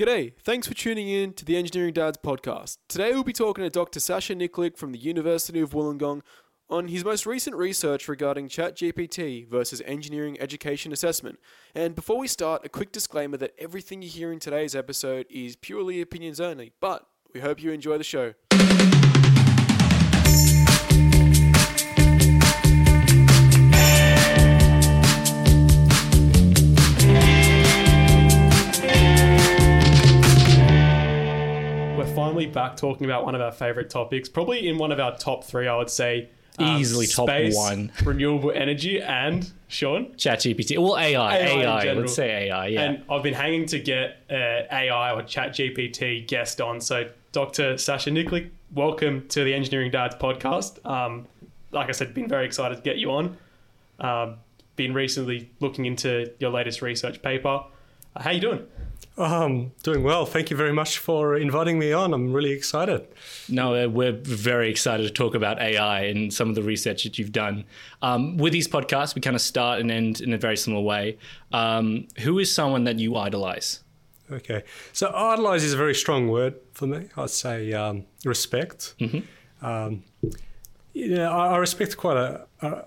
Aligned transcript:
G'day, 0.00 0.32
thanks 0.42 0.66
for 0.66 0.72
tuning 0.72 1.10
in 1.10 1.34
to 1.34 1.44
the 1.44 1.58
Engineering 1.58 1.92
Dads 1.92 2.16
podcast. 2.16 2.78
Today 2.88 3.12
we'll 3.12 3.22
be 3.22 3.34
talking 3.34 3.64
to 3.64 3.68
Dr. 3.68 4.00
Sasha 4.00 4.34
Nikolic 4.34 4.78
from 4.78 4.92
the 4.92 4.98
University 4.98 5.60
of 5.60 5.72
Wollongong 5.72 6.22
on 6.70 6.88
his 6.88 7.04
most 7.04 7.26
recent 7.26 7.54
research 7.54 8.08
regarding 8.08 8.48
ChatGPT 8.48 9.46
versus 9.46 9.82
engineering 9.84 10.40
education 10.40 10.90
assessment. 10.90 11.38
And 11.74 11.94
before 11.94 12.18
we 12.18 12.28
start, 12.28 12.64
a 12.64 12.70
quick 12.70 12.92
disclaimer 12.92 13.36
that 13.36 13.52
everything 13.58 14.00
you 14.00 14.08
hear 14.08 14.32
in 14.32 14.38
today's 14.38 14.74
episode 14.74 15.26
is 15.28 15.54
purely 15.54 16.00
opinions 16.00 16.40
only, 16.40 16.72
but 16.80 17.06
we 17.34 17.40
hope 17.40 17.62
you 17.62 17.70
enjoy 17.70 17.98
the 17.98 18.02
show. 18.02 18.32
Finally 32.20 32.46
back 32.48 32.76
talking 32.76 33.06
about 33.06 33.24
one 33.24 33.34
of 33.34 33.40
our 33.40 33.50
favorite 33.50 33.88
topics, 33.88 34.28
probably 34.28 34.68
in 34.68 34.76
one 34.76 34.92
of 34.92 35.00
our 35.00 35.16
top 35.16 35.42
three, 35.42 35.66
I 35.66 35.74
would 35.74 35.88
say. 35.88 36.28
um, 36.58 36.76
Easily 36.76 37.06
top 37.06 37.26
space, 37.30 37.56
one. 37.56 37.90
renewable 38.04 38.52
energy, 38.52 39.00
and 39.00 39.50
Sean. 39.68 40.12
ChatGPT. 40.16 40.76
Well, 40.76 40.98
AI. 40.98 41.38
AI 41.38 41.82
AI. 41.86 41.92
let's 41.94 42.14
say 42.14 42.48
AI. 42.50 42.66
Yeah. 42.66 42.82
And 42.82 43.04
I've 43.10 43.22
been 43.22 43.32
hanging 43.32 43.64
to 43.68 43.78
get 43.78 44.18
uh, 44.30 44.34
AI 44.70 45.12
or 45.14 45.22
ChatGPT 45.22 46.28
guest 46.28 46.60
on. 46.60 46.82
So, 46.82 47.08
Dr. 47.32 47.78
Sasha 47.78 48.10
Nikolic, 48.10 48.50
welcome 48.74 49.26
to 49.28 49.42
the 49.42 49.54
Engineering 49.54 49.90
Dads 49.90 50.16
podcast. 50.16 50.84
Um, 50.84 51.26
like 51.72 51.88
I 51.88 51.92
said, 51.92 52.12
been 52.12 52.28
very 52.28 52.44
excited 52.44 52.76
to 52.76 52.82
get 52.82 52.98
you 52.98 53.12
on. 53.12 53.38
Um, 53.98 54.36
been 54.76 54.92
recently 54.92 55.50
looking 55.60 55.86
into 55.86 56.30
your 56.38 56.50
latest 56.50 56.82
research 56.82 57.22
paper. 57.22 57.64
Uh, 58.14 58.22
how 58.22 58.30
you 58.30 58.40
doing? 58.42 58.66
Um, 59.20 59.72
doing 59.82 60.02
well. 60.02 60.24
Thank 60.24 60.50
you 60.50 60.56
very 60.56 60.72
much 60.72 60.96
for 60.96 61.36
inviting 61.36 61.78
me 61.78 61.92
on. 61.92 62.14
I'm 62.14 62.32
really 62.32 62.52
excited. 62.52 63.06
no, 63.50 63.74
uh, 63.74 63.86
we're 63.86 64.12
very 64.12 64.70
excited 64.70 65.02
to 65.02 65.10
talk 65.10 65.34
about 65.34 65.60
AI 65.60 66.04
and 66.04 66.32
some 66.32 66.48
of 66.48 66.54
the 66.54 66.62
research 66.62 67.04
that 67.04 67.18
you've 67.18 67.30
done. 67.30 67.64
Um, 68.00 68.38
with 68.38 68.54
these 68.54 68.66
podcasts, 68.66 69.14
we 69.14 69.20
kind 69.20 69.36
of 69.36 69.42
start 69.42 69.80
and 69.80 69.90
end 69.90 70.22
in 70.22 70.32
a 70.32 70.38
very 70.38 70.56
similar 70.56 70.82
way. 70.82 71.18
Um, 71.52 72.08
who 72.20 72.38
is 72.38 72.50
someone 72.50 72.84
that 72.84 72.98
you 72.98 73.14
idolize? 73.14 73.80
Okay. 74.32 74.62
So, 74.94 75.12
idolize 75.14 75.64
is 75.64 75.74
a 75.74 75.76
very 75.76 75.94
strong 75.94 76.28
word 76.28 76.54
for 76.72 76.86
me. 76.86 77.08
I'd 77.14 77.28
say 77.28 77.74
um, 77.74 78.06
respect. 78.24 78.94
Um, 79.60 80.04
you 80.94 81.16
know, 81.16 81.30
I, 81.30 81.48
I 81.48 81.56
respect 81.58 81.98
quite 81.98 82.16
a, 82.16 82.46
a, 82.62 82.84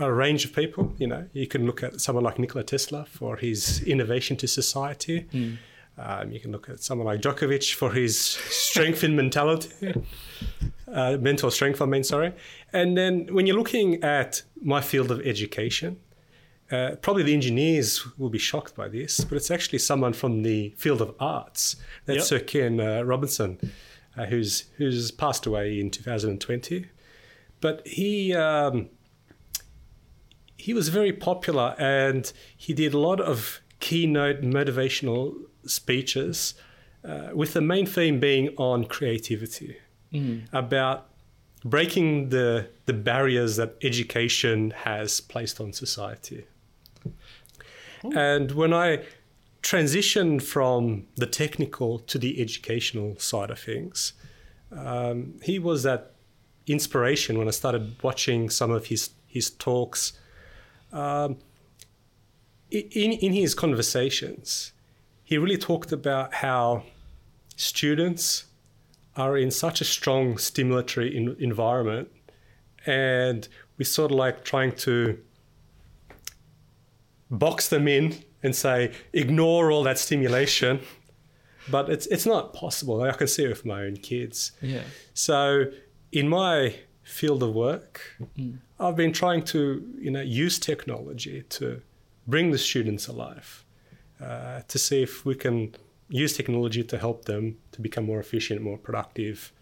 a 0.00 0.12
range 0.12 0.44
of 0.44 0.52
people. 0.54 0.92
You 0.98 1.06
know, 1.06 1.28
you 1.32 1.46
can 1.46 1.66
look 1.66 1.82
at 1.82 2.00
someone 2.00 2.24
like 2.24 2.38
Nikola 2.38 2.64
Tesla 2.64 3.04
for 3.04 3.36
his 3.36 3.82
innovation 3.84 4.36
to 4.38 4.48
society. 4.48 5.26
Um, 5.98 6.32
you 6.32 6.40
can 6.40 6.50
look 6.50 6.68
at 6.68 6.80
someone 6.80 7.06
like 7.06 7.20
Djokovic 7.20 7.74
for 7.74 7.92
his 7.92 8.18
strength 8.18 9.04
in 9.04 9.14
mentality, 9.14 9.94
uh, 10.92 11.18
mental 11.20 11.50
strength, 11.50 11.82
I 11.82 11.86
mean, 11.86 12.04
sorry. 12.04 12.32
And 12.72 12.96
then 12.96 13.28
when 13.30 13.46
you're 13.46 13.56
looking 13.58 14.02
at 14.02 14.42
my 14.62 14.80
field 14.80 15.10
of 15.10 15.20
education, 15.26 15.98
uh, 16.70 16.92
probably 17.02 17.24
the 17.24 17.34
engineers 17.34 18.06
will 18.16 18.30
be 18.30 18.38
shocked 18.38 18.74
by 18.76 18.88
this, 18.88 19.20
but 19.24 19.36
it's 19.36 19.50
actually 19.50 19.80
someone 19.80 20.12
from 20.14 20.42
the 20.42 20.72
field 20.78 21.02
of 21.02 21.14
arts. 21.20 21.76
That's 22.06 22.18
Yep. 22.18 22.26
Sir 22.26 22.40
Ken 22.40 22.80
uh, 22.80 23.02
Robinson, 23.02 23.58
uh, 24.16 24.26
who's 24.26 24.64
who's 24.76 25.10
passed 25.10 25.46
away 25.46 25.80
in 25.80 25.90
2020. 25.90 26.86
But 27.60 27.86
he 27.86 28.34
um, 28.34 28.88
he 30.66 30.72
was 30.74 30.86
very 30.88 31.12
popular, 31.12 31.68
and 31.78 32.32
he 32.56 32.72
did 32.82 32.92
a 32.94 32.98
lot 32.98 33.20
of 33.20 33.60
keynote 33.80 34.40
motivational 34.42 35.34
speeches, 35.64 36.54
uh, 37.10 37.30
with 37.40 37.52
the 37.54 37.60
main 37.60 37.86
theme 37.86 38.20
being 38.20 38.46
on 38.56 38.84
creativity, 38.84 39.76
about 40.52 40.98
breaking 41.64 42.30
the 42.30 42.68
the 42.86 42.92
barriers 42.92 43.56
that 43.56 43.70
education 43.82 44.58
has 44.88 45.20
placed 45.20 45.60
on 45.60 45.72
society. 45.72 46.44
And 48.14 48.52
when 48.52 48.72
I 48.72 48.88
transitioned 49.62 50.42
from 50.42 51.06
the 51.16 51.26
technical 51.26 51.98
to 52.10 52.18
the 52.18 52.40
educational 52.40 53.18
side 53.18 53.50
of 53.50 53.58
things, 53.58 54.14
um, 54.72 55.34
he 55.42 55.58
was 55.58 55.82
that 55.82 56.12
inspiration 56.66 57.38
when 57.38 57.48
I 57.48 57.52
started 57.52 57.84
watching 58.02 58.50
some 58.50 58.70
of 58.78 58.86
his 58.86 59.10
his 59.26 59.50
talks. 59.50 60.12
Um, 60.92 61.38
in 62.70 63.12
in 63.12 63.32
his 63.32 63.54
conversations, 63.54 64.72
he 65.22 65.38
really 65.38 65.58
talked 65.58 65.92
about 65.92 66.34
how 66.34 66.84
students 67.56 68.46
are 69.16 69.36
in 69.36 69.50
such 69.50 69.80
a 69.80 69.84
strong 69.84 70.34
stimulatory 70.36 71.14
in, 71.14 71.36
environment, 71.38 72.08
and 72.86 73.48
we 73.76 73.84
sort 73.84 74.10
of 74.10 74.16
like 74.16 74.44
trying 74.44 74.72
to 74.72 75.18
box 77.30 77.68
them 77.68 77.86
in 77.86 78.22
and 78.42 78.54
say 78.54 78.92
ignore 79.12 79.70
all 79.70 79.82
that 79.84 79.98
stimulation. 79.98 80.80
But 81.70 81.88
it's 81.90 82.06
it's 82.06 82.26
not 82.26 82.54
possible. 82.54 83.02
I 83.02 83.12
can 83.12 83.28
see 83.28 83.44
it 83.44 83.48
with 83.48 83.64
my 83.64 83.82
own 83.82 83.96
kids. 83.96 84.52
Yeah. 84.62 84.82
so 85.14 85.66
in 86.12 86.28
my 86.28 86.74
field 87.02 87.42
of 87.42 87.52
work 87.54 88.16
i've 88.80 88.96
been 88.96 89.12
trying 89.12 89.42
to 89.42 89.86
you 89.98 90.10
know 90.10 90.20
use 90.20 90.58
technology 90.58 91.42
to 91.48 91.80
bring 92.26 92.50
the 92.50 92.58
students 92.58 93.06
alive 93.08 93.64
uh, 94.20 94.60
to 94.68 94.78
see 94.78 95.02
if 95.02 95.24
we 95.24 95.34
can 95.34 95.74
use 96.08 96.36
technology 96.36 96.82
to 96.82 96.98
help 96.98 97.24
them 97.24 97.56
to 97.72 97.80
become 97.80 98.04
more 98.04 98.20
efficient 98.20 98.60
more 98.60 98.78
productive 98.78 99.52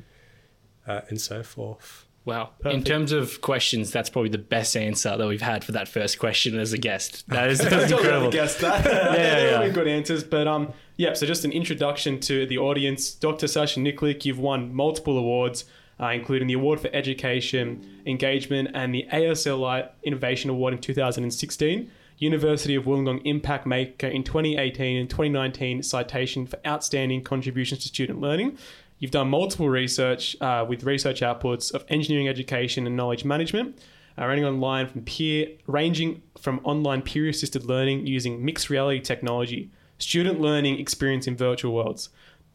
uh, 0.87 1.03
and 1.09 1.21
so 1.21 1.43
forth 1.43 2.09
Wow. 2.29 2.51
In 2.67 2.84
terms 2.84 3.11
of 3.11 3.41
questions, 3.41 3.91
that's 3.91 4.11
probably 4.11 4.29
the 4.29 4.37
best 4.37 4.77
answer 4.77 5.17
that 5.17 5.27
we've 5.27 5.41
had 5.41 5.65
for 5.65 5.73
that 5.73 5.89
first 5.89 6.19
question 6.19 6.59
as 6.59 6.75
a 6.75 6.77
guest. 6.77 7.27
That 7.29 7.49
is, 7.49 7.59
that's 7.61 7.91
incredible. 7.91 8.31
guessed 8.31 8.61
that. 8.61 8.85
yeah, 8.85 9.12
They're 9.15 9.67
yeah. 9.67 9.73
good 9.73 9.89
answers. 9.89 10.25
But 10.25 10.47
um, 10.47 10.75
yeah. 10.99 11.15
So 11.15 11.25
just 11.25 11.47
an 11.47 11.53
introduction 11.53 12.21
to 12.21 12.45
the 12.45 12.59
audience. 12.59 13.12
Dr. 13.12 13.47
Sasha 13.49 13.81
Nikolic, 13.81 14.27
you've 14.27 14.39
won 14.39 14.75
multiple 14.75 15.17
awards, 15.17 15.65
uh, 16.01 16.09
including 16.09 16.49
the 16.49 16.55
Award 16.55 16.81
for 16.81 16.89
Education 16.93 18.03
Engagement 18.07 18.71
and 18.75 18.95
the 18.95 19.07
ASLI 19.13 19.89
Innovation 20.03 20.51
Award 20.51 20.75
in 20.75 20.81
2016. 20.81 21.91
University 22.19 22.75
of 22.75 22.85
Wollongong 22.85 23.23
Impact 23.25 23.65
Maker 23.65 24.09
in 24.09 24.25
2018 24.25 24.97
and 24.97 25.09
2019 25.09 25.83
citation 25.83 26.47
for 26.47 26.59
outstanding 26.67 27.23
contributions 27.23 27.83
to 27.83 27.89
student 27.89 28.21
learning. 28.21 28.59
You've 28.99 29.13
done 29.13 29.29
multiple 29.29 29.69
research 29.69 30.37
uh, 30.41 30.67
with 30.69 30.83
research 30.83 31.21
outputs 31.21 31.73
of 31.73 31.85
engineering 31.89 32.29
education 32.29 32.87
and 32.87 32.97
knowledge 32.97 33.25
management, 33.25 33.79
uh, 34.19 34.27
running 34.27 34.45
online 34.45 34.89
from 34.89 35.03
peer, 35.03 35.49
ranging 35.69 36.23
from 36.41 36.61
online 36.65 37.03
peer-assisted 37.03 37.65
learning 37.65 38.09
using 38.09 38.45
mixed 38.45 38.69
reality 38.69 39.01
technology, 39.01 39.71
student 39.99 40.41
learning 40.41 40.81
experience 40.81 41.29
in 41.29 41.37
virtual 41.37 41.73
worlds, 41.73 42.09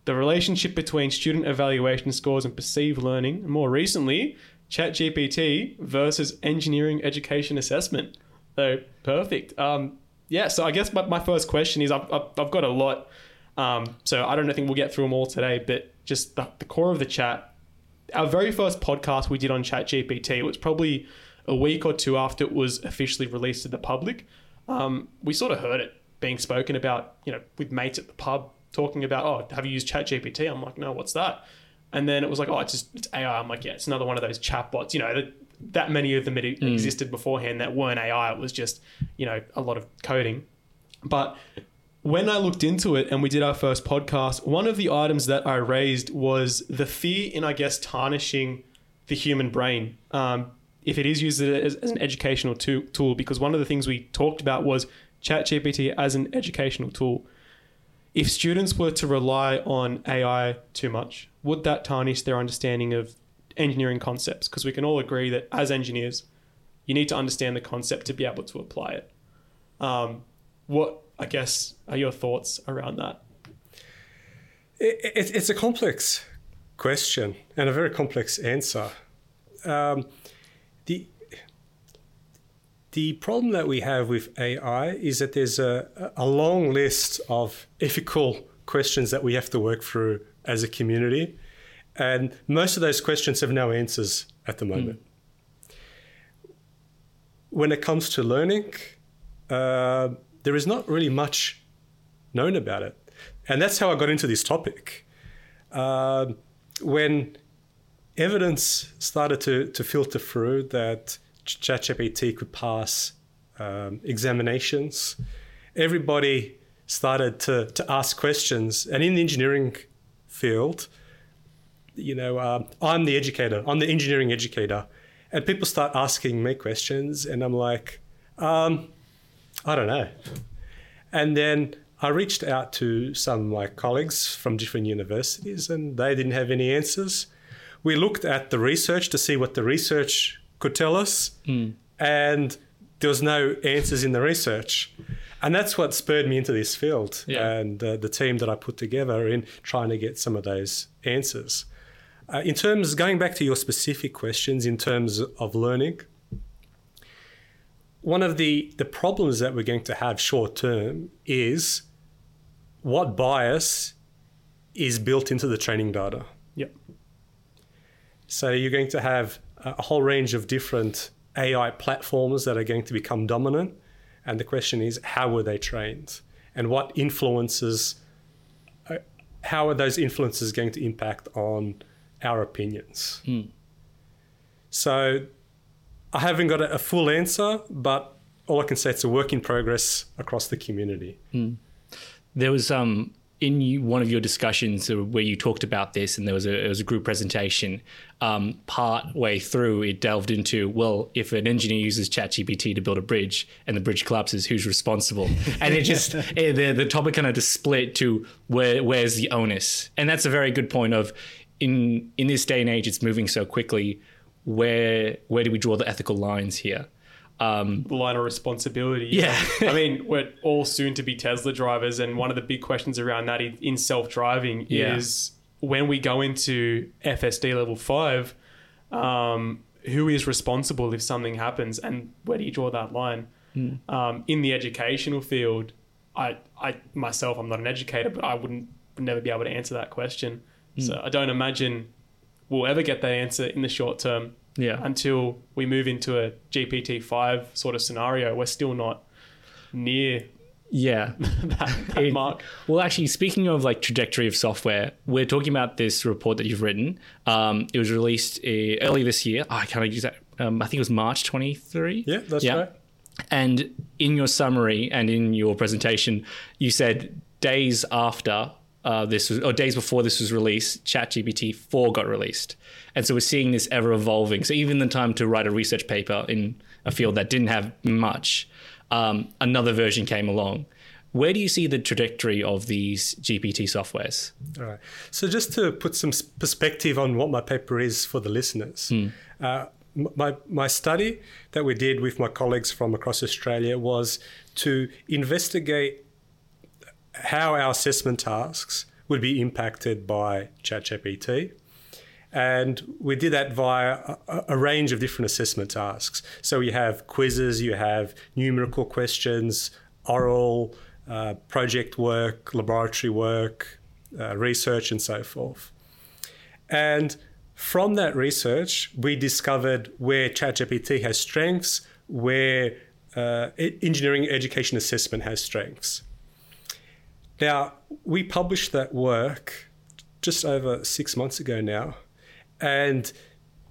the 0.06 0.16
relationship 0.16 0.76
between 0.76 1.12
student 1.12 1.48
evaluation 1.48 2.12
scores 2.12 2.46
and 2.46 2.56
perceived 2.56 3.02
learning, 3.02 3.48
more 3.48 3.70
recently, 3.70 4.38
ChatGPT 4.70 5.80
versus 5.80 6.38
engineering 6.44 7.04
education 7.04 7.58
assessment. 7.58 8.18
So 8.56 8.78
perfect. 9.04 9.58
Um, 9.60 10.00
yeah. 10.30 10.48
So 10.48 10.66
I 10.66 10.72
guess 10.72 10.92
my, 10.94 11.06
my 11.06 11.20
first 11.20 11.48
question 11.48 11.82
is 11.82 11.92
I've, 11.92 12.12
I've, 12.12 12.28
I've 12.38 12.52
got 12.52 12.64
a 12.64 12.70
lot. 12.70 13.08
Um, 13.56 13.96
so 14.04 14.26
I 14.26 14.36
don't 14.36 14.52
think 14.54 14.68
we'll 14.68 14.76
get 14.76 14.94
through 14.94 15.06
them 15.06 15.14
all 15.14 15.28
today, 15.28 15.64
but 15.66 15.94
just 16.06 16.36
the, 16.36 16.48
the 16.60 16.66
core 16.66 16.92
of 16.92 17.00
the 17.00 17.06
chat. 17.06 17.54
Our 18.14 18.28
very 18.28 18.52
first 18.52 18.82
podcast 18.82 19.30
we 19.30 19.38
did 19.38 19.52
on 19.52 19.64
ChatGPT, 19.64 20.44
was 20.44 20.58
probably 20.58 21.08
a 21.46 21.56
week 21.56 21.86
or 21.86 21.94
two 21.94 22.18
after 22.18 22.44
it 22.44 22.52
was 22.52 22.84
officially 22.84 23.28
released 23.28 23.64
to 23.64 23.70
the 23.70 23.78
public. 23.78 24.28
Um, 24.68 25.08
we 25.22 25.34
sort 25.34 25.52
of 25.52 25.60
heard 25.60 25.82
it 25.82 25.94
being 26.20 26.38
spoken 26.38 26.76
about, 26.76 27.18
you 27.26 27.32
know, 27.32 27.42
with 27.58 27.72
mates 27.72 28.00
at 28.00 28.08
the 28.08 28.14
pub 28.14 28.52
talking 28.74 29.04
about, 29.04 29.26
oh, 29.26 29.56
have 29.56 29.66
you 29.66 29.72
used 29.72 29.88
ChatGPT? 29.88 30.52
I'm 30.52 30.62
like, 30.62 30.78
no, 30.78 30.92
what's 30.92 31.14
that? 31.14 31.46
And 31.94 32.10
then 32.10 32.24
it 32.24 32.30
was 32.30 32.40
like, 32.40 32.50
oh, 32.50 32.60
it's 32.60 32.74
just 32.74 32.90
it's 32.96 33.08
AI. 33.14 33.40
I'm 33.40 33.48
like, 33.48 33.64
yeah, 33.64 33.74
it's 33.74 33.88
another 33.88 34.04
one 34.04 34.18
of 34.18 34.22
those 34.22 34.40
chatbots. 34.40 34.94
You 34.94 35.00
know, 35.00 35.14
that, 35.14 35.34
that 35.74 35.92
many 35.92 36.16
of 36.16 36.26
them 36.26 36.36
had 36.36 36.44
existed 36.44 37.10
beforehand 37.12 37.62
that 37.62 37.76
weren't 37.76 38.00
AI. 38.00 38.34
It 38.34 38.40
was 38.40 38.52
just, 38.52 38.82
you 39.16 39.26
know, 39.26 39.42
a 39.56 39.62
lot 39.62 39.78
of 39.78 39.86
coding. 40.02 40.44
But 41.04 41.38
when 42.02 42.30
I 42.30 42.38
looked 42.38 42.64
into 42.64 42.96
it 42.96 43.08
and 43.12 43.22
we 43.22 43.30
did 43.30 43.44
our 43.44 43.54
first 43.54 43.86
podcast, 43.86 44.46
one 44.46 44.68
of 44.68 44.76
the 44.76 44.90
items 44.90 45.28
that 45.28 45.46
I 45.48 45.56
raised 45.56 46.10
was 46.10 46.64
the 46.70 46.86
fear 46.86 47.32
in, 47.32 47.44
I 47.44 47.54
guess, 47.54 47.80
tarnishing 47.80 48.64
the 49.08 49.16
human 49.16 49.50
brain 49.52 49.98
um, 50.12 50.52
if 50.82 50.98
it 50.98 51.06
is 51.06 51.22
used 51.22 51.42
as, 51.42 51.76
as 51.76 51.92
an 51.92 52.02
educational 52.02 52.56
to- 52.56 52.84
tool. 52.88 53.16
Because 53.16 53.40
one 53.40 53.54
of 53.54 53.60
the 53.60 53.66
things 53.66 53.88
we 53.88 54.06
talked 54.14 54.42
about 54.42 54.64
was 54.64 54.88
ChatGPT 55.22 55.94
as 55.98 56.16
an 56.16 56.34
educational 56.34 56.92
tool. 56.92 57.26
If 58.14 58.30
students 58.30 58.78
were 58.78 58.92
to 58.92 59.08
rely 59.08 59.58
on 59.58 60.04
AI 60.08 60.58
too 60.74 60.90
much, 60.90 61.30
would 61.42 61.64
that 61.64 61.84
tarnish 61.84 62.22
their 62.22 62.38
understanding 62.38 62.94
of 62.94 63.16
engineering 63.58 64.00
concepts? 64.00 64.48
Because 64.48 64.66
we 64.66 64.72
can 64.72 64.86
all 64.86 65.00
agree 65.00 65.30
that 65.32 65.48
as 65.52 65.72
engineers, 65.72 66.24
you 66.86 66.94
need 66.94 67.10
to 67.10 67.16
understand 67.16 67.56
the 67.56 67.62
concept 67.62 68.06
to 68.08 68.14
be 68.14 68.26
able 68.26 68.44
to 68.44 68.60
apply 68.60 68.92
it. 68.92 69.12
Um, 69.80 70.24
what 70.68 71.02
I 71.18 71.26
guess 71.26 71.76
are 71.88 71.98
your 71.98 72.12
thoughts 72.12 72.60
around 72.68 72.98
that? 72.98 73.24
It, 74.80 75.00
it, 75.16 75.36
it's 75.36 75.50
a 75.50 75.56
complex 75.56 76.24
question 76.78 77.36
and 77.58 77.70
a 77.70 77.72
very 77.72 77.90
complex 77.90 78.38
answer. 78.38 78.90
Um, 79.66 80.06
the 80.86 81.08
the 82.94 83.14
problem 83.14 83.52
that 83.52 83.68
we 83.68 83.82
have 83.82 84.08
with 84.08 84.38
AI 84.40 84.92
is 84.92 85.20
that 85.20 85.34
there's 85.34 85.60
a, 85.60 86.12
a 86.16 86.26
long 86.26 86.72
list 86.72 87.20
of 87.28 87.68
ethical 87.82 88.48
questions 88.66 89.12
that 89.12 89.24
we 89.24 89.34
have 89.34 89.50
to 89.50 89.60
work 89.60 89.84
through 89.84 90.22
as 90.46 90.64
a 90.64 90.68
community. 90.68 91.38
And 91.96 92.36
most 92.48 92.78
of 92.78 92.82
those 92.82 93.02
questions 93.02 93.42
have 93.42 93.52
no 93.52 93.72
answers 93.72 94.28
at 94.48 94.60
the 94.60 94.66
moment. 94.66 95.00
Mm. 95.00 95.76
When 97.50 97.72
it 97.72 97.82
comes 97.82 98.10
to 98.10 98.24
learning, 98.24 98.74
uh, 99.50 100.10
there 100.44 100.56
is 100.56 100.66
not 100.66 100.88
really 100.88 101.10
much 101.10 101.64
known 102.34 102.56
about 102.56 102.84
it. 102.84 102.98
And 103.48 103.62
that's 103.62 103.80
how 103.80 103.92
I 103.92 103.96
got 103.96 104.10
into 104.10 104.28
this 104.28 104.44
topic. 104.44 105.08
Uh, 105.72 106.34
when 106.82 107.38
evidence 108.18 108.94
started 109.00 109.42
to, 109.42 109.68
to 109.68 109.84
filter 109.84 110.20
through 110.20 110.64
that 110.70 111.18
ChatGPT 111.46 112.36
could 112.36 112.52
pass 112.52 113.14
um, 113.60 114.00
examinations, 114.04 115.16
everybody 115.76 116.58
started 116.86 117.40
to, 117.42 117.68
to 117.68 117.92
ask 117.92 118.18
questions. 118.18 118.86
And 118.86 119.04
in 119.04 119.16
the 119.16 119.22
engineering 119.22 119.76
field, 120.28 120.88
you 121.96 122.16
know, 122.16 122.38
uh, 122.38 122.64
I'm 122.82 123.06
the 123.06 123.16
educator, 123.16 123.64
I'm 123.68 123.80
the 123.80 123.88
engineering 123.88 124.32
educator. 124.32 124.88
And 125.32 125.46
people 125.46 125.66
start 125.66 125.94
asking 125.96 126.44
me 126.44 126.54
questions, 126.54 127.26
and 127.26 127.44
I'm 127.44 127.54
like, 127.54 128.00
um, 128.38 128.90
I 129.66 129.76
don't 129.76 129.88
know. 129.88 130.08
And 131.12 131.36
then 131.36 131.76
I 132.02 132.10
reached 132.10 132.44
out 132.44 132.74
to 132.74 133.14
some 133.14 133.40
of 133.40 133.46
my 133.46 133.68
colleagues 133.68 134.36
from 134.36 134.58
different 134.58 134.86
universities, 134.86 135.70
and 135.70 135.98
they 135.98 136.14
didn't 136.14 136.34
have 136.34 136.52
any 136.52 136.72
answers. 136.72 137.28
We 137.82 137.96
looked 137.96 138.26
at 138.26 138.50
the 138.50 138.60
research 138.60 139.10
to 139.10 139.18
see 139.18 139.36
what 139.36 139.56
the 139.56 139.64
research 139.64 140.40
could 140.64 140.76
tell 140.76 140.96
us, 140.96 141.32
mm. 141.46 141.74
and 142.00 142.58
there 143.00 143.10
was 143.10 143.22
no 143.22 143.58
answers 143.66 144.06
in 144.06 144.14
the 144.14 144.22
research. 144.22 144.96
And 145.42 145.54
that's 145.54 145.78
what 145.78 145.94
spurred 145.94 146.26
me 146.26 146.38
into 146.38 146.54
this 146.54 146.74
field 146.74 147.26
yeah. 147.28 147.58
and 147.58 147.84
uh, 147.84 147.98
the 147.98 148.08
team 148.08 148.38
that 148.38 148.48
I 148.48 148.56
put 148.56 148.78
together 148.78 149.28
in 149.28 149.46
trying 149.62 149.90
to 149.90 149.98
get 149.98 150.18
some 150.18 150.38
of 150.38 150.46
those 150.46 150.88
answers. 151.04 151.66
Uh, 152.34 152.42
in 152.46 152.56
terms, 152.56 152.96
going 152.96 153.20
back 153.20 153.36
to 153.36 153.44
your 153.44 153.58
specific 153.58 154.14
questions 154.14 154.66
in 154.66 154.78
terms 154.78 155.20
of 155.20 155.54
learning, 155.54 156.00
one 158.00 158.24
of 158.24 158.38
the, 158.38 158.74
the 158.78 158.86
problems 158.86 159.40
that 159.40 159.54
we're 159.54 159.64
going 159.74 159.84
to 159.84 159.96
have 159.96 160.18
short 160.18 160.56
term 160.56 161.10
is 161.26 161.82
what 162.84 163.18
bias 163.18 163.96
is 164.74 164.98
built 164.98 165.30
into 165.30 165.46
the 165.48 165.58
training 165.58 165.92
data. 165.92 166.24
Yep. 166.56 166.74
So 168.28 168.52
you're 168.52 168.72
going 168.72 168.92
to 168.92 169.02
have 169.02 169.40
a 169.64 169.82
whole 169.82 170.02
range 170.02 170.34
of 170.34 170.48
different 170.48 171.12
AI 171.38 171.72
platforms 171.72 172.46
that 172.46 172.58
are 172.58 172.64
going 172.64 172.84
to 172.84 172.94
become 172.94 173.26
dominant. 173.28 173.74
And 174.26 174.40
the 174.40 174.44
question 174.44 174.82
is, 174.82 175.00
how 175.04 175.30
were 175.30 175.44
they 175.44 175.58
trained? 175.58 176.22
And 176.56 176.70
what 176.70 176.92
influences, 176.96 177.96
uh, 178.90 178.98
how 179.42 179.68
are 179.70 179.74
those 179.74 179.98
influences 179.98 180.52
going 180.52 180.72
to 180.72 180.84
impact 180.84 181.28
on 181.34 181.82
our 182.22 182.42
opinions? 182.42 183.22
Mm. 183.26 183.50
So 184.70 185.26
I 186.14 186.20
haven't 186.20 186.48
got 186.48 186.62
a, 186.62 186.74
a, 186.74 186.78
full 186.78 187.10
answer, 187.10 187.60
but 187.70 188.18
all 188.48 188.62
I 188.62 188.66
can 188.66 188.78
say 188.78 188.92
it's 188.92 189.04
a 189.04 189.10
work 189.10 189.34
in 189.34 189.42
progress 189.42 190.06
across 190.18 190.48
the 190.48 190.58
community. 190.58 191.20
Mm. 191.34 191.58
There 192.36 192.52
was 192.52 192.72
um, 192.72 193.14
in 193.44 193.86
one 193.86 194.02
of 194.02 194.10
your 194.10 194.22
discussions 194.22 194.90
where 194.90 195.22
you 195.22 195.36
talked 195.36 195.66
about 195.66 195.92
this, 195.92 196.18
and 196.18 196.26
there 196.26 196.34
was 196.34 196.46
a, 196.46 196.66
it 196.66 196.70
was 196.70 196.80
a 196.80 196.84
group 196.84 197.04
presentation. 197.04 197.82
Um, 198.22 198.58
part 198.68 199.14
way 199.14 199.38
through, 199.38 199.84
it 199.84 200.00
delved 200.00 200.32
into 200.32 200.70
well, 200.70 201.12
if 201.14 201.34
an 201.34 201.46
engineer 201.46 201.80
uses 201.80 202.10
ChatGPT 202.10 202.74
to 202.74 202.80
build 202.80 202.98
a 202.98 203.02
bridge 203.02 203.46
and 203.68 203.76
the 203.76 203.82
bridge 203.82 204.06
collapses, 204.06 204.46
who's 204.46 204.66
responsible? 204.66 205.30
And 205.60 205.74
it 205.74 205.82
just 205.82 206.16
it, 206.38 206.56
the 206.56 206.72
the 206.72 206.86
topic 206.86 207.16
kind 207.16 207.28
of 207.28 207.36
just 207.36 207.52
split 207.52 207.96
to 207.96 208.26
where 208.48 208.82
where's 208.82 209.16
the 209.16 209.30
onus, 209.30 209.90
and 209.98 210.08
that's 210.10 210.26
a 210.26 210.30
very 210.30 210.50
good 210.50 210.70
point. 210.70 210.94
Of 210.94 211.12
in 211.60 212.14
in 212.18 212.28
this 212.28 212.46
day 212.46 212.62
and 212.62 212.70
age, 212.70 212.88
it's 212.88 213.02
moving 213.02 213.28
so 213.28 213.46
quickly. 213.46 214.00
Where 214.46 215.18
where 215.28 215.44
do 215.44 215.52
we 215.52 215.58
draw 215.58 215.76
the 215.76 215.88
ethical 215.88 216.16
lines 216.16 216.56
here? 216.58 216.88
Um, 217.40 217.86
line 217.90 218.16
of 218.16 218.24
responsibility. 218.24 219.10
Yeah. 219.12 219.38
I 219.62 219.74
mean, 219.74 220.06
we're 220.06 220.32
all 220.44 220.66
soon 220.66 220.94
to 220.96 221.04
be 221.04 221.16
Tesla 221.16 221.54
drivers, 221.54 222.00
and 222.00 222.18
one 222.18 222.30
of 222.30 222.36
the 222.36 222.42
big 222.42 222.62
questions 222.62 223.00
around 223.00 223.26
that 223.28 223.42
in 223.42 223.78
self 223.78 224.10
driving 224.10 224.66
yeah. 224.70 224.96
is 224.96 225.32
when 225.60 225.88
we 225.88 226.00
go 226.00 226.22
into 226.22 226.90
FSD 227.06 227.56
level 227.56 227.76
five, 227.76 228.36
um, 228.92 229.64
who 229.86 230.08
is 230.08 230.28
responsible 230.28 230.94
if 230.94 231.02
something 231.02 231.36
happens, 231.36 231.80
and 231.80 232.12
where 232.26 232.38
do 232.38 232.44
you 232.44 232.52
draw 232.52 232.70
that 232.72 232.94
line? 232.94 233.28
Mm. 233.56 233.78
Um, 233.90 234.24
in 234.28 234.42
the 234.42 234.54
educational 234.54 235.22
field, 235.22 235.74
I, 236.16 236.38
I 236.60 236.78
myself, 236.94 237.38
I'm 237.38 237.50
not 237.50 237.60
an 237.60 237.68
educator, 237.68 238.10
but 238.10 238.24
I 238.24 238.36
wouldn't 238.36 238.70
would 238.96 239.04
never 239.04 239.22
be 239.22 239.30
able 239.30 239.44
to 239.44 239.50
answer 239.50 239.74
that 239.74 239.90
question. 239.90 240.42
Mm. 240.78 240.88
So 240.88 241.02
I 241.04 241.10
don't 241.10 241.30
imagine 241.30 241.90
we'll 242.50 242.68
ever 242.68 242.82
get 242.82 243.02
that 243.02 243.12
answer 243.12 243.46
in 243.46 243.62
the 243.62 243.70
short 243.70 244.00
term 244.00 244.36
yeah. 244.58 244.80
Until 244.82 245.40
we 245.56 245.66
move 245.66 245.88
into 245.88 246.20
a 246.20 246.32
GPT 246.52 247.04
five 247.04 247.48
sort 247.54 247.76
of 247.76 247.82
scenario, 247.82 248.36
we're 248.36 248.46
still 248.46 248.74
not 248.74 249.04
near 249.72 250.26
yeah. 250.76 251.14
that, 251.20 251.76
that 251.90 252.04
it, 252.04 252.14
mark. 252.14 252.42
well 252.68 252.82
actually 252.82 253.06
speaking 253.06 253.48
of 253.48 253.64
like 253.64 253.84
trajectory 253.84 254.26
of 254.26 254.36
software 254.36 254.92
we're 255.06 255.26
talking 255.26 255.50
about 255.50 255.78
this 255.78 256.04
report 256.04 256.38
that 256.38 256.48
you've 256.48 256.64
written. 256.64 257.00
Um, 257.28 257.68
it 257.74 257.78
was 257.78 257.92
released 257.92 258.40
uh, 258.44 258.82
early 258.82 259.04
this 259.04 259.24
year. 259.26 259.46
Oh, 259.50 259.56
i 259.56 259.66
can't 259.66 259.86
use 259.92 260.02
that? 260.02 260.16
Um, 260.40 260.62
i 260.62 260.66
think 260.66 260.76
it 260.76 260.80
was 260.80 260.90
march 260.90 261.26
23 261.26 262.06
yeah 262.08 262.18
that's 262.28 262.44
yeah. 262.44 262.56
right. 262.56 262.72
And 263.30 263.86
in 264.00 264.18
your 264.18 264.26
summary 264.26 264.92
and 264.92 265.12
in 265.12 265.36
your 265.36 265.54
presentation 265.54 266.26
you 266.58 266.72
said 266.72 267.22
days 267.40 267.86
after 267.92 268.52
uh, 268.84 269.06
this 269.06 269.30
was, 269.30 269.40
or 269.40 269.54
days 269.54 269.76
before 269.76 270.04
this 270.04 270.20
was 270.20 270.32
released, 270.32 270.84
ChatGPT 270.86 271.56
4 271.56 271.92
got 271.94 272.08
released. 272.08 272.56
And 272.96 273.06
so 273.06 273.14
we're 273.14 273.22
seeing 273.22 273.52
this 273.52 273.68
ever 273.72 273.94
evolving. 273.94 274.44
So 274.44 274.54
even 274.54 274.80
the 274.80 274.88
time 274.88 275.14
to 275.16 275.28
write 275.28 275.48
a 275.48 275.52
research 275.52 275.88
paper 275.88 276.26
in 276.28 276.62
a 276.86 276.92
field 276.92 277.16
that 277.16 277.30
didn't 277.30 277.48
have 277.48 277.72
much, 277.84 278.50
um, 278.92 279.30
another 279.40 279.74
version 279.74 280.06
came 280.06 280.28
along. 280.28 280.66
Where 281.14 281.32
do 281.32 281.40
you 281.40 281.48
see 281.48 281.68
the 281.68 281.80
trajectory 281.80 282.44
of 282.44 282.66
these 282.66 283.16
GPT 283.16 283.64
softwares? 283.66 284.32
All 284.60 284.66
right. 284.66 284.80
So 285.12 285.28
just 285.28 285.54
to 285.54 285.72
put 285.72 285.96
some 285.96 286.12
perspective 286.40 286.98
on 286.98 287.16
what 287.16 287.30
my 287.30 287.40
paper 287.40 287.80
is 287.80 288.04
for 288.04 288.20
the 288.20 288.30
listeners, 288.30 288.90
mm. 288.92 289.12
uh, 289.40 289.68
my, 289.96 290.36
my 290.50 290.68
study 290.68 291.22
that 291.52 291.64
we 291.64 291.76
did 291.76 292.00
with 292.00 292.20
my 292.20 292.28
colleagues 292.28 292.72
from 292.72 292.96
across 292.96 293.22
Australia 293.22 293.78
was 293.78 294.20
to 294.56 294.90
investigate 295.08 296.04
how 297.14 297.56
our 297.56 297.72
assessment 297.72 298.20
tasks 298.20 298.86
would 299.08 299.22
be 299.22 299.40
impacted 299.42 300.08
by 300.08 300.50
ChatGPT. 300.64 301.54
And 302.32 302.96
we 303.00 303.16
did 303.16 303.32
that 303.34 303.54
via 303.54 304.18
a, 304.28 304.46
a, 304.50 304.58
range 304.58 304.92
of 304.92 305.00
different 305.00 305.28
assessment 305.28 305.70
tasks. 305.70 306.24
So 306.42 306.62
you 306.62 306.72
have 306.72 307.06
quizzes, 307.06 307.62
you 307.62 307.76
have 307.76 308.16
numerical 308.36 308.86
questions, 308.86 309.70
oral, 310.06 310.74
uh, 311.08 311.36
project 311.48 312.00
work, 312.00 312.56
laboratory 312.56 313.12
work, 313.12 313.80
uh, 314.20 314.36
research, 314.36 314.92
and 314.92 315.02
so 315.02 315.22
forth. 315.24 315.72
And 316.70 317.16
from 317.54 317.96
that 317.96 318.16
research, 318.16 318.92
we 318.98 319.16
discovered 319.16 319.92
where 320.00 320.30
ChatGPT 320.30 321.04
has 321.04 321.20
strengths, 321.20 321.82
where 322.08 322.78
uh, 323.16 323.50
engineering 323.58 324.28
education 324.28 324.76
assessment 324.76 325.24
has 325.24 325.42
strengths. 325.42 326.02
Now, 327.42 327.74
we 328.04 328.24
published 328.24 328.72
that 328.72 328.94
work 328.94 329.72
just 330.22 330.46
over 330.46 330.84
six 330.84 331.18
months 331.18 331.40
ago 331.40 331.62
now. 331.62 331.96
And 332.62 333.12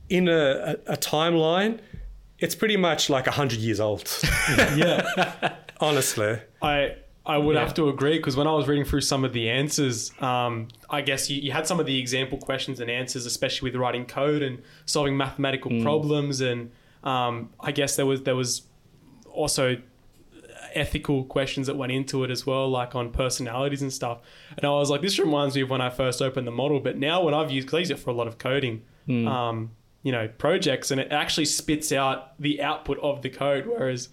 in 0.09 0.29
a, 0.29 0.77
a, 0.87 0.93
a 0.93 0.97
timeline, 0.97 1.81
it's 2.39 2.55
pretty 2.55 2.77
much 2.77 3.09
like 3.09 3.27
100 3.27 3.59
years 3.59 3.81
old. 3.81 4.09
yeah. 4.77 5.55
Honestly. 5.81 6.39
I. 6.61 6.97
I 7.25 7.39
would 7.39 7.55
yeah. 7.55 7.61
have 7.63 7.75
to 7.75 7.89
agree 7.89 8.17
because 8.17 8.35
when 8.35 8.49
I 8.49 8.53
was 8.53 8.67
reading 8.67 8.85
through 8.85 9.03
some 9.03 9.25
of 9.25 9.33
the 9.33 9.49
answers, 9.49 10.11
um, 10.21 10.67
I 10.91 11.03
guess 11.03 11.31
you, 11.31 11.41
you, 11.41 11.53
had 11.53 11.69
some 11.69 11.79
of 11.79 11.87
the 11.87 11.97
example 11.97 12.37
questions 12.37 12.81
and 12.81 12.91
answers, 12.91 13.27
especially 13.27 13.71
with 13.71 13.81
writing 13.81 14.07
code 14.07 14.43
and 14.43 14.61
solving 14.87 15.17
mathematical 15.17 15.71
mm. 15.71 15.85
problems, 15.85 16.41
and 16.41 16.73
um, 17.05 17.51
I 17.61 17.71
guess 17.71 17.95
there 17.95 18.07
was 18.07 18.23
there 18.25 18.35
was 18.35 18.63
also 19.31 19.77
ethical 20.75 21.25
questions 21.25 21.67
that 21.67 21.77
went 21.77 21.93
into 21.93 22.25
it 22.25 22.31
as 22.31 22.47
well, 22.47 22.69
like 22.69 22.95
on 22.95 23.11
personalities 23.11 23.83
and 23.83 23.93
stuff. 23.93 24.21
And 24.57 24.65
I 24.65 24.71
was 24.71 24.91
like, 24.91 25.03
this 25.03 25.19
reminds 25.19 25.55
me 25.55 25.63
of 25.63 25.71
when 25.71 25.81
I 25.81 25.91
first 25.91 26.21
opened 26.23 26.47
the 26.47 26.53
model. 26.53 26.81
But 26.81 26.99
now 26.99 27.23
when 27.23 27.35
I've 27.35 27.51
used, 27.51 27.67
because 27.67 27.77
I 27.77 27.81
use 27.81 27.91
it 27.91 27.99
for 27.99 28.11
a 28.11 28.15
lot 28.15 28.27
of 28.27 28.39
coding, 28.39 28.83
mm. 29.09 29.27
um, 29.27 29.73
you 30.03 30.13
know, 30.13 30.29
projects, 30.29 30.91
and 30.91 31.01
it 31.01 31.13
actually 31.13 31.45
spits 31.47 31.93
out 31.93 32.41
the 32.41 32.63
output 32.63 32.99
of 33.01 33.23
the 33.23 33.31
code, 33.31 33.67
whereas 33.67 34.09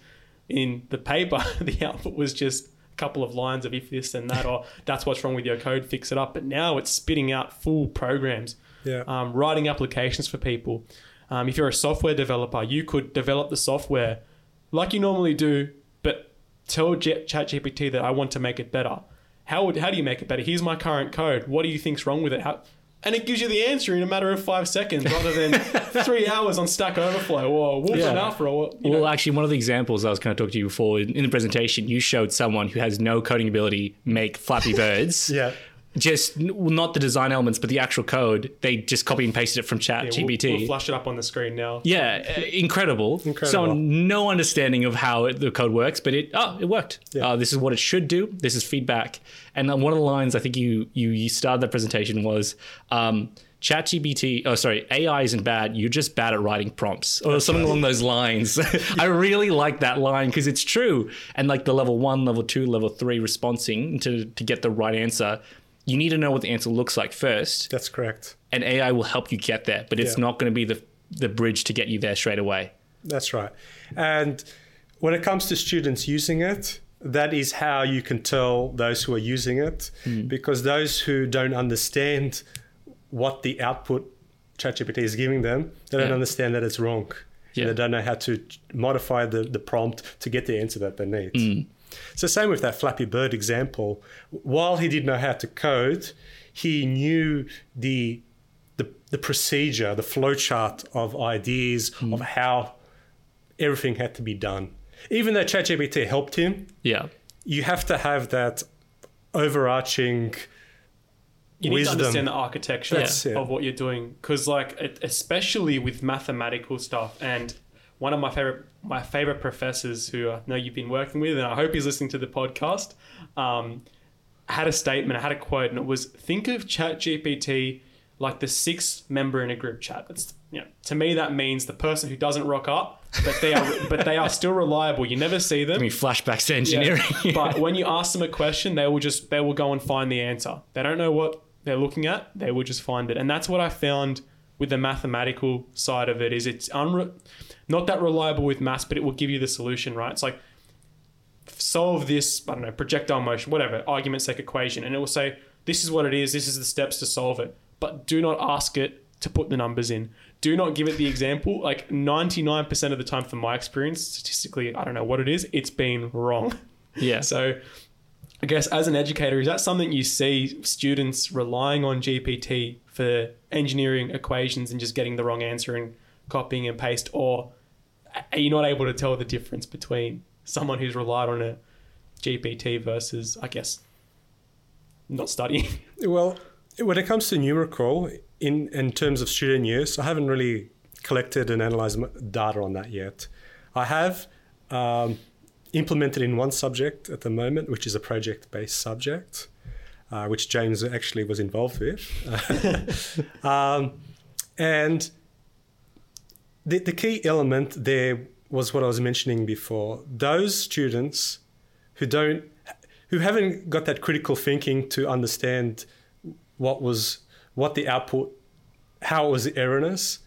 in 0.48 0.82
the 0.90 0.98
paper, 0.98 1.42
the 1.60 1.84
output 1.84 2.14
was 2.14 2.32
just 2.32 2.66
a 2.66 2.96
couple 2.96 3.22
of 3.22 3.34
lines 3.34 3.64
of 3.64 3.74
if 3.74 3.90
this 3.90 4.14
and 4.14 4.30
that, 4.30 4.46
or 4.46 4.64
that's 4.84 5.06
what's 5.06 5.22
wrong 5.24 5.34
with 5.34 5.44
your 5.44 5.58
code, 5.58 5.86
fix 5.86 6.12
it 6.12 6.18
up. 6.18 6.34
But 6.34 6.44
now 6.44 6.78
it's 6.78 6.90
spitting 6.90 7.32
out 7.32 7.62
full 7.62 7.88
programs, 7.88 8.56
Yeah. 8.84 9.04
um, 9.06 9.32
writing 9.32 9.68
applications 9.68 10.28
for 10.28 10.38
people. 10.38 10.84
Um, 11.30 11.48
if 11.48 11.56
you're 11.56 11.68
a 11.68 11.72
software 11.72 12.14
developer, 12.14 12.62
you 12.62 12.82
could 12.82 13.12
develop 13.12 13.50
the 13.50 13.56
software 13.56 14.20
like 14.72 14.92
you 14.92 15.00
normally 15.00 15.34
do, 15.34 15.70
tell 16.70 16.94
J- 16.94 17.24
ChatGPT 17.24 17.90
that 17.92 18.02
I 18.02 18.10
want 18.10 18.30
to 18.32 18.40
make 18.40 18.58
it 18.60 18.70
better. 18.72 19.00
How 19.44 19.64
would 19.64 19.76
how 19.76 19.90
do 19.90 19.96
you 19.96 20.02
make 20.04 20.22
it 20.22 20.28
better? 20.28 20.42
Here's 20.42 20.62
my 20.62 20.76
current 20.76 21.12
code. 21.12 21.48
What 21.48 21.62
do 21.64 21.68
you 21.68 21.78
think's 21.78 22.06
wrong 22.06 22.22
with 22.22 22.32
it? 22.32 22.42
How, 22.42 22.62
and 23.02 23.14
it 23.14 23.24
gives 23.24 23.40
you 23.40 23.48
the 23.48 23.64
answer 23.64 23.96
in 23.96 24.02
a 24.02 24.06
matter 24.06 24.30
of 24.30 24.44
five 24.44 24.68
seconds 24.68 25.04
rather 25.10 25.32
than 25.32 25.58
three 26.04 26.28
hours 26.28 26.58
on 26.58 26.68
Stack 26.68 26.98
Overflow 26.98 27.50
or 27.50 27.80
Wolfram 27.82 27.98
Yeah. 27.98 28.22
Alpha 28.22 28.44
or. 28.44 28.70
You 28.80 28.90
Well, 28.90 29.06
actually, 29.06 29.32
one 29.36 29.44
of 29.44 29.48
the 29.50 29.56
examples 29.56 30.04
I 30.04 30.10
was 30.10 30.18
going 30.18 30.36
to 30.36 30.42
talk 30.44 30.52
to 30.52 30.58
you 30.58 30.64
before 30.66 31.00
in, 31.00 31.08
in 31.16 31.24
the 31.24 31.30
presentation, 31.30 31.88
you 31.88 31.98
showed 31.98 32.30
someone 32.30 32.68
who 32.68 32.78
has 32.78 33.00
no 33.00 33.22
coding 33.22 33.48
ability 33.48 33.96
make 34.04 34.36
Flappy 34.36 34.74
Birds. 34.74 35.30
Yeah. 35.34 35.52
Just 35.96 36.36
well, 36.36 36.70
not 36.70 36.94
the 36.94 37.00
design 37.00 37.32
elements, 37.32 37.58
but 37.58 37.68
the 37.68 37.80
actual 37.80 38.04
code. 38.04 38.52
They 38.60 38.76
just 38.76 39.06
copy 39.06 39.24
and 39.24 39.34
pasted 39.34 39.64
it 39.64 39.66
from 39.66 39.80
Chat 39.80 40.04
Yeah, 40.04 40.22
we'll- 40.22 40.28
GPT. 40.28 40.58
We'll, 40.58 40.66
flash 40.68 40.88
it 40.88 40.94
up 40.94 41.08
on 41.08 41.16
the 41.16 41.22
screen 41.22 41.56
now. 41.56 41.80
Yeah, 41.82 42.24
uh, 42.38 42.42
incredible. 42.42 43.20
Incredible. 43.24 43.50
So 43.50 43.74
no 43.74 44.30
understanding 44.30 44.84
of 44.84 44.94
how 44.94 45.24
it, 45.24 45.40
the 45.40 45.50
code 45.50 45.72
works, 45.72 45.98
but 45.98 46.14
it 46.14 46.30
oh 46.32 46.58
it 46.60 46.66
worked. 46.66 47.00
Yeah. 47.12 47.28
Uh, 47.28 47.36
this 47.36 47.50
is 47.52 47.58
what 47.58 47.72
it 47.72 47.80
should 47.80 48.06
do. 48.06 48.28
This 48.32 48.54
is 48.54 48.62
feedback. 48.62 49.18
And 49.56 49.68
then 49.68 49.80
one 49.80 49.92
of 49.92 49.98
the 49.98 50.04
lines 50.04 50.36
I 50.36 50.38
think 50.38 50.56
you 50.56 50.88
you 50.92 51.10
you 51.10 51.28
started 51.28 51.60
the 51.60 51.68
presentation 51.68 52.22
was. 52.22 52.54
Um, 52.92 53.30
ChatGPT, 53.60 54.42
oh 54.46 54.54
sorry, 54.54 54.86
AI 54.90 55.22
isn't 55.22 55.42
bad. 55.42 55.76
You're 55.76 55.90
just 55.90 56.16
bad 56.16 56.32
at 56.32 56.40
writing 56.40 56.70
prompts, 56.70 57.20
or 57.20 57.38
something 57.40 57.64
along 57.64 57.82
those 57.82 58.00
lines. 58.00 58.58
I 58.98 59.04
really 59.04 59.50
like 59.50 59.80
that 59.80 59.98
line 59.98 60.30
because 60.30 60.46
it's 60.46 60.64
true. 60.64 61.10
And 61.34 61.46
like 61.46 61.66
the 61.66 61.74
level 61.74 61.98
one, 61.98 62.24
level 62.24 62.42
two, 62.42 62.64
level 62.64 62.88
three 62.88 63.18
responding 63.18 63.98
to 64.00 64.24
to 64.24 64.44
get 64.44 64.62
the 64.62 64.70
right 64.70 64.94
answer, 64.94 65.40
you 65.90 65.96
need 65.96 66.10
to 66.10 66.18
know 66.18 66.30
what 66.30 66.42
the 66.42 66.50
answer 66.50 66.70
looks 66.70 66.96
like 66.96 67.12
first, 67.12 67.70
That's 67.70 67.88
correct. 67.88 68.36
and 68.52 68.62
AI 68.64 68.92
will 68.92 69.02
help 69.14 69.30
you 69.32 69.38
get 69.38 69.64
there. 69.64 69.86
But 69.90 69.98
it's 70.00 70.16
Yeah. 70.16 70.22
not 70.26 70.38
going 70.38 70.50
to 70.52 70.54
be 70.54 70.64
the 70.64 70.82
the 71.10 71.28
bridge 71.28 71.64
to 71.64 71.72
get 71.72 71.88
you 71.88 71.98
there 71.98 72.14
straight 72.14 72.38
away. 72.38 72.70
That's 73.04 73.32
right. 73.34 73.50
And 73.96 74.44
when 75.00 75.12
it 75.12 75.22
comes 75.24 75.46
to 75.46 75.56
students 75.56 76.06
using 76.06 76.40
it, 76.40 76.78
that 77.00 77.34
is 77.34 77.50
how 77.52 77.82
you 77.82 78.00
can 78.00 78.22
tell 78.22 78.68
those 78.68 79.02
who 79.02 79.14
are 79.14 79.18
using 79.36 79.58
it, 79.58 79.90
hmm. 80.04 80.22
because 80.28 80.62
those 80.62 81.00
who 81.00 81.26
don't 81.26 81.52
understand 81.54 82.42
what 83.10 83.42
the 83.42 83.60
output 83.60 84.02
ChatGPT 84.58 84.98
is 84.98 85.16
giving 85.16 85.42
them, 85.42 85.72
they 85.90 85.98
don't 85.98 86.08
Yeah. 86.08 86.14
understand 86.14 86.54
that 86.54 86.62
it's 86.62 86.78
wrong. 86.78 87.10
Yeah. 87.54 87.66
They 87.66 87.74
don't 87.74 87.90
know 87.90 88.02
how 88.02 88.14
to 88.26 88.38
modify 88.72 89.26
the, 89.26 89.42
the 89.42 89.58
prompt 89.58 90.02
to 90.20 90.30
get 90.30 90.46
the 90.46 90.60
answer 90.60 90.78
that 90.78 90.96
they 90.96 91.06
need. 91.06 91.30
Hmm. 91.34 91.60
So 92.14 92.26
same 92.26 92.50
with 92.50 92.62
that 92.62 92.78
Flappy 92.78 93.04
Bird 93.04 93.34
example. 93.34 94.02
While 94.30 94.76
he 94.78 94.88
didn't 94.88 95.06
know 95.06 95.18
how 95.18 95.32
to 95.34 95.46
code, 95.46 96.12
he 96.52 96.86
knew 96.86 97.46
the 97.74 98.22
the, 98.76 98.88
the 99.10 99.18
procedure, 99.18 99.94
the 99.94 100.02
flowchart 100.02 100.86
of 100.94 101.14
ideas 101.20 101.92
hmm. 101.94 102.14
of 102.14 102.20
how 102.20 102.76
everything 103.58 103.96
had 103.96 104.14
to 104.14 104.22
be 104.22 104.32
done. 104.32 104.74
Even 105.10 105.34
though 105.34 105.44
ChatGPT 105.44 106.06
helped 106.06 106.36
him, 106.36 106.66
Yeah. 106.82 107.08
you 107.44 107.62
have 107.62 107.84
to 107.86 107.98
have 107.98 108.30
that 108.30 108.62
overarching 109.34 110.34
you 111.60 111.70
need 111.70 111.74
wisdom. 111.74 111.98
to 111.98 112.04
understand 112.04 112.26
the 112.26 112.32
architecture 112.32 112.96
That's 112.96 113.26
it. 113.26 113.36
of 113.36 113.48
what 113.48 113.62
you're 113.62 113.72
doing 113.72 114.16
because 114.20 114.48
like 114.48 114.80
especially 115.02 115.78
with 115.78 116.02
mathematical 116.02 116.78
stuff 116.78 117.22
and 117.22 117.54
one 118.00 118.12
of 118.12 118.18
my 118.18 118.30
favorite 118.30 118.64
my 118.82 119.00
favorite 119.00 119.40
professors 119.40 120.08
who 120.08 120.30
i 120.30 120.40
know 120.46 120.56
you've 120.56 120.74
been 120.74 120.88
working 120.88 121.20
with 121.20 121.38
and 121.38 121.46
i 121.46 121.54
hope 121.54 121.72
he's 121.72 121.86
listening 121.86 122.10
to 122.10 122.18
the 122.18 122.26
podcast 122.26 122.94
um, 123.36 123.82
had 124.50 124.66
a 124.66 124.72
statement 124.72 125.18
I 125.18 125.22
had 125.22 125.32
a 125.32 125.38
quote 125.38 125.70
and 125.70 125.78
it 125.78 125.84
was 125.84 126.06
think 126.06 126.48
of 126.48 126.66
ChatGPT 126.66 127.80
like 128.18 128.40
the 128.40 128.48
sixth 128.48 129.08
member 129.08 129.42
in 129.42 129.50
a 129.50 129.56
group 129.56 129.80
chat 129.80 130.06
that's 130.08 130.34
you 130.50 130.60
know, 130.60 130.66
to 130.84 130.94
me 130.94 131.14
that 131.14 131.34
means 131.34 131.66
the 131.66 131.72
person 131.72 132.10
who 132.10 132.16
doesn't 132.16 132.46
rock 132.46 132.68
up 132.68 133.04
but 133.24 133.38
they 133.40 133.54
are 133.54 133.72
but 133.88 134.04
they 134.04 134.16
are 134.16 134.28
still 134.28 134.52
reliable 134.52 135.06
you 135.06 135.16
never 135.16 135.38
see 135.38 135.64
them 135.64 135.76
I 135.76 135.80
mean, 135.80 135.90
flashbacks 135.90 136.46
to 136.46 136.52
yeah. 136.52 136.58
engineering. 136.58 137.02
but 137.34 137.58
when 137.58 137.74
you 137.74 137.86
ask 137.86 138.12
them 138.12 138.22
a 138.22 138.28
question, 138.28 138.74
they 138.74 138.86
will 138.86 138.98
just 138.98 139.30
they 139.30 139.40
will 139.40 139.54
go 139.54 139.72
and 139.72 139.82
find 139.82 140.10
the 140.10 140.20
answer. 140.20 140.60
They 140.74 140.82
don't 140.82 140.98
know 140.98 141.12
what 141.12 141.42
they're 141.64 141.76
looking 141.76 142.06
at. 142.06 142.30
They 142.34 142.50
will 142.50 142.64
just 142.64 142.82
find 142.82 143.10
it, 143.10 143.16
and 143.16 143.28
that's 143.28 143.48
what 143.48 143.60
I 143.60 143.68
found 143.68 144.22
with 144.60 144.70
the 144.70 144.78
mathematical 144.78 145.66
side 145.74 146.08
of 146.08 146.22
it. 146.22 146.32
Is 146.32 146.46
it's 146.46 146.68
unre- 146.68 147.10
not 147.66 147.88
that 147.88 148.00
reliable 148.00 148.44
with 148.44 148.60
maths, 148.60 148.84
but 148.84 148.96
it 148.96 149.02
will 149.02 149.12
give 149.12 149.30
you 149.30 149.40
the 149.40 149.48
solution. 149.48 149.94
Right? 149.94 150.12
It's 150.12 150.22
like 150.22 150.38
solve 151.48 152.06
this. 152.06 152.48
I 152.48 152.52
don't 152.52 152.62
know 152.62 152.70
projectile 152.70 153.20
motion, 153.20 153.50
whatever 153.50 153.82
argument 153.88 154.22
sec 154.22 154.38
equation, 154.38 154.84
and 154.84 154.94
it 154.94 154.98
will 154.98 155.08
say 155.08 155.38
this 155.64 155.82
is 155.82 155.90
what 155.90 156.06
it 156.06 156.14
is. 156.14 156.32
This 156.32 156.46
is 156.46 156.56
the 156.56 156.64
steps 156.64 156.98
to 157.00 157.06
solve 157.06 157.40
it. 157.40 157.56
But 157.80 158.06
do 158.06 158.20
not 158.20 158.38
ask 158.40 158.76
it 158.76 159.04
to 159.20 159.30
put 159.30 159.50
the 159.50 159.56
numbers 159.56 159.90
in. 159.90 160.10
Do 160.40 160.56
not 160.56 160.74
give 160.74 160.88
it 160.88 160.96
the 160.96 161.06
example. 161.06 161.60
Like 161.60 161.88
99% 161.88 162.92
of 162.92 162.98
the 162.98 163.04
time, 163.04 163.24
from 163.24 163.40
my 163.40 163.54
experience, 163.54 164.00
statistically, 164.00 164.74
I 164.74 164.84
don't 164.84 164.94
know 164.94 165.04
what 165.04 165.20
it 165.20 165.28
is, 165.28 165.46
it's 165.52 165.70
been 165.70 166.10
wrong. 166.12 166.54
yeah. 166.94 167.20
So, 167.30 167.60
I 168.42 168.46
guess 168.46 168.66
as 168.68 168.88
an 168.88 168.96
educator, 168.96 169.38
is 169.38 169.46
that 169.46 169.60
something 169.60 169.92
you 169.92 170.02
see 170.02 170.62
students 170.62 171.30
relying 171.30 171.84
on 171.84 172.00
GPT 172.00 172.78
for 173.00 173.30
engineering 173.50 174.10
equations 174.10 174.70
and 174.70 174.78
just 174.78 174.94
getting 174.94 175.16
the 175.16 175.24
wrong 175.24 175.42
answer 175.42 175.74
and 175.74 175.94
copying 176.28 176.68
and 176.68 176.76
paste, 176.78 177.08
or 177.14 177.50
are 178.30 178.38
you 178.38 178.50
not 178.50 178.66
able 178.66 178.84
to 178.84 178.92
tell 178.92 179.16
the 179.16 179.24
difference 179.24 179.64
between 179.64 180.22
someone 180.44 180.78
who's 180.78 180.94
relied 180.94 181.30
on 181.30 181.40
a 181.40 181.56
GPT 182.20 182.78
versus, 182.84 183.38
I 183.40 183.48
guess, 183.48 183.80
not 185.08 185.30
studying? 185.30 185.66
Well, 186.02 186.38
when 186.78 186.98
it 186.98 187.06
comes 187.06 187.28
to 187.30 187.38
numerical, 187.38 188.10
in, 188.38 188.68
in 188.68 188.92
terms 188.92 189.22
of 189.22 189.30
student 189.30 189.64
use, 189.64 189.98
I 189.98 190.04
haven't 190.04 190.28
really 190.28 190.68
collected 191.02 191.48
and 191.48 191.62
analyzed 191.62 191.98
data 192.30 192.60
on 192.62 192.74
that 192.74 192.90
yet. 192.90 193.28
I 193.74 193.86
have 193.86 194.26
um, 194.70 195.18
implemented 195.72 196.22
in 196.22 196.36
one 196.36 196.50
subject 196.50 197.08
at 197.08 197.22
the 197.22 197.30
moment, 197.30 197.70
which 197.70 197.86
is 197.86 197.94
a 197.94 198.00
project 198.00 198.50
based 198.50 198.78
subject, 198.78 199.48
uh, 200.10 200.26
which 200.26 200.48
James 200.48 200.82
actually 200.84 201.24
was 201.24 201.38
involved 201.40 201.78
with. 201.80 203.44
um, 203.44 203.92
and 204.58 205.10
the, 206.66 206.78
the 206.78 206.92
key 206.92 207.24
element 207.24 207.84
there 207.84 208.26
was 208.50 208.74
what 208.74 208.82
I 208.82 208.86
was 208.86 209.00
mentioning 209.00 209.46
before. 209.46 210.02
Those 210.10 210.58
students 210.58 211.38
who 211.94 212.06
don't 212.06 212.44
who 213.08 213.18
haven't 213.18 213.70
got 213.70 213.84
that 213.86 214.00
critical 214.00 214.36
thinking 214.36 214.88
to 214.90 215.08
understand 215.08 215.84
what 216.58 216.80
was 216.82 217.18
what 217.54 217.74
the 217.74 217.88
output 217.88 218.32
how 219.02 219.26
it 219.26 219.30
was 219.30 219.46
erroneous 219.56 220.18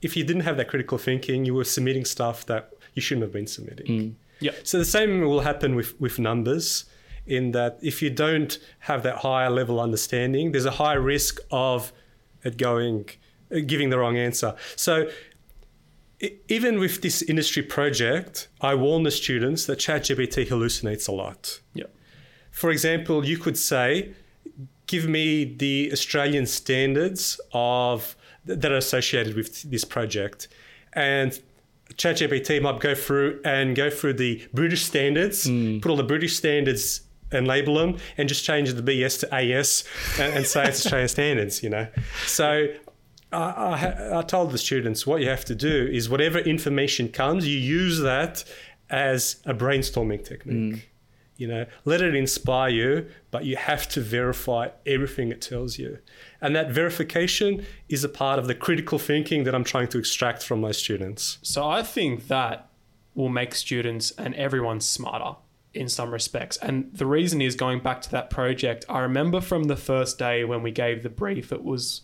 if 0.00 0.16
you 0.16 0.24
didn't 0.24 0.42
have 0.42 0.56
that 0.56 0.68
critical 0.68 0.96
thinking 0.96 1.44
you 1.44 1.54
were 1.54 1.64
submitting 1.64 2.04
stuff 2.04 2.46
that 2.46 2.70
you 2.94 3.02
shouldn't 3.02 3.22
have 3.22 3.32
been 3.32 3.46
submitting 3.46 4.16
Yeah. 4.40 4.52
so 4.62 4.78
the 4.78 4.84
same 4.84 5.20
will 5.22 5.40
happen 5.40 5.74
with 5.74 6.00
with 6.00 6.18
numbers 6.18 6.84
in 7.26 7.52
that 7.52 7.78
if 7.82 8.02
you 8.02 8.10
don't 8.10 8.58
have 8.80 9.02
that 9.02 9.16
higher 9.18 9.50
level 9.50 9.80
understanding 9.80 10.52
there's 10.52 10.66
a 10.66 10.72
high 10.72 10.94
risk 10.94 11.38
of 11.50 11.92
it 12.44 12.56
going 12.56 13.08
giving 13.66 13.90
the 13.90 13.98
wrong 13.98 14.16
answer 14.16 14.54
so 14.76 15.08
even 16.48 16.78
with 16.78 17.00
this 17.00 17.22
industry 17.22 17.62
project, 17.62 18.48
I 18.60 18.74
warn 18.74 19.04
the 19.04 19.10
students 19.10 19.66
that 19.66 19.78
ChatGPT 19.78 20.48
hallucinates 20.48 21.08
a 21.08 21.12
lot. 21.12 21.60
Yeah. 21.74 21.84
For 22.50 22.70
example, 22.70 23.24
you 23.24 23.38
could 23.38 23.56
say, 23.56 24.12
give 24.86 25.08
me 25.08 25.44
the 25.44 25.90
Australian 25.92 26.46
standards 26.46 27.40
of 27.52 28.16
that 28.44 28.70
are 28.70 28.76
associated 28.76 29.34
with 29.34 29.62
this 29.70 29.84
project. 29.84 30.48
And 30.92 31.40
ChatGPT 31.94 32.60
might 32.60 32.80
go 32.80 32.94
through 32.94 33.40
and 33.44 33.74
go 33.74 33.88
through 33.88 34.14
the 34.14 34.46
British 34.52 34.84
standards, 34.84 35.46
mm. 35.46 35.80
put 35.80 35.90
all 35.90 35.96
the 35.96 36.02
British 36.02 36.36
standards 36.36 37.02
and 37.32 37.46
label 37.46 37.76
them 37.76 37.98
and 38.16 38.28
just 38.28 38.44
change 38.44 38.72
the 38.72 38.82
BS 38.82 39.20
to 39.20 39.34
AS 39.34 39.84
and, 40.18 40.34
and 40.34 40.46
say 40.46 40.64
it's 40.64 40.80
Australian 40.84 41.08
standards, 41.08 41.62
you 41.62 41.70
know. 41.70 41.86
So 42.26 42.68
I, 43.32 43.38
I, 43.38 44.18
I 44.18 44.22
told 44.22 44.52
the 44.52 44.58
students 44.58 45.06
what 45.06 45.20
you 45.20 45.28
have 45.28 45.44
to 45.46 45.54
do 45.54 45.88
is 45.92 46.08
whatever 46.08 46.38
information 46.38 47.08
comes, 47.08 47.46
you 47.46 47.58
use 47.58 48.00
that 48.00 48.44
as 48.88 49.36
a 49.46 49.54
brainstorming 49.54 50.24
technique. 50.24 50.74
Mm. 50.74 50.82
You 51.36 51.46
know, 51.46 51.66
let 51.86 52.02
it 52.02 52.14
inspire 52.14 52.68
you, 52.68 53.06
but 53.30 53.46
you 53.46 53.56
have 53.56 53.88
to 53.90 54.02
verify 54.02 54.68
everything 54.84 55.30
it 55.30 55.40
tells 55.40 55.78
you. 55.78 55.98
And 56.42 56.54
that 56.54 56.70
verification 56.70 57.64
is 57.88 58.04
a 58.04 58.10
part 58.10 58.38
of 58.38 58.46
the 58.46 58.54
critical 58.54 58.98
thinking 58.98 59.44
that 59.44 59.54
I'm 59.54 59.64
trying 59.64 59.88
to 59.88 59.98
extract 59.98 60.42
from 60.42 60.60
my 60.60 60.72
students. 60.72 61.38
So 61.40 61.66
I 61.66 61.82
think 61.82 62.28
that 62.28 62.68
will 63.14 63.30
make 63.30 63.54
students 63.54 64.10
and 64.12 64.34
everyone 64.34 64.82
smarter 64.82 65.36
in 65.72 65.88
some 65.88 66.12
respects. 66.12 66.56
And 66.58 66.90
the 66.92 67.06
reason 67.06 67.40
is 67.40 67.54
going 67.54 67.80
back 67.80 68.02
to 68.02 68.10
that 68.10 68.30
project, 68.30 68.84
I 68.88 69.00
remember 69.00 69.40
from 69.40 69.64
the 69.64 69.76
first 69.76 70.18
day 70.18 70.44
when 70.44 70.62
we 70.62 70.70
gave 70.70 71.02
the 71.02 71.08
brief, 71.08 71.52
it 71.52 71.62
was 71.62 72.02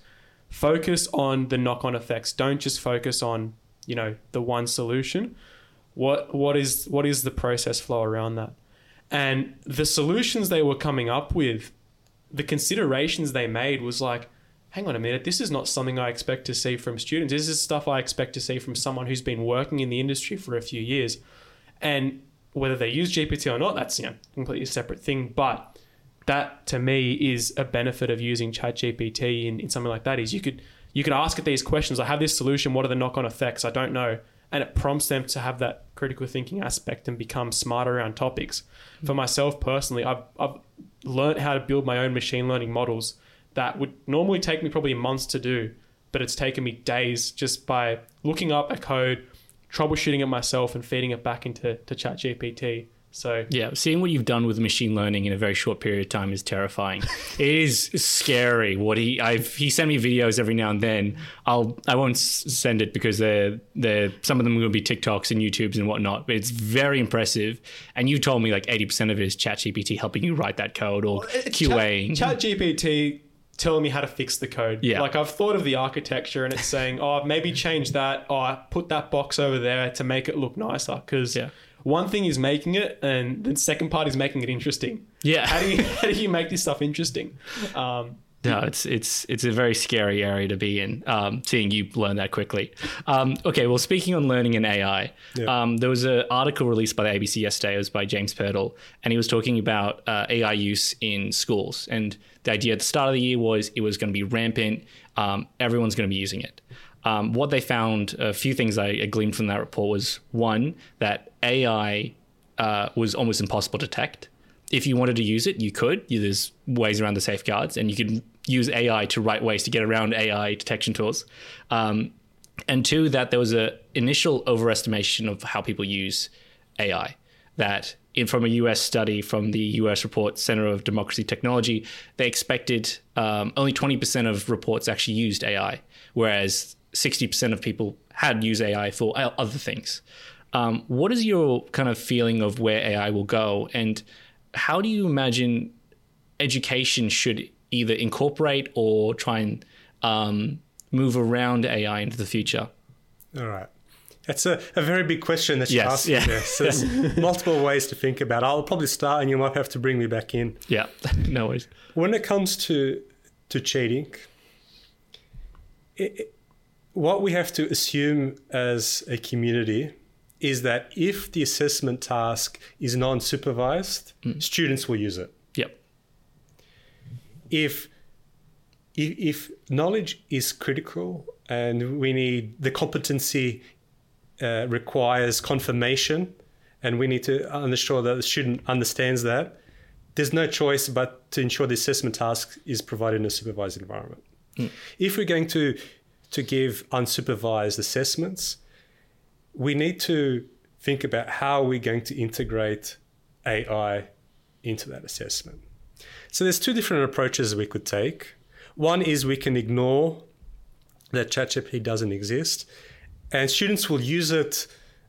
focus 0.49 1.09
on 1.13 1.49
the 1.49 1.59
knock-on 1.59 1.95
effects. 1.95 2.33
Don't 2.33 2.61
just 2.61 2.81
focus 2.81 3.23
on, 3.23 3.55
you 3.87 3.95
know, 3.95 4.17
the 4.33 4.41
one 4.41 4.67
solution. 4.67 5.35
What 5.95 6.35
what 6.35 6.57
is 6.57 6.87
what 6.87 7.07
is 7.07 7.23
the 7.23 7.31
process 7.31 7.81
flow 7.81 8.03
around 8.03 8.37
that? 8.37 8.53
And 9.11 9.55
the 9.65 9.87
solutions 9.87 10.49
they 10.49 10.63
were 10.63 10.75
coming 10.75 11.09
up 11.09 11.35
with, 11.35 11.73
the 12.31 12.43
considerations 12.43 13.33
they 13.33 13.47
made 13.47 13.81
was 13.81 14.01
like, 14.01 14.29
hang 14.71 14.87
on 14.87 14.97
a 14.97 14.99
minute, 14.99 15.25
this 15.25 15.41
is 15.41 15.51
not 15.51 15.69
something 15.69 15.99
I 15.99 16.09
expect 16.09 16.45
to 16.47 16.55
see 16.55 16.77
from 16.77 16.99
students. 16.99 17.33
This 17.33 17.49
is 17.49 17.63
stuff 17.63 17.89
I 17.89 17.99
expect 17.99 18.35
to 18.35 18.41
see 18.41 18.59
from 18.59 18.75
someone 18.75 19.07
who's 19.07 19.23
been 19.23 19.45
working 19.45 19.81
in 19.81 19.89
the 19.89 20.01
industry 20.01 20.37
for 20.37 20.57
a 20.57 20.63
few 20.63 20.83
years. 20.83 21.19
And 21.81 22.23
whether 22.61 22.77
they 22.77 22.89
use 22.89 23.13
GPT 23.13 23.53
or 23.53 23.59
not, 23.59 23.75
that's 23.75 23.99
you 23.99 24.07
know 24.07 24.15
completely 24.35 24.67
separate 24.67 25.01
thing. 25.01 25.33
But 25.35 25.79
that 26.27 26.67
to 26.67 26.79
me 26.79 27.13
is 27.13 27.53
a 27.57 27.65
benefit 27.65 28.11
of 28.11 28.21
using 28.21 28.53
ChatGPT 28.53 29.47
in, 29.47 29.61
in 29.61 29.69
something 29.69 29.91
like 29.91 30.05
that 30.05 30.19
is 30.19 30.35
you 30.35 30.41
could 30.41 30.63
you 30.93 31.05
could 31.05 31.13
ask 31.13 31.39
it 31.39 31.45
these 31.45 31.63
questions. 31.63 32.01
I 32.01 32.07
have 32.07 32.21
this 32.21 32.37
solution. 32.37 32.73
What 32.73 32.85
are 32.85 32.89
the 32.89 32.95
knock 32.95 33.19
on 33.19 33.27
effects? 33.27 33.65
I 33.65 33.71
don't 33.71 33.93
know. 33.93 34.19
And 34.51 34.63
it 34.63 34.75
prompts 34.75 35.09
them 35.09 35.27
to 35.27 35.41
have 35.41 35.59
that 35.59 35.85
critical 35.95 36.27
thinking 36.27 36.63
aspect 36.63 37.09
and 37.09 37.19
become 37.19 37.53
smarter 37.53 37.99
around 37.99 38.15
topics. 38.15 38.63
For 39.05 39.13
hmm. 39.13 39.17
myself 39.17 39.61
personally, 39.61 40.05
I've, 40.05 40.23
I've 40.39 40.59
learned 41.05 41.41
how 41.41 41.55
to 41.55 41.61
build 41.61 41.85
my 41.85 41.99
own 41.99 42.15
machine 42.15 42.49
learning 42.49 42.73
models 42.73 43.15
that 43.55 43.79
would 43.79 43.95
normally 44.07 44.39
take 44.39 44.63
me 44.63 44.69
probably 44.69 44.95
months 44.95 45.27
to 45.27 45.39
do, 45.39 45.75
but 46.13 46.23
it's 46.23 46.35
taken 46.35 46.63
me 46.63 46.73
days 46.73 47.31
just 47.31 47.67
by 47.67 47.99
looking 48.23 48.53
up 48.53 48.71
a 48.71 48.77
code, 48.77 49.27
troubleshooting 49.73 50.21
it 50.21 50.27
myself, 50.27 50.75
and 50.75 50.85
feeding 50.85 51.11
it 51.11 51.23
back 51.23 51.47
into 51.47 51.77
to 51.77 51.95
ChatGPT. 51.95 52.87
So 53.17 53.47
yeah, 53.49 53.71
seeing 53.73 54.03
what 54.03 54.11
you've 54.11 54.27
done 54.27 54.45
with 54.45 54.59
machine 54.59 54.95
learning 54.95 55.25
in 55.25 55.33
a 55.33 55.39
very 55.39 55.55
short 55.55 55.81
period 55.81 56.03
of 56.03 56.11
time 56.11 56.35
is 56.35 56.43
terrifying. 56.43 57.03
it 57.39 57.49
is 57.49 57.91
scary. 57.95 58.77
What 58.77 58.99
he 58.99 59.19
I've 59.19 59.55
he 59.55 59.71
sent 59.71 59.89
me 59.89 59.97
videos 59.97 60.39
every 60.39 60.53
now 60.53 60.69
and 60.69 60.83
then. 60.83 61.17
I'll 61.47 61.79
I 61.89 61.95
won't 61.95 62.19
send 62.19 62.83
it 62.83 62.93
because 62.93 63.17
they're 63.17 63.59
they're 63.75 64.13
some 64.21 64.39
of 64.39 64.45
them 64.45 64.55
are 64.59 64.61
going 64.61 64.71
to 64.71 64.79
be 64.79 64.83
TikToks 64.83 65.31
and 65.31 65.41
YouTubes 65.41 65.77
and 65.77 65.89
whatnot. 65.89 66.27
But 66.27 66.37
it's 66.37 66.51
very 66.51 67.01
impressive. 67.01 67.59
And 67.95 68.11
you 68.11 68.19
told 68.19 68.43
me 68.43 68.53
like 68.53 68.67
eighty 68.69 68.85
percent 68.85 69.11
of 69.11 69.19
it 69.19 69.25
is 69.25 69.35
ChatGPT 69.35 69.99
helping 69.99 70.23
you 70.23 70.35
write 70.35 70.59
that 70.59 70.75
code 70.75 71.07
or 71.07 71.23
QA. 71.23 72.15
Chat, 72.15 72.37
ChatGPT 72.37 73.23
telling 73.57 73.83
me 73.83 73.89
how 73.89 74.01
to 74.01 74.07
fix 74.07 74.37
the 74.39 74.47
code. 74.47 74.81
Yeah. 74.83 75.01
Like 75.01 75.17
I've 75.17 75.31
thought 75.31 75.57
of 75.57 75.65
the 75.65 75.75
architecture 75.77 76.45
and 76.45 76.53
it's 76.55 76.67
saying, 76.67 77.01
oh, 77.01 77.25
maybe 77.25 77.53
change 77.53 77.93
that. 77.93 78.27
Oh, 78.31 78.59
put 78.71 78.89
that 78.91 79.11
box 79.11 79.39
over 79.39 79.59
there 79.59 79.91
to 79.93 80.05
make 80.05 80.29
it 80.29 80.37
look 80.37 80.57
nicer. 80.57 80.97
Because 81.05 81.35
Yeah. 81.37 81.51
one 81.83 82.09
thing 82.09 82.25
is 82.27 82.39
making 82.39 82.75
it, 82.75 82.99
and 83.03 83.45
the 83.45 83.57
second 83.57 83.91
part 83.91 84.09
is 84.09 84.17
making 84.17 84.43
it 84.43 84.49
interesting. 84.51 85.07
Yeah. 85.23 85.47
How 85.47 85.61
do 85.61 85.71
you 85.71 85.83
how 86.01 86.09
do 86.09 86.13
you 86.15 86.29
make 86.29 86.51
this 86.51 86.63
stuff 86.63 86.83
interesting? 86.83 87.37
Um, 87.75 88.17
No, 88.45 88.61
it's 88.61 88.87
it's 88.87 89.27
it's 89.29 89.43
a 89.43 89.51
very 89.51 89.75
scary 89.75 90.23
area 90.23 90.47
to 90.49 90.57
be 90.57 90.79
in. 90.79 91.03
Um, 91.07 91.43
seeing 91.45 91.73
you 91.73 91.89
learn 91.97 92.17
that 92.17 92.31
quickly. 92.31 92.71
Um, 93.09 93.37
okay, 93.45 93.67
well, 93.67 93.79
speaking 93.79 94.15
on 94.15 94.29
learning 94.29 94.55
and 94.55 94.65
AI, 94.65 95.13
Yeah. 95.35 95.47
um, 95.63 95.79
there 95.79 95.91
was 95.91 96.05
an 96.05 96.23
article 96.31 96.69
released 96.69 96.95
by 96.95 97.05
the 97.05 97.19
ABC 97.19 97.41
yesterday. 97.41 97.75
It 97.75 97.79
was 97.79 97.91
by 97.91 98.05
James 98.05 98.33
Purtill, 98.35 98.75
and 99.03 99.11
he 99.13 99.17
was 99.17 99.27
talking 99.27 99.59
about 99.59 100.03
uh, 100.07 100.27
AI 100.29 100.53
use 100.53 100.95
in 101.01 101.33
schools. 101.33 101.89
And 101.91 102.17
the 102.47 102.53
idea 102.53 102.73
at 102.73 102.79
the 102.79 102.85
start 102.85 103.09
of 103.09 103.15
the 103.15 103.21
year 103.21 103.39
was 103.39 103.69
it 103.77 103.83
was 103.83 103.99
going 103.99 104.09
to 104.09 104.13
be 104.13 104.23
rampant. 104.23 104.85
Um, 105.17 105.47
everyone's 105.61 105.95
going 105.95 106.09
to 106.09 106.13
be 106.13 106.19
using 106.19 106.41
it. 106.41 106.61
Um, 107.05 107.35
what 107.35 107.51
they 107.51 107.61
found, 107.61 108.15
a 108.19 108.33
few 108.33 108.55
things 108.55 108.79
I 108.79 109.07
gleaned 109.07 109.37
from 109.37 109.47
that 109.47 109.61
report 109.61 109.91
was 109.91 110.21
one 110.33 110.75
that 110.99 111.33
AI 111.43 112.15
uh, 112.59 112.89
was 112.97 113.15
almost 113.15 113.41
impossible 113.41 113.79
to 113.79 113.87
detect 113.87 114.29
if 114.71 114.87
you 114.87 114.97
wanted 114.97 115.17
to 115.17 115.23
use 115.23 115.47
it, 115.47 115.61
you 115.61 115.71
could. 115.71 116.05
You, 116.09 116.21
there's 116.21 116.53
ways 116.67 117.01
around 117.01 117.15
the 117.15 117.21
safeguards, 117.21 117.77
and 117.77 117.91
you 117.91 117.97
could 117.97 118.23
use 118.47 118.69
AI 118.69 119.07
to 119.07 119.21
write 119.21 119.43
ways 119.43 119.63
to 119.65 119.71
get 119.71 119.83
around 119.83 120.15
AI 120.15 120.55
detection 120.55 120.93
tools. 120.93 121.25
Um, 121.71 122.13
and 122.69 122.85
two, 122.85 123.09
that 123.11 123.31
there 123.31 123.39
was 123.39 123.53
an 123.53 123.71
initial 123.95 124.43
overestimation 124.45 125.31
of 125.31 125.43
how 125.43 125.61
people 125.61 125.85
use 125.85 126.31
AI. 126.79 127.17
That 127.57 127.97
in, 128.17 128.27
from 128.27 128.45
a 128.45 128.49
US 128.49 128.81
study 128.81 129.23
from 129.23 129.53
the 129.53 129.61
US 129.61 130.03
report 130.03 130.39
Center 130.39 130.67
of 130.67 130.85
Democracy 130.85 131.23
Technology, 131.23 131.87
they 132.17 132.27
expected 132.27 132.99
um, 133.15 133.53
only 133.57 133.73
20% 133.73 134.29
of 134.29 134.51
reports 134.51 134.89
actually 134.89 135.15
used 135.15 135.45
AI, 135.45 135.81
whereas 136.15 136.77
60% 136.95 137.53
of 137.53 137.61
people 137.61 137.97
had 138.13 138.43
used 138.43 138.63
AI 138.63 138.91
for 138.91 139.13
other 139.17 139.59
things. 139.59 140.01
Um, 140.55 140.85
what 140.89 141.13
is 141.13 141.25
your 141.25 141.65
kind 141.67 141.89
of 141.89 141.99
feeling 141.99 142.41
of 142.41 142.59
where 142.59 142.79
AI 142.79 143.11
will 143.11 143.25
go, 143.25 143.69
and 143.75 144.03
how 144.55 144.81
do 144.81 144.89
you 144.89 145.07
imagine 145.07 145.75
education 146.41 147.11
should 147.11 147.51
either 147.71 147.93
incorporate 147.93 148.69
or 148.75 149.13
try 149.13 149.41
and 149.41 149.65
um, 150.03 150.61
move 150.91 151.17
around 151.17 151.67
AI 151.67 152.01
into 152.01 152.17
the 152.17 152.25
future? 152.25 152.69
All 153.39 153.47
right. 153.47 153.69
That's 154.27 154.45
a, 154.47 154.61
a 154.75 154.83
very 154.83 155.03
big 155.05 155.21
question 155.21 155.59
that 155.61 155.71
you 155.71 155.77
Yes, 155.77 155.93
asked. 155.93 156.09
yeah. 156.09 156.27
there. 156.27 156.41
So 156.41 156.65
there's 156.65 157.17
multiple 157.29 157.63
ways 157.63 157.87
to 157.89 157.95
think 157.95 158.21
about. 158.21 158.43
it. 158.43 158.47
I'll 158.47 158.63
probably 158.63 158.87
start, 158.89 159.21
and 159.23 159.31
you 159.31 159.39
might 159.39 159.55
have 159.55 159.69
to 159.71 159.79
bring 159.79 159.99
me 159.99 160.07
back 160.07 160.35
in. 160.35 160.57
Yeah, 160.69 160.87
no 161.29 161.47
worries. 161.49 161.69
When 161.95 162.13
it 162.15 162.23
comes 162.23 162.57
to 162.67 163.03
to 163.49 163.61
cheating, 163.61 164.13
it, 165.97 166.35
what 166.93 167.23
we 167.23 167.33
have 167.33 167.53
to 167.55 167.67
assume 167.71 168.37
as 168.51 169.05
a 169.09 169.17
community 169.19 169.93
is 170.41 170.63
that 170.63 170.93
if 170.97 171.31
the 171.33 171.43
assessment 171.43 172.01
task 172.01 172.59
is 172.81 172.97
non-supervised, 172.97 174.13
mm. 174.23 174.43
students 174.43 174.89
will 174.89 174.97
use 174.97 175.17
it. 175.19 175.33
Yep. 175.55 175.79
if 177.51 177.89
if, 178.97 179.19
if 179.19 179.51
knowledge 179.71 180.25
is 180.31 180.53
critical 180.53 181.27
and 181.49 181.99
we 182.01 182.13
need 182.13 182.55
the 182.61 182.71
competency 182.71 183.63
uh, 184.41 184.67
requires 184.69 185.41
confirmation 185.41 186.35
and 186.83 186.99
we 186.99 187.07
need 187.07 187.23
to 187.25 187.55
ensure 187.65 188.03
that 188.03 188.15
the 188.15 188.23
student 188.23 188.61
understands 188.67 189.23
that. 189.23 189.61
There's 190.15 190.33
no 190.33 190.47
choice 190.47 190.89
but 190.89 191.31
to 191.33 191.41
ensure 191.41 191.67
the 191.67 191.75
assessment 191.75 192.15
task 192.15 192.59
is 192.65 192.81
provided 192.81 193.21
in 193.21 193.27
a 193.27 193.31
supervised 193.31 193.81
environment. 193.81 194.23
If 194.99 195.17
we're 195.17 195.25
going 195.25 195.49
to 195.49 195.79
to 196.31 196.43
give 196.43 196.89
unsupervised 196.91 197.79
assessments 197.79 198.57
we 199.57 199.75
need 199.75 199.99
to 199.99 200.47
think 200.81 201.03
about 201.03 201.29
how 201.29 201.63
we're 201.63 201.81
going 201.81 202.03
to 202.03 202.15
integrate 202.15 202.99
ai 203.47 204.09
into 204.63 204.91
that 204.91 205.05
assessment. 205.05 205.61
So 206.31 206.45
there's 206.45 206.61
two 206.61 206.75
different 206.75 207.05
approaches 207.05 207.57
we 207.57 207.67
could 207.67 207.87
take. 207.87 208.35
One 208.75 209.01
is 209.01 209.25
we 209.25 209.37
can 209.37 209.57
ignore 209.57 210.23
that 211.13 211.31
ChatGPT 211.31 211.83
doesn't 211.83 212.13
exist, 212.13 212.69
and 213.33 213.51
students 213.51 213.89
will 213.91 214.01
use 214.01 214.31
it 214.31 214.67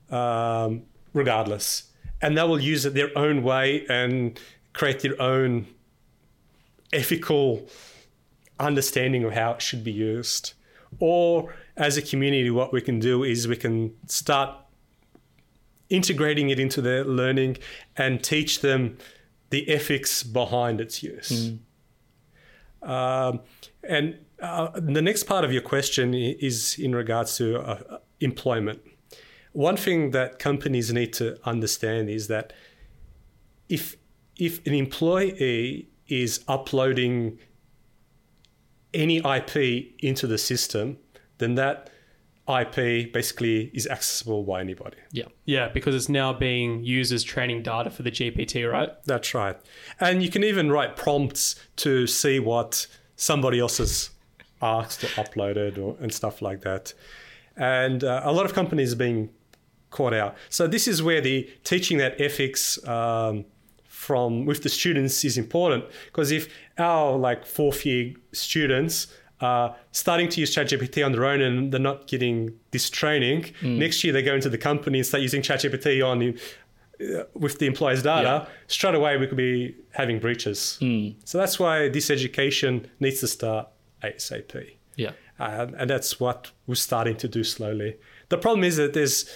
um, 0.10 0.84
regardless, 1.13 1.91
and 2.21 2.38
they 2.38 2.43
will 2.43 2.60
use 2.60 2.86
it 2.86 2.93
their 2.93 3.15
own 3.17 3.43
way 3.43 3.86
and 3.89 4.39
create 4.73 4.99
their 5.01 5.19
own 5.21 5.67
ethical 6.93 7.67
understanding 8.60 9.23
of 9.23 9.34
how 9.34 9.51
it 9.51 9.62
should 9.62 9.84
be 9.84 9.91
used. 9.91 10.53
Or 10.99 11.53
as 11.75 11.97
a 11.97 12.01
community, 12.01 12.49
what 12.49 12.71
we 12.73 12.82
can 12.82 12.99
do 12.99 13.23
is 13.23 13.47
we 13.47 13.58
can 13.58 13.93
start 14.08 14.56
integrating 15.89 16.49
it 16.49 16.60
into 16.60 16.82
their 16.82 17.03
learning 17.03 17.58
and 17.95 18.23
teach 18.23 18.62
them 18.62 18.97
the 19.49 19.69
ethics 19.69 20.23
behind 20.23 20.82
its 20.82 21.03
use. 21.03 21.53
Um, 22.82 23.41
and 23.84 24.17
uh, 24.41 24.69
the 24.75 25.01
next 25.01 25.23
part 25.23 25.43
of 25.45 25.51
your 25.51 25.62
question 25.62 26.13
is 26.13 26.77
in 26.77 26.93
regards 26.95 27.38
to 27.38 27.60
uh, 27.60 27.99
employment. 28.19 28.82
One 29.53 29.77
thing 29.77 30.12
that 30.12 30.39
companies 30.39 30.93
need 30.93 31.13
to 31.13 31.38
understand 31.47 32.10
is 32.10 32.27
that 32.27 32.53
if 33.69 33.95
if 34.36 34.65
an 34.67 34.73
employee 34.73 35.89
is 36.08 36.43
uploading 36.47 37.39
any 38.93 39.17
IP 39.17 39.95
into 39.99 40.27
the 40.27 40.38
system, 40.38 40.97
then 41.39 41.56
that 41.56 41.89
IP 42.47 43.12
basically 43.12 43.69
is 43.73 43.88
accessible 43.88 44.43
by 44.43 44.62
anybody. 44.62 44.97
Yeah. 45.12 45.25
yeah, 45.45 45.67
because 45.67 45.93
it's 45.95 46.08
now 46.08 46.32
being 46.32 46.84
used 46.84 47.12
as 47.12 47.23
training 47.23 47.63
data 47.63 47.89
for 47.89 48.03
the 48.03 48.12
GPT, 48.12 48.71
right? 48.71 48.89
That's 49.06 49.34
right. 49.34 49.58
And 49.99 50.23
you 50.23 50.30
can 50.30 50.43
even 50.43 50.71
write 50.71 50.95
prompts 50.95 51.56
to 51.77 52.08
see 52.08 52.39
what 52.39 52.88
somebody 53.17 53.60
else 53.60 53.80
has 53.80 54.12
asked 54.62 55.03
or 55.03 55.08
uploaded 55.21 55.77
or, 55.77 55.97
and 55.99 56.13
stuff 56.13 56.41
like 56.41 56.62
that. 56.62 56.93
And 57.58 58.04
uh, 58.04 58.22
a 58.24 58.32
lot 58.32 58.46
of 58.46 58.54
companies 58.54 58.93
are 58.93 58.98
being 58.98 59.30
caught 59.89 60.13
out. 60.13 60.36
So 60.50 60.67
this 60.67 60.88
is 60.88 61.02
where 61.02 61.22
the 61.22 61.50
teaching 61.63 61.98
that 61.98 62.20
ethics 62.22 62.78
um, 62.88 63.46
from 63.88 64.46
with 64.46 64.63
the 64.63 64.70
students 64.70 65.24
is 65.26 65.38
important 65.38 65.84
because 66.06 66.32
if 66.32 66.48
our 66.78 67.17
like 67.17 67.46
fourth 67.46 67.86
year 67.86 68.13
students 68.32 69.08
are 69.41 69.76
starting 69.91 70.30
to 70.30 70.39
use 70.39 70.54
ChatGPT 70.56 71.04
on 71.06 71.12
their 71.12 71.26
own 71.26 71.41
and 71.41 71.72
they're 71.72 71.80
not 71.80 72.08
getting 72.08 72.52
this 72.72 72.89
training, 72.89 73.52
next 73.62 74.04
year 74.04 74.13
they 74.13 74.22
go 74.24 74.36
into 74.36 74.50
the 74.50 74.58
company 74.58 75.00
and 75.00 75.06
start 75.06 75.22
using 75.24 75.41
ChatGPT 75.41 76.06
on 76.06 76.36
uh, 77.00 77.24
with 77.34 77.60
the 77.60 77.67
employer's 77.67 78.02
data, 78.02 78.48
straight 78.67 78.96
away 78.96 79.17
we 79.17 79.28
could 79.28 79.38
be 79.38 79.76
having 79.91 80.20
breaches. 80.20 80.78
So 81.26 81.38
that's 81.38 81.60
why 81.60 81.89
this 81.89 82.10
education 82.10 82.88
needs 83.00 83.20
to 83.22 83.28
start 83.28 83.67
ASAP. 84.04 84.74
Yeah. 84.96 85.12
Uh, 85.39 85.67
and 85.78 85.89
that's 85.89 86.19
what 86.19 86.52
we're 86.65 86.76
starting 86.76 87.15
to 87.17 87.28
do 87.28 87.43
slowly. 87.43 87.97
The 88.30 88.38
problem 88.38 88.63
is 88.63 88.78
that 88.78 88.93
there's 88.93 89.30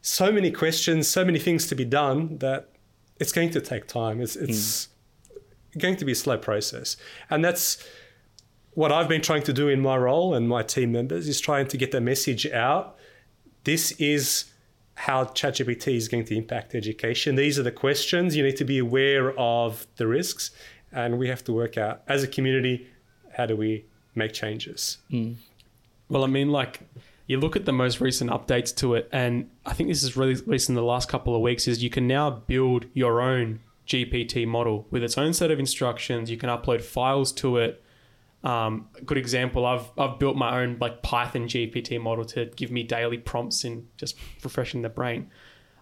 so 0.00 0.32
many 0.32 0.50
questions, 0.50 1.06
so 1.08 1.24
many 1.24 1.38
things 1.38 1.66
to 1.68 1.74
be 1.74 1.84
done 1.84 2.38
that 2.38 2.70
it's 3.20 3.32
going 3.32 3.50
to 3.50 3.60
take 3.60 3.86
time. 3.86 4.20
It's 4.20 4.36
it's 4.36 4.88
going 5.76 5.96
to 5.96 6.04
be 6.04 6.12
a 6.12 6.14
slow 6.14 6.38
process, 6.38 6.96
and 7.30 7.44
that's 7.44 7.84
what 8.74 8.92
I've 8.92 9.08
been 9.08 9.22
trying 9.22 9.42
to 9.42 9.52
do 9.52 9.68
in 9.68 9.80
my 9.80 9.96
role 9.96 10.34
and 10.34 10.48
my 10.48 10.62
team 10.62 10.92
members 10.92 11.26
is 11.26 11.40
trying 11.40 11.66
to 11.66 11.76
get 11.76 11.90
the 11.90 12.00
message 12.00 12.46
out. 12.46 12.96
This 13.64 13.90
is 13.92 14.52
how 14.94 15.24
ChatGPT 15.24 15.96
is 15.96 16.06
going 16.06 16.24
to 16.26 16.36
impact 16.36 16.76
education. 16.76 17.34
These 17.34 17.58
are 17.58 17.64
the 17.64 17.72
questions 17.72 18.36
you 18.36 18.44
need 18.44 18.56
to 18.56 18.64
be 18.64 18.78
aware 18.78 19.36
of 19.38 19.86
the 19.96 20.06
risks, 20.06 20.52
and 20.92 21.18
we 21.18 21.28
have 21.28 21.42
to 21.44 21.52
work 21.52 21.76
out 21.76 22.02
as 22.06 22.22
a 22.22 22.28
community 22.28 22.86
how 23.36 23.46
do 23.46 23.56
we 23.56 23.84
make 24.18 24.32
changes. 24.32 24.98
Well, 26.10 26.24
I 26.24 26.26
mean, 26.26 26.50
like 26.50 26.80
you 27.26 27.38
look 27.38 27.56
at 27.56 27.64
the 27.64 27.72
most 27.72 28.00
recent 28.00 28.30
updates 28.30 28.74
to 28.76 28.94
it, 28.94 29.08
and 29.12 29.50
I 29.66 29.72
think 29.74 29.88
this 29.88 30.02
is 30.02 30.16
really 30.16 30.34
released 30.34 30.68
in 30.68 30.74
the 30.74 30.82
last 30.82 31.08
couple 31.08 31.34
of 31.34 31.42
weeks. 31.42 31.68
Is 31.68 31.82
you 31.82 31.90
can 31.90 32.06
now 32.06 32.30
build 32.30 32.86
your 32.94 33.20
own 33.20 33.60
GPT 33.86 34.46
model 34.46 34.86
with 34.90 35.02
its 35.02 35.16
own 35.18 35.32
set 35.32 35.50
of 35.50 35.58
instructions. 35.58 36.30
You 36.30 36.36
can 36.36 36.48
upload 36.50 36.82
files 36.82 37.32
to 37.32 37.56
it. 37.58 37.82
Um, 38.44 38.88
a 38.96 39.02
good 39.02 39.18
example, 39.18 39.66
I've 39.66 39.90
I've 39.98 40.18
built 40.18 40.36
my 40.36 40.60
own 40.62 40.78
like 40.80 41.02
Python 41.02 41.46
GPT 41.48 42.00
model 42.00 42.24
to 42.26 42.46
give 42.56 42.70
me 42.70 42.82
daily 42.84 43.18
prompts 43.18 43.64
in 43.64 43.88
just 43.96 44.16
refreshing 44.42 44.82
the 44.82 44.88
brain. 44.88 45.30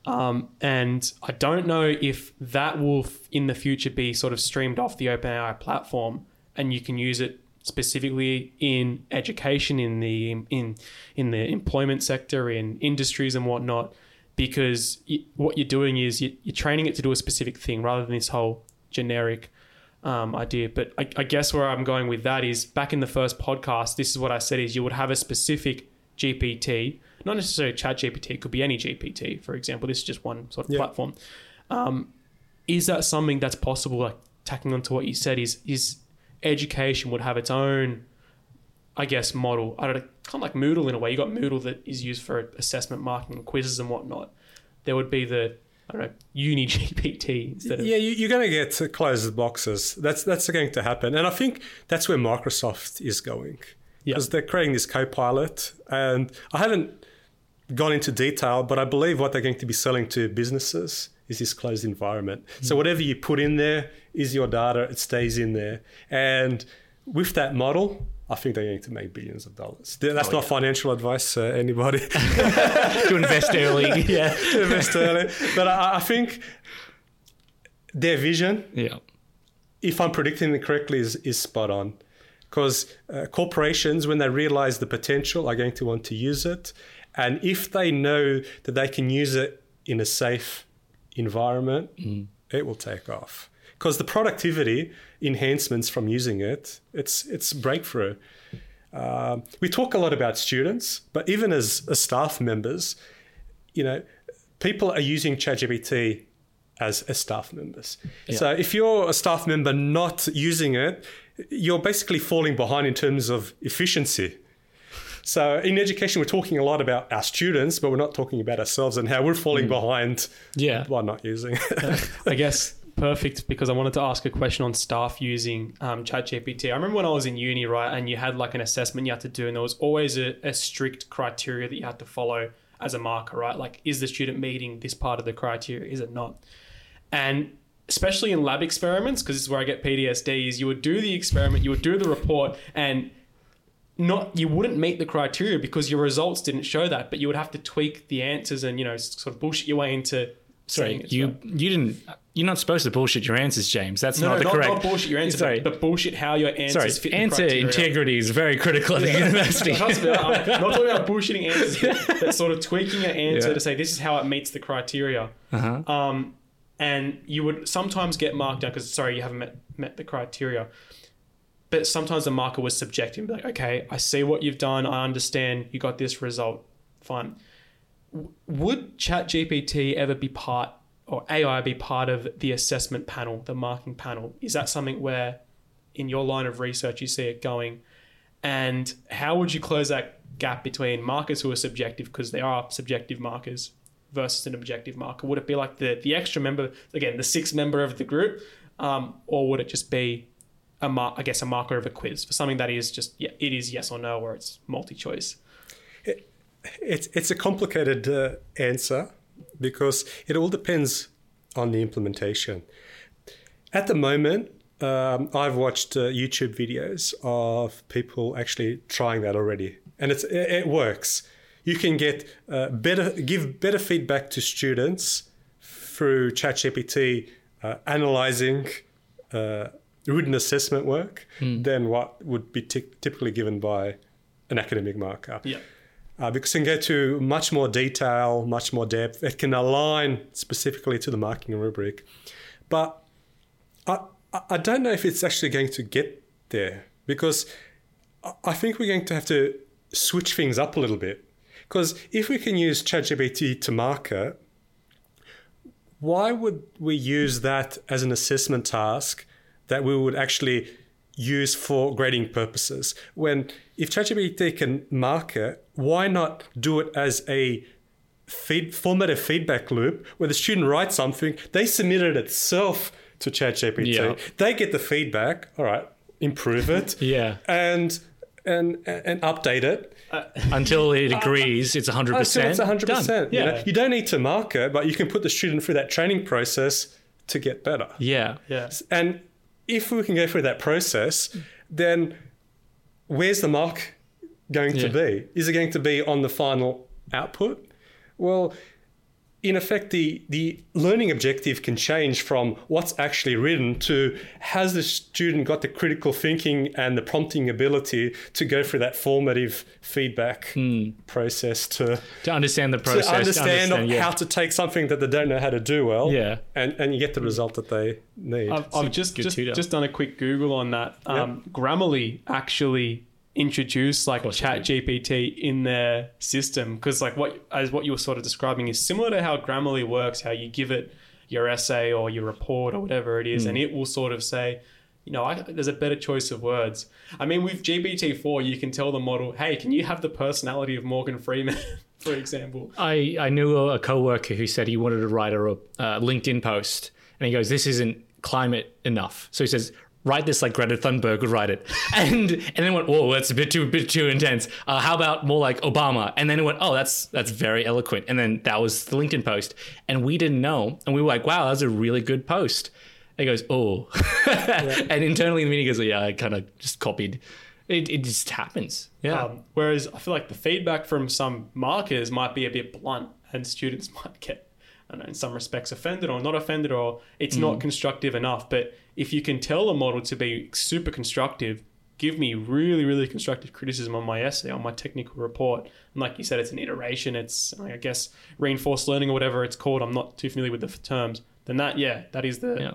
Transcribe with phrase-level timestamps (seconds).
[0.06, 4.40] Um, and I don't know if that will f- in the future be sort of
[4.40, 10.30] streamed off the OpenAI platform, and you can use it specifically in education, in the
[10.50, 10.76] in
[11.16, 13.92] in the employment sector, in industries and whatnot,
[14.36, 17.82] because y what you're doing is you, you're training it to do a specific thing
[17.82, 19.50] rather than this whole generic
[20.04, 20.68] um, idea.
[20.68, 23.96] But I, I guess where I'm going with that is back in the first podcast,
[23.96, 27.98] this is what I said is you would have a specific GPT, not necessarily chat
[27.98, 29.88] GPT, it could be any GPT, for example.
[29.88, 30.78] This is just one sort of Yeah.
[30.78, 31.14] platform.
[31.68, 32.12] Um,
[32.68, 33.98] is that something that's possible?
[33.98, 35.96] Like tacking onto what you said is is
[36.42, 38.04] education would have its own,
[38.96, 39.74] I guess, model.
[39.78, 41.10] I don't know, kind of like Moodle in a way.
[41.10, 44.32] You got Moodle that is used for assessment, marking, quizzes, and whatnot.
[44.84, 45.56] There would be the
[45.88, 49.94] I don't know Uni GPT instead of Yeah, you, you're going to get closed boxes.
[49.96, 53.58] That's that's going to happen, and I think that's where Microsoft is going
[54.04, 54.14] Yeah.
[54.14, 57.04] because they're creating this Copilot, and I haven't
[57.74, 61.38] gone into detail, but I believe what they're going to be selling to businesses is
[61.38, 62.44] this closed environment.
[62.62, 66.64] So whatever you put in there is your data; it stays in there, and
[67.04, 68.06] with that model.
[68.28, 69.96] I think they're going to make billions of dollars.
[70.00, 70.48] That's Oh, not yeah.
[70.48, 71.98] financial advice, uh, anybody.
[72.08, 74.02] to invest early.
[74.08, 74.30] Yeah.
[74.34, 75.30] to invest early.
[75.54, 76.40] But I, I think
[77.94, 78.98] their vision Yeah.
[79.80, 81.94] if I'm predicting it correctly, is, is spot on.
[82.50, 86.72] Because uh, corporations, when they realize the potential, are going to want to use it.
[87.14, 90.65] And if they know that they can use it in a safe
[91.16, 91.90] environment,
[92.50, 93.50] it will take off.
[93.78, 98.16] Because the productivity enhancements from using it, it's, it's breakthrough.
[98.92, 102.96] Um, we talk a lot about students, but even as, as staff members,
[103.74, 104.02] you know,
[104.60, 106.24] people are using ChatGPT
[106.80, 107.98] as, as staff members.
[108.38, 111.04] So if you're a staff member not using it,
[111.50, 114.38] you're basically falling behind in terms of efficiency.
[115.26, 118.60] So in education, we're talking a lot about our students, but we're not talking about
[118.60, 120.84] ourselves and how we're falling behind Yeah.
[120.84, 122.10] by not using it.
[122.26, 126.70] I guess perfect because I wanted to ask a question on staff using um, ChatGPT.
[126.70, 129.12] I remember when I was in uni, right, and you had like an assessment you
[129.12, 132.06] had to do, and there was always a, a strict criteria that you had to
[132.06, 133.56] follow as a marker, right?
[133.58, 135.90] Like, is the student meeting this part of the criteria?
[135.92, 136.36] Is it not?
[137.10, 137.56] And
[137.88, 141.00] especially in lab experiments, because this is where I get PTSD, is you would do
[141.00, 143.10] the experiment, you would do the report, and
[143.98, 147.36] not you wouldn't meet the criteria because your results didn't show that, but you would
[147.36, 150.30] have to tweak the answers and you know sort of bullshit your way into
[150.68, 151.44] saying Sorry, you right.
[151.44, 151.96] you didn't.
[152.34, 154.02] You're not supposed to bullshit your answers, James.
[154.02, 154.68] That's No, not no, the not, correct.
[154.74, 155.60] not bullshit your answer, Sorry.
[155.60, 159.12] but, but bullshit how your answers Sorry, fit answer integrity is very critical at the
[159.12, 159.74] university.
[159.76, 163.54] Trust me, I'm not talking about bullshitting answers, but sort of tweaking an answer Yeah.
[163.54, 165.30] to say this is how it meets the criteria.
[165.50, 165.90] Uh-huh.
[165.90, 166.34] Um,
[166.78, 170.66] and you would sometimes get marked down because sorry, you haven't met met the criteria.
[171.70, 173.28] But sometimes the marker was subjective.
[173.28, 174.86] Like, okay, I see what you've done.
[174.86, 176.64] I understand you got this result.
[177.00, 177.36] Fine.
[178.12, 180.70] W- Would ChatGPT ever be part
[181.06, 184.36] or AI be part of the assessment panel, the marking panel?
[184.40, 185.40] Is that something where,
[185.94, 187.80] in your line of research, you see it going?
[188.42, 192.70] And how would you close that gap between markers who are subjective because they are
[192.70, 193.72] subjective markers
[194.12, 195.26] versus an objective marker?
[195.26, 198.40] Would it be like the the extra member again, the sixth member of the group,
[198.78, 200.28] um, or would it just be
[200.80, 203.30] a mar- I guess a marker of a quiz for something that is just yeah,
[203.38, 205.36] it is yes or no, or it's multi choice.
[206.82, 209.10] It's it's a complicated uh, answer
[209.60, 211.08] because it all depends
[211.54, 212.62] on the implementation.
[213.72, 219.78] At the moment, um, I've watched uh, YouTube videos of people actually trying that already,
[219.98, 221.22] and it's it, it works.
[221.64, 227.30] You can get uh, better give better feedback to students through ChatGPT
[227.62, 228.66] uh, analyzing
[229.32, 229.68] uh,
[230.06, 233.96] written assessment work than what would be ty- typically given by
[234.50, 235.58] an academic marker Yeah.
[236.18, 239.22] uh, because it can go to much more detail, much more depth.
[239.24, 242.04] It can align specifically to the marking rubric.
[242.68, 243.02] But
[243.86, 243.98] I,
[244.50, 247.46] I- don't know if it's actually going to get there because
[248.22, 249.54] I- I think we're going to have to
[249.92, 251.24] switch things up a little bit.
[251.68, 254.36] Because if we can use ChatGPT to marker,
[255.98, 259.26] why would we use that as an assessment task
[259.68, 260.68] that we would actually
[261.16, 262.94] use for grading purposes?
[263.14, 267.64] When if ChatGPT can mark it, why not do it as a
[268.26, 273.94] feed, formative feedback loop where the student writes something, they submit it itself to ChatGPT,
[273.94, 274.14] Yeah.
[274.36, 275.86] they get the feedback, all right,
[276.20, 277.36] improve it, Yeah.
[277.48, 277.98] and
[278.44, 279.92] and and update it.
[280.12, 282.16] Uh, until it agrees, it's 100%.
[282.16, 283.06] Until it's 100%.
[283.08, 283.28] Done.
[283.32, 283.44] You, Yeah.
[283.46, 283.62] know?
[283.66, 286.24] you don't need to mark it, but you can put the student through that training
[286.24, 287.88] process to get better.
[287.98, 288.36] Yeah.
[288.48, 288.70] Yeah.
[288.90, 289.20] And
[289.68, 291.36] if we can go through that process,
[291.70, 292.16] then
[293.06, 293.94] where's the mark
[294.52, 295.26] going to be?
[295.34, 297.66] Is it going to be on the final output?
[298.18, 298.54] Well,
[299.42, 304.82] in effect, the, the learning objective can change from what's actually written to has the
[304.82, 310.52] student got the critical thinking and the prompting ability to go through that formative feedback
[311.06, 313.06] process to, To understand the process.
[313.08, 314.02] to understand, yeah.
[314.02, 316.38] how to take something that they don't know how to do well Yeah.
[316.54, 318.50] and, and you get the result that they need.
[318.50, 320.96] I've, I've just just, just done a quick Google on that.
[321.06, 327.84] Um, Grammarly actually introduced like Chat GPT in their system because like what as what
[327.84, 330.20] you were sort of describing is similar to how Grammarly works.
[330.22, 330.92] How you give it
[331.28, 333.50] your essay or your report or whatever it is, Hmm.
[333.50, 334.60] and it will sort of say.
[335.08, 336.86] You know, I, there's a better choice of words.
[337.20, 340.74] I mean, with GPT-4, you can tell the model, "Hey, can you have the personality
[340.74, 341.56] of Morgan Freeman?"
[342.00, 342.72] for example.
[342.76, 346.42] I, I knew a, a coworker who said he wanted to write a uh, LinkedIn
[346.42, 349.70] post, and he goes, "This isn't climate enough." So he says,
[350.06, 353.34] "Write this like Greta Thunberg would write it," and and then went, "Whoa, that's a
[353.34, 354.48] bit too bit too intense.
[354.66, 358.06] Uh, how about more like Obama?" And then it went, "Oh, that's that's very eloquent."
[358.08, 359.54] And then that was the LinkedIn post,
[359.88, 362.70] and we didn't know, and we were like, "Wow, that was a really good post."
[363.18, 363.88] And he goes, "Oh,"
[364.88, 367.20] and internally in the meeting, goes, "Yeah, I kind of just copied."
[367.68, 368.90] It, it just happens.
[369.02, 369.24] Yeah.
[369.24, 373.08] Um, whereas I feel like the feedback from some markers might be a bit blunt,
[373.32, 374.45] and students might get,
[374.94, 378.48] know, in some respects offended or not offended, or it's not constructive enough.
[378.48, 381.62] But if you can tell a model to be super constructive,
[381.98, 386.18] give me really, really constructive criticism on my essay, on my technical report, and like
[386.18, 387.16] you said, it's an iteration.
[387.16, 389.82] It's I guess reinforced learning or whatever it's called.
[389.82, 391.22] I'm not too familiar with the terms.
[391.46, 392.74] Then that, yeah, that is the yeah.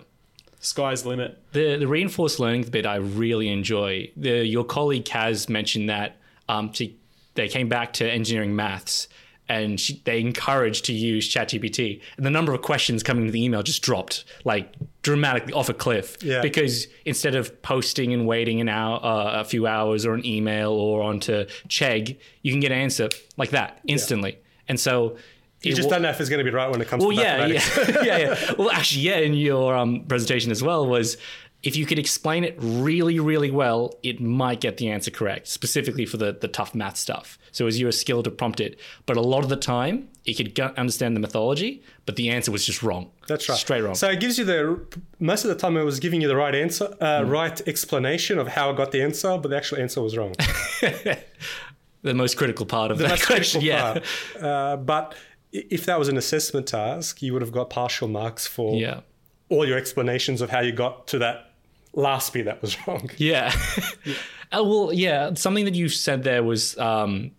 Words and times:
sky's 0.59 1.03
the 1.03 1.09
limit. 1.09 1.41
The 1.53 1.77
the 1.77 1.87
reinforced 1.87 2.39
learning 2.39 2.63
bit 2.63 2.85
I 2.85 2.95
really 2.95 3.49
enjoy. 3.49 4.11
The, 4.17 4.45
your 4.45 4.63
colleague 4.63 5.05
Kaz 5.05 5.49
mentioned 5.49 5.89
that 5.89 6.17
um, 6.49 6.73
she, 6.73 6.97
they 7.35 7.47
came 7.47 7.69
back 7.69 7.93
to 7.93 8.09
engineering 8.09 8.55
maths 8.55 9.07
and 9.51 9.81
she, 9.81 10.01
they 10.05 10.21
encouraged 10.21 10.85
to 10.85 10.93
use 10.93 11.29
ChatGPT. 11.29 12.01
And 12.15 12.25
the 12.25 12.29
number 12.29 12.53
of 12.53 12.61
questions 12.61 13.03
coming 13.03 13.25
to 13.25 13.31
the 13.31 13.43
email 13.43 13.61
just 13.61 13.81
dropped 13.81 14.23
like 14.45 14.73
dramatically 15.01 15.51
off 15.51 15.67
a 15.67 15.73
cliff. 15.73 16.23
Yeah. 16.23 16.41
Because 16.41 16.87
instead 17.03 17.35
of 17.35 17.61
posting 17.61 18.13
and 18.13 18.25
waiting 18.25 18.61
an 18.61 18.69
hour, 18.69 19.03
uh, 19.03 19.41
a 19.41 19.43
few 19.43 19.67
hours 19.67 20.05
or 20.05 20.13
an 20.13 20.25
email 20.25 20.71
or 20.71 21.03
onto 21.03 21.43
Chegg, 21.67 22.17
you 22.43 22.53
can 22.53 22.61
get 22.61 22.71
an 22.71 22.77
answer 22.77 23.09
like 23.35 23.49
that 23.49 23.81
instantly. 23.85 24.39
And 24.69 24.79
so 24.79 25.17
you 25.63 25.75
just 25.75 25.89
don't 25.89 26.01
know 26.01 26.09
if 26.09 26.21
it's 26.21 26.29
going 26.29 26.43
to 26.43 26.49
be 26.49 26.55
right 26.55 26.71
when 26.71 26.79
it 26.79 26.87
comes 26.87 27.03
well, 27.03 27.13
to 27.13 27.21
yeah, 27.21 27.45
yeah, 27.45 27.61
yeah, 28.03 28.17
yeah. 28.17 28.53
Well, 28.57 28.71
actually, 28.71 29.01
yeah. 29.01 29.17
In 29.17 29.33
your 29.33 29.75
um, 29.75 30.05
presentation 30.05 30.49
as 30.49 30.63
well 30.63 30.87
was 30.87 31.17
if 31.63 31.75
you 31.75 31.85
could 31.85 31.99
explain 31.99 32.43
it 32.43 32.55
really, 32.59 33.19
really 33.19 33.51
well, 33.51 33.93
it 34.01 34.19
might 34.19 34.61
get 34.61 34.77
the 34.77 34.89
answer 34.89 35.11
correct, 35.11 35.47
specifically 35.47 36.05
for 36.05 36.17
the 36.17 36.33
the 36.33 36.47
tough 36.47 36.73
math 36.73 36.97
stuff. 36.97 37.37
So 37.51 37.67
as 37.67 37.79
you're 37.79 37.91
skilled 37.91 38.25
to 38.25 38.31
prompt 38.31 38.59
it, 38.59 38.79
but 39.05 39.17
a 39.17 39.21
lot 39.21 39.43
of 39.43 39.49
the 39.49 39.55
time 39.55 40.09
it 40.25 40.33
could 40.35 40.59
understand 40.77 41.15
the 41.15 41.19
mythology, 41.19 41.83
but 42.05 42.15
the 42.15 42.29
answer 42.29 42.51
was 42.51 42.65
just 42.65 42.81
wrong. 42.83 43.11
That's 43.27 43.47
right. 43.49 43.57
straight 43.57 43.81
wrong. 43.81 43.95
So 43.95 44.09
it 44.09 44.19
gives 44.19 44.37
you 44.37 44.45
the 44.45 44.81
most 45.19 45.43
of 45.43 45.49
the 45.49 45.55
time 45.55 45.77
it 45.77 45.83
was 45.83 45.99
giving 45.99 46.21
you 46.21 46.27
the 46.27 46.35
right 46.35 46.55
answer, 46.55 46.95
uh, 46.99 47.23
right 47.25 47.59
explanation 47.67 48.39
of 48.39 48.47
how 48.47 48.71
I 48.71 48.75
got 48.75 48.91
the 48.91 49.01
answer, 49.01 49.37
but 49.37 49.49
the 49.49 49.57
actual 49.57 49.79
answer 49.79 50.01
was 50.01 50.17
wrong. 50.17 50.35
the 50.81 52.13
most 52.13 52.37
critical 52.37 52.65
part 52.65 52.91
of 52.91 52.97
that 52.99 53.09
That's 53.09 53.25
question. 53.25 53.61
Yeah. 53.61 53.99
Uh, 54.39 54.77
but 54.77 55.15
if 55.51 55.85
that 55.85 55.99
was 55.99 56.07
an 56.07 56.17
assessment 56.17 56.67
task, 56.67 57.21
you 57.21 57.33
would 57.33 57.41
have 57.41 57.51
got 57.51 57.69
partial 57.69 58.07
marks 58.07 58.47
for 58.47 58.75
yeah, 58.75 59.01
all 59.49 59.67
your 59.67 59.77
explanations 59.77 60.41
of 60.41 60.49
how 60.49 60.61
you 60.61 60.71
got 60.71 61.07
to 61.07 61.19
that 61.19 61.50
last 61.93 62.33
bit 62.33 62.45
that 62.45 62.61
was 62.61 62.75
wrong. 62.87 63.09
yeah. 63.17 63.53
Uh, 64.51 64.63
well, 64.63 64.91
yeah. 64.93 65.33
Something 65.35 65.65
that 65.65 65.75
you 65.75 65.89
said 65.89 66.23
there 66.23 66.43
was. 66.43 66.77
Um, 66.77 67.31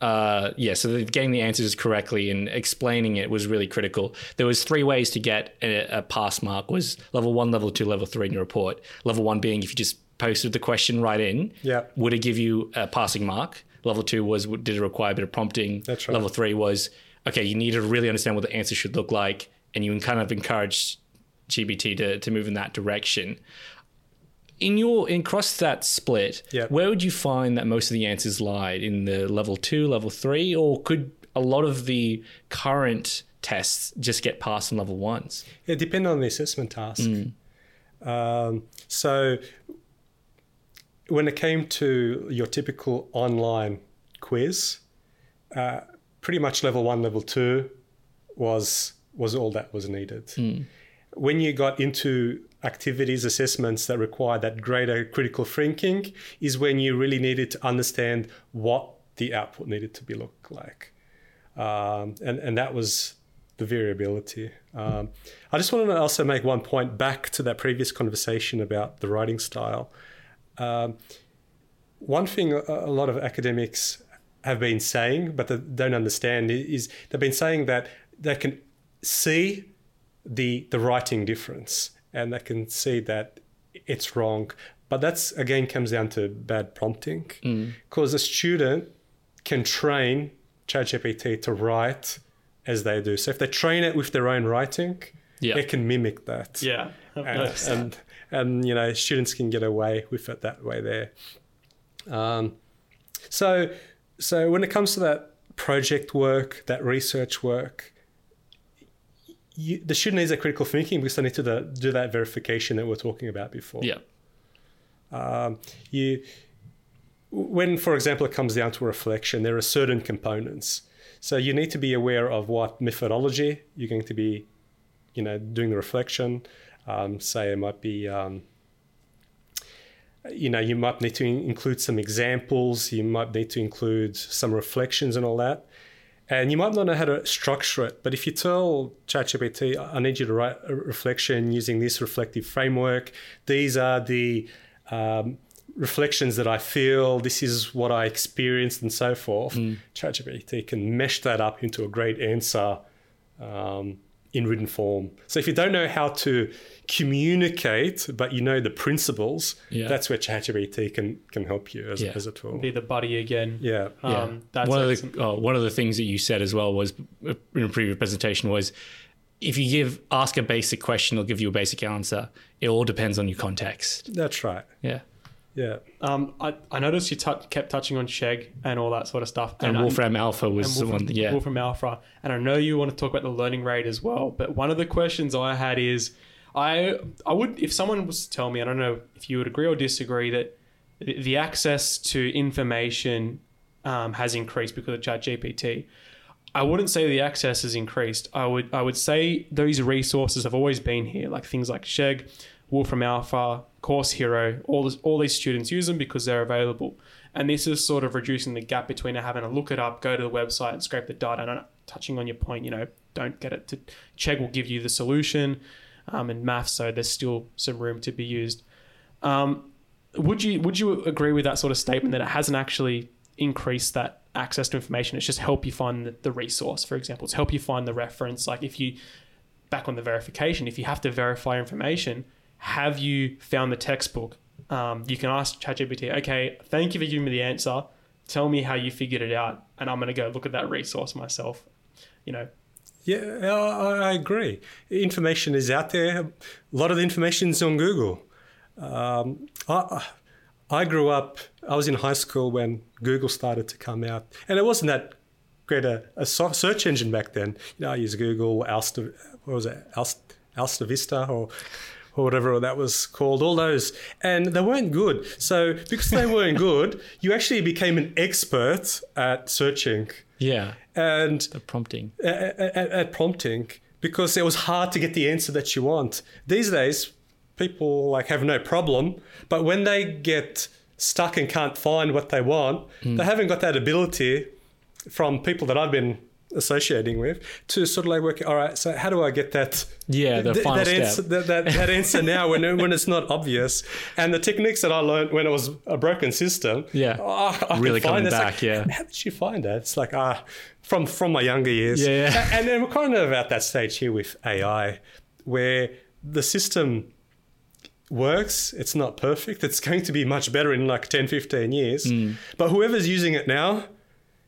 uh, 0.00 0.50
yeah, 0.56 0.74
so 0.74 1.04
getting 1.04 1.30
the 1.30 1.40
answers 1.40 1.76
correctly 1.76 2.30
and 2.30 2.48
explaining 2.48 3.16
it 3.16 3.30
was 3.30 3.46
really 3.46 3.68
critical. 3.68 4.12
There 4.36 4.46
was 4.46 4.64
three 4.64 4.82
ways 4.82 5.10
to 5.10 5.20
get 5.20 5.54
a, 5.62 5.98
a 5.98 6.02
pass 6.02 6.42
mark: 6.42 6.68
was 6.70 6.96
level 7.12 7.32
one, 7.32 7.52
level 7.52 7.70
two, 7.70 7.84
level 7.84 8.04
three 8.06 8.26
in 8.26 8.32
your 8.32 8.42
report. 8.42 8.80
Level 9.04 9.22
one 9.22 9.38
being 9.38 9.62
if 9.62 9.68
you 9.70 9.76
just 9.76 9.98
posted 10.18 10.52
the 10.52 10.58
question 10.58 11.00
right 11.00 11.20
in, 11.20 11.52
Yeah. 11.62 11.84
would 11.96 12.12
it 12.12 12.22
give 12.22 12.38
you 12.38 12.72
a 12.74 12.86
passing 12.88 13.24
mark? 13.24 13.64
Level 13.84 14.02
two 14.02 14.24
was 14.24 14.46
did 14.46 14.70
it 14.76 14.80
require 14.80 15.12
a 15.12 15.14
bit 15.14 15.22
of 15.22 15.30
prompting? 15.30 15.82
That's 15.86 16.08
right. 16.08 16.14
Level 16.14 16.28
three 16.28 16.54
was 16.54 16.90
okay, 17.28 17.44
you 17.44 17.54
need 17.54 17.70
to 17.72 17.82
really 17.82 18.08
understand 18.08 18.34
what 18.34 18.42
the 18.44 18.52
answer 18.52 18.74
should 18.74 18.96
look 18.96 19.12
like, 19.12 19.48
and 19.74 19.84
you 19.84 19.92
can 19.92 20.00
kind 20.00 20.18
of 20.18 20.32
encourage 20.32 20.98
GPT 21.48 21.96
to 21.98 22.18
to 22.18 22.30
move 22.32 22.48
in 22.48 22.54
that 22.54 22.72
direction 22.74 23.38
in 24.66 24.78
your 24.78 25.08
in 25.08 25.20
across 25.20 25.56
that 25.58 25.84
split, 25.84 26.42
Yeah. 26.52 26.66
where 26.68 26.88
would 26.88 27.02
you 27.02 27.10
find 27.10 27.56
that 27.58 27.66
most 27.66 27.90
of 27.90 27.94
the 27.94 28.06
answers 28.06 28.40
lied 28.40 28.82
in 28.82 29.04
the 29.04 29.28
level 29.28 29.56
two, 29.56 29.86
level 29.86 30.10
three, 30.10 30.54
or 30.54 30.80
could 30.82 31.10
a 31.34 31.40
lot 31.40 31.64
of 31.64 31.86
the 31.86 32.22
current 32.48 33.22
tests 33.42 33.92
just 33.98 34.22
get 34.22 34.38
passed 34.40 34.72
in 34.72 34.78
level 34.78 34.96
ones? 34.96 35.44
It 35.66 35.78
depends 35.78 36.08
on 36.08 36.20
the 36.20 36.26
assessment 36.26 36.70
task. 36.70 37.08
Um, 38.02 38.62
so 38.88 39.38
when 41.08 41.28
it 41.28 41.36
came 41.36 41.66
to 41.68 42.26
your 42.30 42.46
typical 42.46 43.08
online 43.12 43.80
quiz, 44.20 44.78
uh, 45.56 45.80
pretty 46.20 46.38
much 46.38 46.62
level 46.62 46.84
one, 46.84 47.02
level 47.02 47.22
two 47.22 47.70
was 48.36 48.94
was 49.14 49.34
all 49.34 49.50
that 49.52 49.72
was 49.74 49.88
needed. 49.88 50.32
When 51.14 51.40
you 51.40 51.52
got 51.52 51.78
into 51.80 52.42
activities, 52.64 53.24
assessments 53.24 53.86
that 53.86 53.98
require 53.98 54.38
that 54.38 54.60
greater 54.60 55.04
critical 55.04 55.44
thinking, 55.44 56.12
is 56.40 56.58
when 56.58 56.78
you 56.78 56.96
really 56.96 57.18
needed 57.18 57.50
to 57.52 57.66
understand 57.66 58.28
what 58.52 58.88
the 59.16 59.34
output 59.34 59.66
needed 59.66 59.94
to 59.94 60.04
be 60.04 60.14
look 60.14 60.48
like, 60.50 60.92
um, 61.56 62.14
and 62.24 62.38
and 62.38 62.56
that 62.56 62.74
was 62.74 63.14
the 63.58 63.66
variability. 63.66 64.50
Um, 64.74 65.10
I 65.52 65.58
just 65.58 65.72
want 65.72 65.86
to 65.86 65.96
also 65.96 66.24
make 66.24 66.44
one 66.44 66.60
point 66.60 66.96
back 66.96 67.28
to 67.30 67.42
that 67.42 67.58
previous 67.58 67.92
conversation 67.92 68.60
about 68.60 69.00
the 69.00 69.08
writing 69.08 69.38
style. 69.38 69.92
Um, 70.58 70.96
one 71.98 72.26
thing 72.26 72.52
a, 72.52 72.62
a 72.68 72.90
lot 72.90 73.08
of 73.08 73.18
academics 73.18 74.02
have 74.44 74.58
been 74.58 74.80
saying, 74.80 75.36
but 75.36 75.48
they 75.48 75.56
don't 75.56 75.94
understand, 75.94 76.50
is 76.50 76.88
they've 77.08 77.20
been 77.20 77.32
saying 77.32 77.66
that 77.66 77.88
they 78.18 78.34
can 78.34 78.60
see 79.02 79.72
the 80.24 80.68
the 80.70 80.78
writing 80.78 81.24
difference 81.24 81.90
and 82.12 82.32
they 82.32 82.38
can 82.38 82.68
see 82.68 83.00
that 83.00 83.40
it's 83.86 84.14
wrong. 84.16 84.50
But 84.88 85.00
that's 85.00 85.32
again 85.32 85.66
comes 85.66 85.90
down 85.90 86.08
to 86.10 86.28
bad 86.28 86.74
prompting 86.74 87.30
because 87.88 88.12
a 88.14 88.18
student 88.18 88.88
can 89.44 89.64
train 89.64 90.30
ChatGPT 90.68 91.40
to 91.42 91.52
write 91.52 92.18
as 92.66 92.84
they 92.84 93.00
do. 93.02 93.16
So 93.16 93.30
if 93.30 93.38
they 93.38 93.46
train 93.46 93.82
it 93.84 93.96
with 93.96 94.12
their 94.12 94.28
own 94.28 94.44
writing, 94.44 95.02
Yeah. 95.40 95.56
it 95.56 95.68
can 95.68 95.88
mimic 95.88 96.26
that. 96.26 96.62
Yeah. 96.62 96.90
I've 97.16 97.26
and, 97.26 97.38
noticed 97.38 97.68
and 97.68 97.98
and 98.30 98.64
you 98.68 98.74
know 98.74 98.92
students 98.92 99.34
can 99.34 99.50
get 99.50 99.62
away 99.62 100.04
with 100.10 100.28
it 100.28 100.40
that 100.42 100.62
way 100.62 100.80
there. 100.80 101.12
Um, 102.10 102.56
so 103.28 103.70
so 104.18 104.50
when 104.50 104.62
it 104.62 104.70
comes 104.70 104.94
to 104.94 105.00
that 105.00 105.30
project 105.56 106.14
work, 106.14 106.64
that 106.66 106.84
research 106.84 107.42
work, 107.42 107.92
you, 109.54 109.82
the 109.84 110.10
needs 110.12 110.30
a 110.30 110.36
critical 110.36 110.64
thinking 110.64 111.00
because 111.00 111.16
they 111.16 111.22
need 111.22 111.34
to 111.34 111.42
do- 111.42 111.70
do 111.74 111.92
that 111.92 112.12
verification 112.12 112.76
that 112.76 112.84
we 112.84 112.90
we're 112.90 112.96
talking 112.96 113.28
about 113.28 113.52
before. 113.52 113.82
Yeah. 113.84 113.98
Um, 115.10 115.58
you, 115.90 116.22
when, 117.30 117.76
for 117.76 117.94
example, 117.94 118.26
it 118.26 118.32
comes 118.32 118.54
down 118.54 118.72
to 118.72 118.84
reflection, 118.84 119.42
there 119.42 119.56
are 119.56 119.62
certain 119.62 120.00
components. 120.00 120.82
So 121.20 121.36
you 121.36 121.52
need 121.52 121.70
to 121.70 121.78
be 121.78 121.92
aware 121.92 122.30
of 122.30 122.48
what 122.48 122.80
methodology 122.80 123.62
you're 123.76 123.88
going 123.88 124.02
to 124.02 124.14
be, 124.14 124.46
you 125.14 125.22
know, 125.22 125.38
doing 125.38 125.70
the 125.70 125.76
reflection. 125.76 126.42
Um, 126.86 127.20
say 127.20 127.52
it 127.52 127.58
might 127.58 127.80
be, 127.80 128.08
um, 128.08 128.42
you 130.30 130.50
know, 130.50 130.58
you 130.60 130.76
might 130.76 131.00
need 131.00 131.14
to 131.16 131.24
in- 131.24 131.48
include 131.48 131.80
some 131.80 131.98
examples. 131.98 132.90
You 132.90 133.04
might 133.04 133.32
need 133.34 133.50
to 133.50 133.60
include 133.60 134.16
some 134.16 134.52
reflections 134.52 135.14
and 135.16 135.24
all 135.24 135.36
that. 135.36 135.66
And 136.28 136.50
you 136.50 136.56
might 136.56 136.72
not 136.72 136.86
know 136.86 136.94
how 136.94 137.04
to 137.04 137.26
structure 137.26 137.84
it, 137.84 138.02
but 138.02 138.14
if 138.14 138.26
you 138.26 138.32
tell 138.32 138.92
ChatGPT, 139.06 139.76
I 139.76 139.98
need 139.98 140.18
you 140.18 140.26
to 140.26 140.32
write 140.32 140.56
a 140.66 140.74
reflection 140.74 141.52
using 141.52 141.78
this 141.80 142.00
reflective 142.00 142.46
framework, 142.46 143.12
these 143.46 143.76
are 143.76 144.00
the 144.00 144.48
um, 144.90 145.38
reflections 145.76 146.36
that 146.36 146.46
I 146.46 146.58
feel, 146.58 147.18
this 147.18 147.42
is 147.42 147.74
what 147.74 147.90
I 147.90 148.06
experienced, 148.06 148.82
and 148.82 148.92
so 148.92 149.14
forth. 149.14 149.54
ChatGPT 149.94 150.66
can 150.66 150.96
mesh 150.96 151.20
that 151.22 151.40
up 151.40 151.62
into 151.62 151.84
a 151.84 151.88
great 151.88 152.20
answer 152.20 152.78
um, 153.40 153.98
in 154.32 154.46
written 154.46 154.66
form. 154.66 155.10
So 155.26 155.38
if 155.40 155.46
you 155.46 155.52
don't 155.52 155.72
know 155.72 155.86
how 155.88 156.08
to 156.08 156.50
communicate, 156.88 158.08
but 158.16 158.32
you 158.32 158.40
know 158.40 158.60
the 158.60 158.70
principles, 158.70 159.56
Yeah. 159.70 159.88
that's 159.88 160.08
where 160.08 160.18
ChatGPT 160.18 160.92
can 160.94 161.20
can 161.32 161.44
help 161.44 161.74
you 161.74 161.90
as, 161.90 162.00
Yeah. 162.02 162.12
as 162.14 162.26
a 162.26 162.32
tool. 162.32 162.58
Be 162.58 162.70
the 162.70 162.80
buddy 162.80 163.18
again. 163.18 163.58
Yeah. 163.60 163.88
Yeah. 164.02 164.22
Um, 164.22 164.42
that's 164.52 164.68
one 164.68 164.82
of 164.82 164.88
the 164.88 165.20
oh, 165.22 165.34
one 165.38 165.54
of 165.56 165.62
the 165.62 165.70
things 165.70 165.96
that 165.98 166.04
you 166.04 166.18
said 166.18 166.40
as 166.42 166.54
well 166.54 166.72
was 166.72 166.92
uh, 167.26 167.34
in 167.54 167.64
a 167.64 167.68
previous 167.68 167.98
presentation 167.98 168.48
was 168.50 168.72
if 169.40 169.58
you 169.58 169.68
give 169.70 170.00
ask 170.10 170.36
a 170.36 170.42
basic 170.42 170.80
question, 170.80 171.18
it'll 171.18 171.26
give 171.26 171.40
you 171.40 171.48
a 171.48 171.52
basic 171.52 171.82
answer. 171.82 172.30
It 172.60 172.68
all 172.68 172.84
depends 172.84 173.18
on 173.18 173.28
your 173.28 173.38
context. 173.38 174.14
That's 174.14 174.44
right. 174.44 174.64
Yeah. 174.82 175.00
Yeah. 175.54 175.76
Um, 176.00 176.34
I, 176.40 176.54
I 176.70 176.78
noticed 176.78 177.10
you 177.10 177.16
tou 177.16 177.34
kept 177.50 177.70
touching 177.70 177.96
on 177.96 178.06
Chegg 178.06 178.48
and 178.64 178.78
all 178.78 178.90
that 178.92 179.06
sort 179.08 179.22
of 179.22 179.28
stuff. 179.28 179.56
And, 179.60 179.76
I- 179.76 179.82
Wolfram 179.82 180.16
Alpha 180.16 180.48
was 180.48 180.78
and 180.80 180.86
the 180.86 180.90
Wolfram, 180.90 181.06
one. 181.08 181.14
Yeah. 181.16 181.32
Wolfram 181.32 181.58
Alpha. 181.58 181.98
And 182.22 182.32
I 182.32 182.38
know 182.38 182.56
you 182.56 182.78
want 182.78 182.90
to 182.90 182.96
talk 182.96 183.10
about 183.10 183.22
the 183.22 183.28
learning 183.28 183.62
rate 183.62 183.86
as 183.86 184.02
well. 184.02 184.30
But 184.30 184.56
one 184.56 184.70
of 184.70 184.78
the 184.78 184.86
questions 184.86 185.34
I 185.34 185.54
had 185.54 185.78
is, 185.78 186.12
I 186.54 186.98
I 187.26 187.32
would 187.32 187.58
if 187.58 187.72
someone 187.72 188.06
was 188.06 188.26
to 188.26 188.30
tell 188.30 188.50
me, 188.50 188.60
I 188.60 188.64
don't 188.64 188.78
know 188.78 189.00
if 189.16 189.28
you 189.28 189.38
would 189.38 189.46
agree 189.46 189.66
or 189.66 189.74
disagree 189.76 190.30
that 190.30 190.58
the 191.00 191.20
the 191.22 191.36
access 191.36 191.98
to 191.98 192.30
information 192.34 193.40
um, 193.84 194.14
has 194.14 194.34
increased 194.34 194.74
because 194.74 194.94
of 194.94 195.00
ChatGPT. 195.00 195.86
I 196.54 196.62
wouldn't 196.62 196.90
say 196.90 197.08
the 197.08 197.20
access 197.20 197.62
has 197.62 197.74
increased. 197.74 198.28
I 198.34 198.46
would 198.46 198.68
I 198.72 198.82
would 198.82 198.96
say 198.96 199.46
those 199.50 199.80
resources 199.80 200.44
have 200.44 200.54
always 200.54 200.80
been 200.80 201.06
here, 201.06 201.28
like 201.28 201.44
things 201.46 201.70
like 201.70 201.82
Chegg, 201.84 202.28
Wolfram 202.70 203.02
Alpha, 203.02 203.62
Course 203.82 204.12
Hero. 204.12 204.60
All 204.64 204.84
this, 204.84 204.96
all 205.02 205.18
these 205.18 205.34
students 205.34 205.70
use 205.70 205.88
them 205.88 205.98
because 205.98 206.24
they're 206.24 206.42
available, 206.42 206.98
and 207.34 207.50
this 207.50 207.66
is 207.66 207.84
sort 207.84 208.04
of 208.04 208.14
reducing 208.14 208.54
the 208.54 208.62
gap 208.62 208.88
between 208.88 209.16
having 209.16 209.42
to 209.42 209.48
look 209.48 209.70
it 209.70 209.78
up, 209.78 210.00
go 210.00 210.16
to 210.16 210.22
the 210.22 210.30
website, 210.30 210.72
and 210.72 210.82
scrape 210.82 211.08
the 211.08 211.12
data. 211.12 211.42
And 211.42 211.64
touching 211.86 212.18
on 212.18 212.26
your 212.26 212.36
point, 212.36 212.64
you 212.64 212.70
know, 212.70 212.86
don't 213.12 213.38
get 213.40 213.52
it 213.52 213.68
to 213.68 213.78
Chegg 214.16 214.40
will 214.40 214.48
give 214.48 214.68
you 214.68 214.80
the 214.80 214.88
solution, 214.88 215.60
um, 216.08 216.30
and 216.30 216.44
maths, 216.44 216.72
so 216.72 216.90
there's 216.90 217.10
still 217.10 217.48
some 217.56 217.78
room 217.78 218.00
to 218.00 218.12
be 218.12 218.24
used. 218.24 218.62
Um, 219.22 219.70
would 220.16 220.42
you 220.42 220.60
would 220.60 220.78
you 220.78 221.02
agree 221.04 221.32
with 221.32 221.44
that 221.44 221.58
sort 221.58 221.70
of 221.70 221.76
statement 221.76 222.12
that 222.12 222.20
it 222.20 222.28
hasn't 222.28 222.56
actually 222.56 223.10
increased 223.36 223.94
that 223.94 224.22
access 224.34 224.68
to 224.70 224.76
information? 224.76 225.16
It's 225.16 225.26
just 225.26 225.40
help 225.40 225.66
you 225.66 225.72
find 225.72 226.14
the 226.22 226.32
resource, 226.32 226.84
for 226.84 226.96
example. 226.96 227.24
It's 227.24 227.34
help 227.34 227.52
you 227.52 227.58
find 227.58 227.86
the 227.88 227.94
reference. 227.94 228.46
Like 228.46 228.62
if 228.62 228.78
you 228.78 228.96
back 229.70 229.88
on 229.88 229.96
the 229.96 230.02
verification, 230.02 230.68
if 230.68 230.78
you 230.78 230.84
have 230.84 231.00
to 231.00 231.10
verify 231.10 231.58
information, 231.58 232.24
have 232.62 233.00
you 233.00 233.36
found 233.40 233.72
the 233.72 233.76
textbook? 233.76 234.36
Um, 234.70 235.02
you 235.08 235.16
can 235.16 235.30
ask 235.30 235.60
ChatGPT, 235.60 236.16
okay, 236.18 236.58
thank 236.66 236.94
you 236.94 237.00
for 237.00 237.06
giving 237.06 237.24
me 237.24 237.32
the 237.32 237.42
answer. 237.42 237.82
Tell 238.28 238.48
me 238.48 238.62
how 238.62 238.74
you 238.74 238.92
figured 238.92 239.20
it 239.20 239.32
out, 239.32 239.64
and 239.78 239.90
I'm 239.90 239.98
going 239.98 240.06
to 240.06 240.14
go 240.14 240.28
look 240.28 240.46
at 240.46 240.52
that 240.52 240.70
resource 240.70 241.16
myself. 241.16 241.64
You 242.24 242.32
know, 242.34 242.46
Yeah, 243.02 243.18
I, 243.52 244.12
agree. 244.12 244.60
Information 244.90 245.56
is 245.56 245.72
out 245.72 245.90
there. 245.90 246.20
A 246.20 246.30
lot 246.70 246.92
of 246.92 246.98
the 246.98 247.02
information 247.02 247.48
is 247.48 247.60
on 247.64 247.78
Google. 247.78 248.22
Um, 248.78 249.48
I, 249.68 250.06
I 250.70 250.84
grew 250.84 251.08
up, 251.08 251.38
I 251.68 251.74
was 251.74 251.88
in 251.88 251.94
high 251.94 252.12
school 252.12 252.52
when 252.52 252.82
Google 253.02 253.28
started 253.28 253.66
to 253.68 253.76
come 253.76 254.04
out, 254.04 254.26
and 254.46 254.56
it 254.56 254.64
wasn't 254.64 254.86
that 254.86 255.14
great 255.66 255.84
a, 255.84 256.04
a 256.16 256.26
search 256.26 256.86
engine 256.86 257.10
back 257.10 257.32
then. 257.32 257.56
You 257.76 257.86
know, 257.86 257.90
I 257.90 257.96
used 257.96 258.16
Google, 258.18 258.64
Alsta, 258.68 259.12
what 259.42 259.54
was 259.54 259.66
it, 259.66 259.84
Alsta, 259.96 260.20
Alsta 260.56 260.86
Vista, 260.86 261.28
or 261.28 261.48
or 262.16 262.24
whatever 262.24 262.58
that 262.60 262.76
was 262.76 263.06
called, 263.06 263.42
all 263.42 263.56
those, 263.56 263.92
and 264.22 264.46
they 264.46 264.60
weren't 264.60 264.92
good. 264.92 265.24
So 265.40 265.74
because 265.90 266.10
they 266.10 266.26
weren't 266.26 266.58
good, 266.70 267.00
you 267.20 267.32
actually 267.32 267.60
became 267.60 267.98
an 267.98 268.12
expert 268.16 269.00
at 269.16 269.48
searching, 269.48 270.10
Yeah. 270.38 270.74
and 270.94 271.40
The 271.40 271.60
prompting. 271.60 272.12
at, 272.22 272.58
at, 272.58 272.76
at 272.76 273.12
prompting 273.12 273.70
because 274.00 274.36
it 274.36 274.44
was 274.44 274.54
hard 274.66 274.92
to 274.92 274.98
get 274.98 275.14
the 275.14 275.30
answer 275.30 275.52
that 275.52 275.74
you 275.74 275.82
want. 275.82 276.22
These 276.46 276.70
days, 276.70 277.12
people 277.56 278.10
like 278.10 278.26
have 278.26 278.42
no 278.42 278.58
problem, 278.58 279.20
but 279.48 279.64
when 279.64 279.84
they 279.84 280.04
get 280.04 280.68
stuck 280.98 281.36
and 281.36 281.48
can't 281.48 281.78
find 281.78 282.12
what 282.12 282.28
they 282.28 282.40
want, 282.40 282.86
they 283.02 283.10
hmm. 283.10 283.20
haven't 283.20 283.48
got 283.48 283.60
that 283.60 283.76
ability 283.76 284.46
from 285.10 285.42
people 285.42 285.66
that 285.66 285.76
I've 285.78 285.90
been 285.90 286.18
associating 286.54 287.18
with 287.18 287.42
to 287.68 287.86
sort 287.86 288.06
of 288.06 288.10
like 288.10 288.22
work. 288.22 288.42
All 288.46 288.54
right, 288.54 288.76
so 288.76 288.96
how 288.96 289.10
do 289.10 289.22
I 289.22 289.30
get 289.30 289.52
that? 289.52 289.84
Yeah, 290.08 290.40
the 290.40 290.52
th- 290.52 290.64
final 290.64 290.84
that 290.84 290.88
answer, 290.88 291.22
that, 291.22 291.46
that, 291.46 291.64
that 291.66 291.90
answer 291.90 292.22
now 292.22 292.48
when 292.48 292.62
when 292.78 292.92
it's 292.92 293.08
not 293.08 293.30
obvious, 293.30 293.82
and 294.16 294.32
the 294.32 294.38
techniques 294.38 294.82
that 294.82 294.92
I 294.92 294.98
learned 294.98 295.32
when 295.32 295.46
it 295.46 295.50
was 295.50 295.70
a 295.86 295.96
broken 295.96 296.32
system. 296.32 296.84
Yeah. 296.92 297.16
oh, 297.20 297.58
I 297.70 297.78
Really 297.78 298.00
find 298.00 298.24
coming. 298.24 298.30
Back, 298.30 298.54
like, 298.54 298.62
yeah. 298.62 298.84
How 298.90 299.04
did 299.04 299.24
you 299.24 299.30
find 299.30 299.64
that? 299.64 299.76
It's 299.78 299.96
like 299.96 300.14
ah, 300.14 300.44
from 300.82 301.06
from 301.06 301.32
my 301.32 301.40
younger 301.40 301.70
years. 301.70 302.00
Yeah, 302.00 302.32
yeah. 302.32 302.48
And 302.52 302.68
then 302.68 302.82
we're 302.82 302.88
kind 302.88 303.14
of 303.14 303.32
at 303.32 303.48
that 303.48 303.62
stage 303.62 303.98
here 303.98 304.12
with 304.12 304.36
AI, 304.44 305.00
where 305.44 305.90
the 306.22 306.42
system 306.42 307.12
works. 308.10 308.72
It's 308.74 308.94
not 308.94 309.16
perfect. 309.16 309.64
It's 309.64 309.80
going 309.80 310.02
to 310.02 310.12
be 310.12 310.24
much 310.24 310.52
better 310.52 310.72
in 310.72 310.86
like 310.86 311.08
10, 311.08 311.28
15 311.28 311.72
years. 311.72 312.08
Hmm. 312.08 312.32
But 312.58 312.68
whoever's 312.68 313.08
using 313.08 313.32
it 313.34 313.48
now 313.48 313.84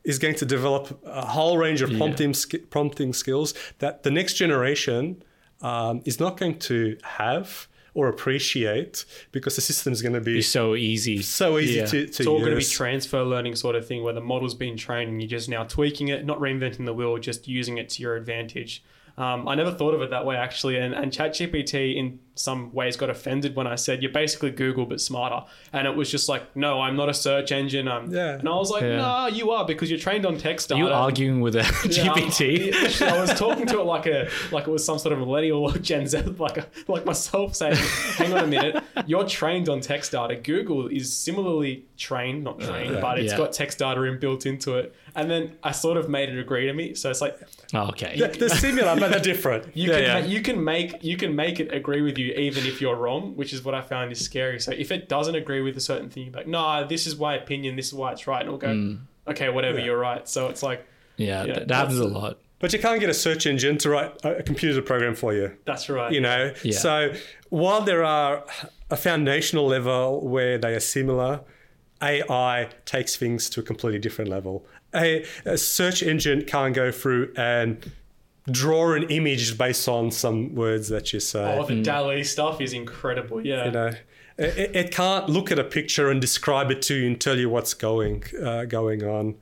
is 0.05 0.19
going 0.19 0.35
to 0.35 0.45
develop 0.45 0.99
a 1.05 1.25
whole 1.25 1.57
range 1.57 1.81
of 1.81 1.89
prompting 1.97 2.33
sk- 2.33 2.69
prompting 2.69 3.11
skills 3.13 3.53
that 3.79 4.03
the 4.03 4.11
next 4.11 4.33
generation 4.35 5.23
um, 5.61 6.01
is 6.05 6.19
not 6.19 6.37
going 6.37 6.57
to 6.59 6.97
have 7.03 7.67
or 7.93 8.09
appreciate 8.09 9.05
because 9.31 9.55
the 9.55 9.61
system 9.61 9.93
is 9.93 10.01
going 10.01 10.13
to 10.13 10.19
be 10.19 10.39
It's 10.39 10.47
so 10.49 10.75
easy. 10.75 11.21
so 11.21 11.57
easy 11.57 11.75
Yeah. 11.79 11.85
to, 11.85 11.91
to 11.91 12.03
it's 12.03 12.27
all 12.27 12.39
going 12.39 12.51
to 12.51 12.57
be 12.57 12.63
transfer 12.63 13.23
learning 13.23 13.55
sort 13.55 13.75
of 13.75 13.87
thing 13.87 14.03
where 14.03 14.13
the 14.13 14.19
model's 14.21 14.53
been 14.53 14.75
trained 14.75 15.09
and 15.11 15.21
you're 15.21 15.29
just 15.29 15.47
now 15.49 15.63
tweaking 15.63 16.09
it, 16.09 16.25
not 16.25 16.39
reinventing 16.39 16.85
the 16.85 16.93
wheel, 16.93 17.17
just 17.17 17.47
using 17.47 17.77
it 17.77 17.87
to 17.91 18.01
your 18.01 18.15
advantage. 18.17 18.83
Um, 19.17 19.47
I 19.47 19.55
never 19.55 19.71
thought 19.71 19.93
of 19.93 20.01
it 20.01 20.09
that 20.09 20.25
way 20.25 20.35
actually, 20.35 20.75
and, 20.77 20.93
and 20.93 21.09
ChatGPT 21.11 21.95
in 21.95 22.19
some 22.35 22.71
ways 22.73 22.97
got 22.97 23.09
offended 23.09 23.55
when 23.55 23.65
I 23.65 23.75
said 23.75 24.03
you're 24.03 24.11
basically 24.11 24.51
Google 24.51 24.85
but 24.85 24.99
smarter, 25.01 25.45
and 25.73 25.87
it 25.87 25.95
was 25.95 26.11
just 26.11 26.27
like, 26.29 26.55
no, 26.55 26.81
I'm 26.81 26.95
not 26.97 27.07
a 27.09 27.13
search 27.13 27.51
engine. 27.51 27.87
I'm, 27.87 28.11
Yeah. 28.13 28.33
and 28.39 28.47
I 28.47 28.55
was 28.55 28.69
like, 28.69 28.83
Yeah. 28.83 28.97
nah, 28.97 29.27
you 29.27 29.51
are 29.51 29.65
because 29.65 29.89
you're 29.89 29.99
trained 29.99 30.25
on 30.25 30.37
text 30.37 30.69
data. 30.69 30.79
you 30.81 30.87
arguing 30.89 31.39
with 31.41 31.55
a 31.55 31.59
Yeah, 31.89 32.11
I'm- 32.13 32.15
GPT? 32.29 33.01
I 33.01 33.19
was 33.21 33.33
talking 33.39 33.65
to 33.67 33.79
it 33.79 33.83
like 33.85 34.05
a 34.05 34.29
like 34.51 34.67
it 34.67 34.71
was 34.71 34.83
some 34.85 34.99
sort 34.99 35.13
of 35.13 35.19
millennial 35.19 35.63
or 35.63 35.71
Gen 35.77 36.07
Z, 36.07 36.21
like 36.37 36.57
a, 36.57 36.67
like 36.87 37.05
myself 37.05 37.55
saying, 37.55 37.75
"Hang 38.17 38.33
on 38.33 38.43
a 38.43 38.47
minute, 38.47 38.83
you're 39.07 39.25
trained 39.25 39.69
on 39.69 39.79
text 39.81 40.11
data. 40.11 40.35
Google 40.35 40.87
is 40.87 41.15
similarly 41.15 41.85
trained, 41.97 42.43
not 42.43 42.59
trained, 42.59 42.95
yeah. 42.95 43.01
but 43.01 43.17
it's 43.19 43.31
Yeah. 43.31 43.37
got 43.37 43.53
text 43.53 43.79
data 43.79 44.01
in 44.03 44.19
built 44.19 44.45
into 44.45 44.75
it." 44.77 44.93
And 45.17 45.31
then 45.31 45.55
I 45.63 45.71
sort 45.71 45.95
of 45.95 46.09
made 46.09 46.27
it 46.27 46.37
agree 46.37 46.65
to 46.65 46.73
me. 46.73 46.93
So 46.95 47.09
it's 47.09 47.21
like 47.21 47.39
Oh, 47.73 47.87
okay. 47.89 48.15
They're- 48.19 48.27
They're 48.27 48.49
similar, 48.49 48.99
but 48.99 49.11
they're 49.11 49.19
different. 49.21 49.75
you 49.75 49.91
Yeah, 49.91 49.97
can 49.99 50.23
yeah. 50.25 50.29
you 50.33 50.41
can 50.41 50.61
make 50.63 51.03
you 51.03 51.15
can 51.17 51.35
make 51.35 51.59
it 51.61 51.73
agree 51.73 52.01
with 52.01 52.17
you 52.17 52.24
even 52.33 52.65
if 52.65 52.81
you're 52.81 52.95
wrong, 52.95 53.35
which 53.35 53.53
is 53.53 53.63
what 53.63 53.73
I 53.75 53.81
found 53.81 54.11
is 54.11 54.19
scary. 54.23 54.59
So 54.59 54.71
if 54.71 54.91
it 54.91 55.07
doesn't 55.09 55.35
agree 55.35 55.61
with 55.61 55.77
a 55.77 55.81
certain 55.81 56.09
thing, 56.09 56.25
you're 56.25 56.33
like, 56.33 56.47
"Nah, 56.47 56.83
this 56.85 57.05
is 57.07 57.17
my 57.17 57.35
opinion. 57.35 57.75
This 57.75 57.87
is 57.87 57.93
why 57.93 58.11
it's 58.11 58.25
right," 58.27 58.39
and 58.41 58.47
it'll 58.47 58.57
go, 58.59 58.67
Mm. 58.67 58.99
"Okay, 59.27 59.49
whatever, 59.49 59.79
Yeah. 59.79 59.85
you're 59.85 59.97
right." 59.99 60.27
So 60.27 60.47
it's 60.47 60.63
like 60.63 60.85
Yeah, 61.17 61.45
Yeah, 61.45 61.53
that, 61.53 61.67
that 61.69 61.75
happens 61.75 61.99
a 61.99 62.05
lot. 62.07 62.39
But 62.59 62.73
you 62.73 62.79
can't 62.79 62.99
get 62.99 63.09
a 63.09 63.13
search 63.13 63.45
engine 63.45 63.77
to 63.79 63.89
write 63.89 64.11
a 64.25 64.37
a 64.37 64.43
computer 64.43 64.81
program 64.81 65.15
for 65.15 65.33
you. 65.33 65.51
that's 65.65 65.87
right. 65.89 66.11
you 66.11 66.19
know 66.19 66.51
Yeah. 66.63 66.77
so 66.77 67.13
while 67.49 67.81
there 67.81 68.03
are 68.03 68.43
a 68.91 68.97
foundational 68.97 69.65
level 69.67 70.27
where 70.27 70.57
they 70.57 70.73
are 70.75 70.79
similar 70.79 71.41
ai 72.01 72.67
takes 72.85 73.15
things 73.15 73.49
to 73.51 73.59
a 73.61 73.63
completely 73.63 73.99
different 73.99 74.29
level 74.29 74.65
a, 74.93 75.25
a 75.45 75.57
search 75.57 76.03
engine 76.03 76.43
can't 76.43 76.73
go 76.73 76.91
through 76.91 77.31
and 77.37 77.91
draw 78.49 78.93
an 78.93 79.03
image 79.03 79.57
based 79.57 79.87
on 79.87 80.11
some 80.11 80.53
words 80.55 80.89
that 80.89 81.13
you 81.13 81.19
say. 81.19 81.57
Oh, 81.57 81.65
the 81.65 81.81
DALL-E 81.81 82.23
stuff 82.23 82.61
is 82.61 82.73
incredible. 82.73 83.45
Yeah. 83.45 83.65
you 83.65 83.71
know, 83.71 83.91
it, 84.37 84.75
it 84.75 84.91
can't 84.91 85.29
look 85.29 85.51
at 85.51 85.59
a 85.59 85.63
picture 85.63 86.09
and 86.09 86.21
describe 86.21 86.71
it 86.71 86.81
to 86.83 86.95
you 86.95 87.07
and 87.07 87.19
tell 87.19 87.37
you 87.37 87.49
what's 87.49 87.73
going 87.73 88.23
uh, 88.43 88.65
going 88.65 89.03
on. 89.03 89.35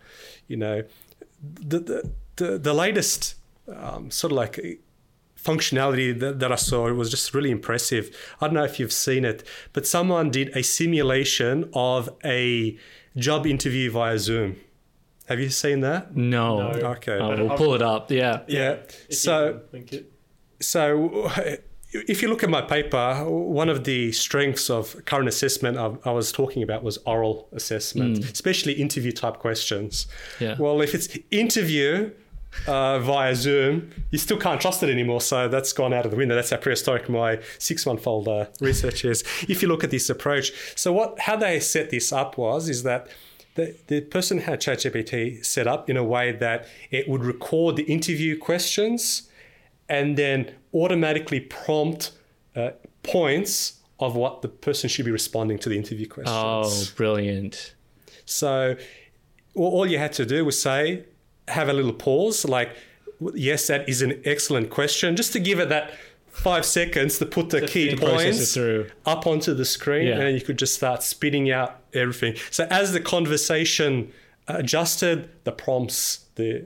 You 0.47 0.57
know, 0.57 0.83
the 1.41 1.79
the 1.79 2.11
the, 2.35 2.57
the 2.57 2.73
latest 2.73 3.35
um, 3.67 4.11
sort 4.11 4.31
of 4.31 4.37
like 4.37 4.81
functionality 5.43 6.17
that, 6.19 6.39
that 6.39 6.51
I 6.51 6.55
saw 6.55 6.87
it 6.87 6.93
was 6.93 7.09
just 7.09 7.33
really 7.33 7.51
impressive. 7.51 8.15
I 8.39 8.47
don't 8.47 8.55
know 8.55 8.63
if 8.63 8.79
you've 8.79 8.93
seen 8.93 9.25
it, 9.25 9.43
but 9.73 9.85
someone 9.85 10.31
did 10.31 10.55
a 10.55 10.63
simulation 10.63 11.69
of 11.73 12.09
a 12.23 12.77
job 13.17 13.45
interview 13.45 13.91
via 13.91 14.17
Zoom. 14.17 14.55
Have 15.27 15.39
you 15.39 15.49
seen 15.49 15.81
that? 15.81 16.15
No. 16.15 16.71
No. 16.71 16.87
Okay. 16.91 17.17
Oh, 17.17 17.45
we'll 17.45 17.57
pull 17.57 17.73
it 17.75 17.81
up. 17.81 18.11
Yeah. 18.11 18.41
Yeah. 18.47 18.77
So 19.09 19.53
can 19.53 19.61
link 19.71 19.93
it. 19.93 20.11
so 20.59 21.29
if 21.93 22.21
you 22.21 22.27
look 22.27 22.43
at 22.43 22.49
my 22.49 22.61
paper, 22.61 23.23
one 23.27 23.69
of 23.69 23.83
the 23.83 24.11
strengths 24.11 24.69
of 24.69 25.03
current 25.05 25.27
assessment 25.29 25.77
I, 25.77 25.91
I 26.09 26.11
was 26.11 26.31
talking 26.31 26.63
about 26.63 26.83
was 26.83 26.97
oral 27.05 27.47
assessment, 27.51 28.19
especially 28.19 28.73
interview 28.73 29.11
type 29.11 29.37
questions. 29.37 30.07
Yeah. 30.39 30.55
Well, 30.57 30.81
if 30.81 30.93
it's 30.95 31.17
interview 31.31 32.11
uh, 32.67 32.99
via 32.99 33.35
Zoom, 33.35 33.91
you 34.11 34.17
still 34.17 34.37
can't 34.37 34.59
trust 34.59 34.83
it 34.83 34.89
anymore. 34.89 35.21
So 35.21 35.47
that's 35.47 35.71
gone 35.71 35.93
out 35.93 36.05
of 36.05 36.11
the 36.11 36.17
window. 36.17 36.35
That's 36.35 36.49
how 36.49 36.57
prehistoric 36.57 37.09
my 37.09 37.39
six 37.59 37.85
month 37.85 38.05
old 38.07 38.27
uh, 38.27 38.45
research 38.59 39.05
is. 39.05 39.23
If 39.47 39.61
you 39.61 39.67
look 39.67 39.83
at 39.83 39.91
this 39.91 40.09
approach, 40.09 40.51
so 40.75 40.91
what 40.91 41.19
how 41.19 41.35
they 41.37 41.59
set 41.59 41.91
this 41.91 42.11
up 42.11 42.37
was 42.37 42.69
is 42.69 42.83
that. 42.83 43.07
The, 43.55 43.75
the 43.87 44.01
person 44.01 44.39
had 44.39 44.59
ChatGPT 44.59 45.45
set 45.45 45.67
up 45.67 45.89
in 45.89 45.97
a 45.97 46.03
way 46.03 46.31
that 46.31 46.67
it 46.89 47.07
would 47.07 47.23
record 47.23 47.75
the 47.75 47.83
interview 47.83 48.37
questions 48.37 49.29
and 49.87 50.17
then 50.17 50.55
automatically 50.73 51.39
prompt 51.39 52.11
uh, 52.55 52.71
points 53.03 53.81
of 53.99 54.15
what 54.15 54.41
the 54.41 54.47
person 54.47 54.89
should 54.89 55.05
be 55.05 55.11
responding 55.11 55.59
to 55.59 55.69
the 55.69 55.77
interview 55.77 56.07
questions. 56.07 56.91
Oh, 56.91 56.95
brilliant. 56.95 57.75
So 58.25 58.75
all 59.55 59.71
all 59.71 59.85
you 59.85 59.97
had 59.97 60.13
to 60.13 60.25
do 60.25 60.45
was 60.45 60.59
say, 60.59 61.05
have 61.47 61.69
a 61.69 61.73
little 61.73 61.93
pause, 61.93 62.45
like, 62.45 62.75
yes, 63.33 63.67
that 63.67 63.87
is 63.87 64.01
an 64.01 64.21
excellent 64.25 64.69
question, 64.69 65.15
just 65.15 65.33
to 65.33 65.39
give 65.39 65.59
it 65.59 65.69
that 65.69 65.93
five 66.33 66.65
seconds 66.65 67.17
to 67.19 67.25
put 67.25 67.49
the 67.51 67.61
key 67.61 67.87
think- 67.89 68.01
Process 68.01 68.57
it 68.57 68.61
points 68.87 68.93
up 69.05 69.27
onto 69.27 69.53
the 69.53 69.65
screen, 69.65 70.07
Yeah. 70.07 70.13
and 70.13 70.21
then 70.23 70.33
you 70.35 70.41
could 70.41 70.57
just 70.59 70.73
start 70.75 71.01
spitting 71.03 71.49
out 71.51 71.79
everything. 71.93 72.35
So 72.51 72.67
as 72.69 72.91
the 72.91 72.99
conversation 72.99 74.11
adjusted, 74.47 75.29
the 75.43 75.51
prompts 75.51 76.25
the 76.35 76.65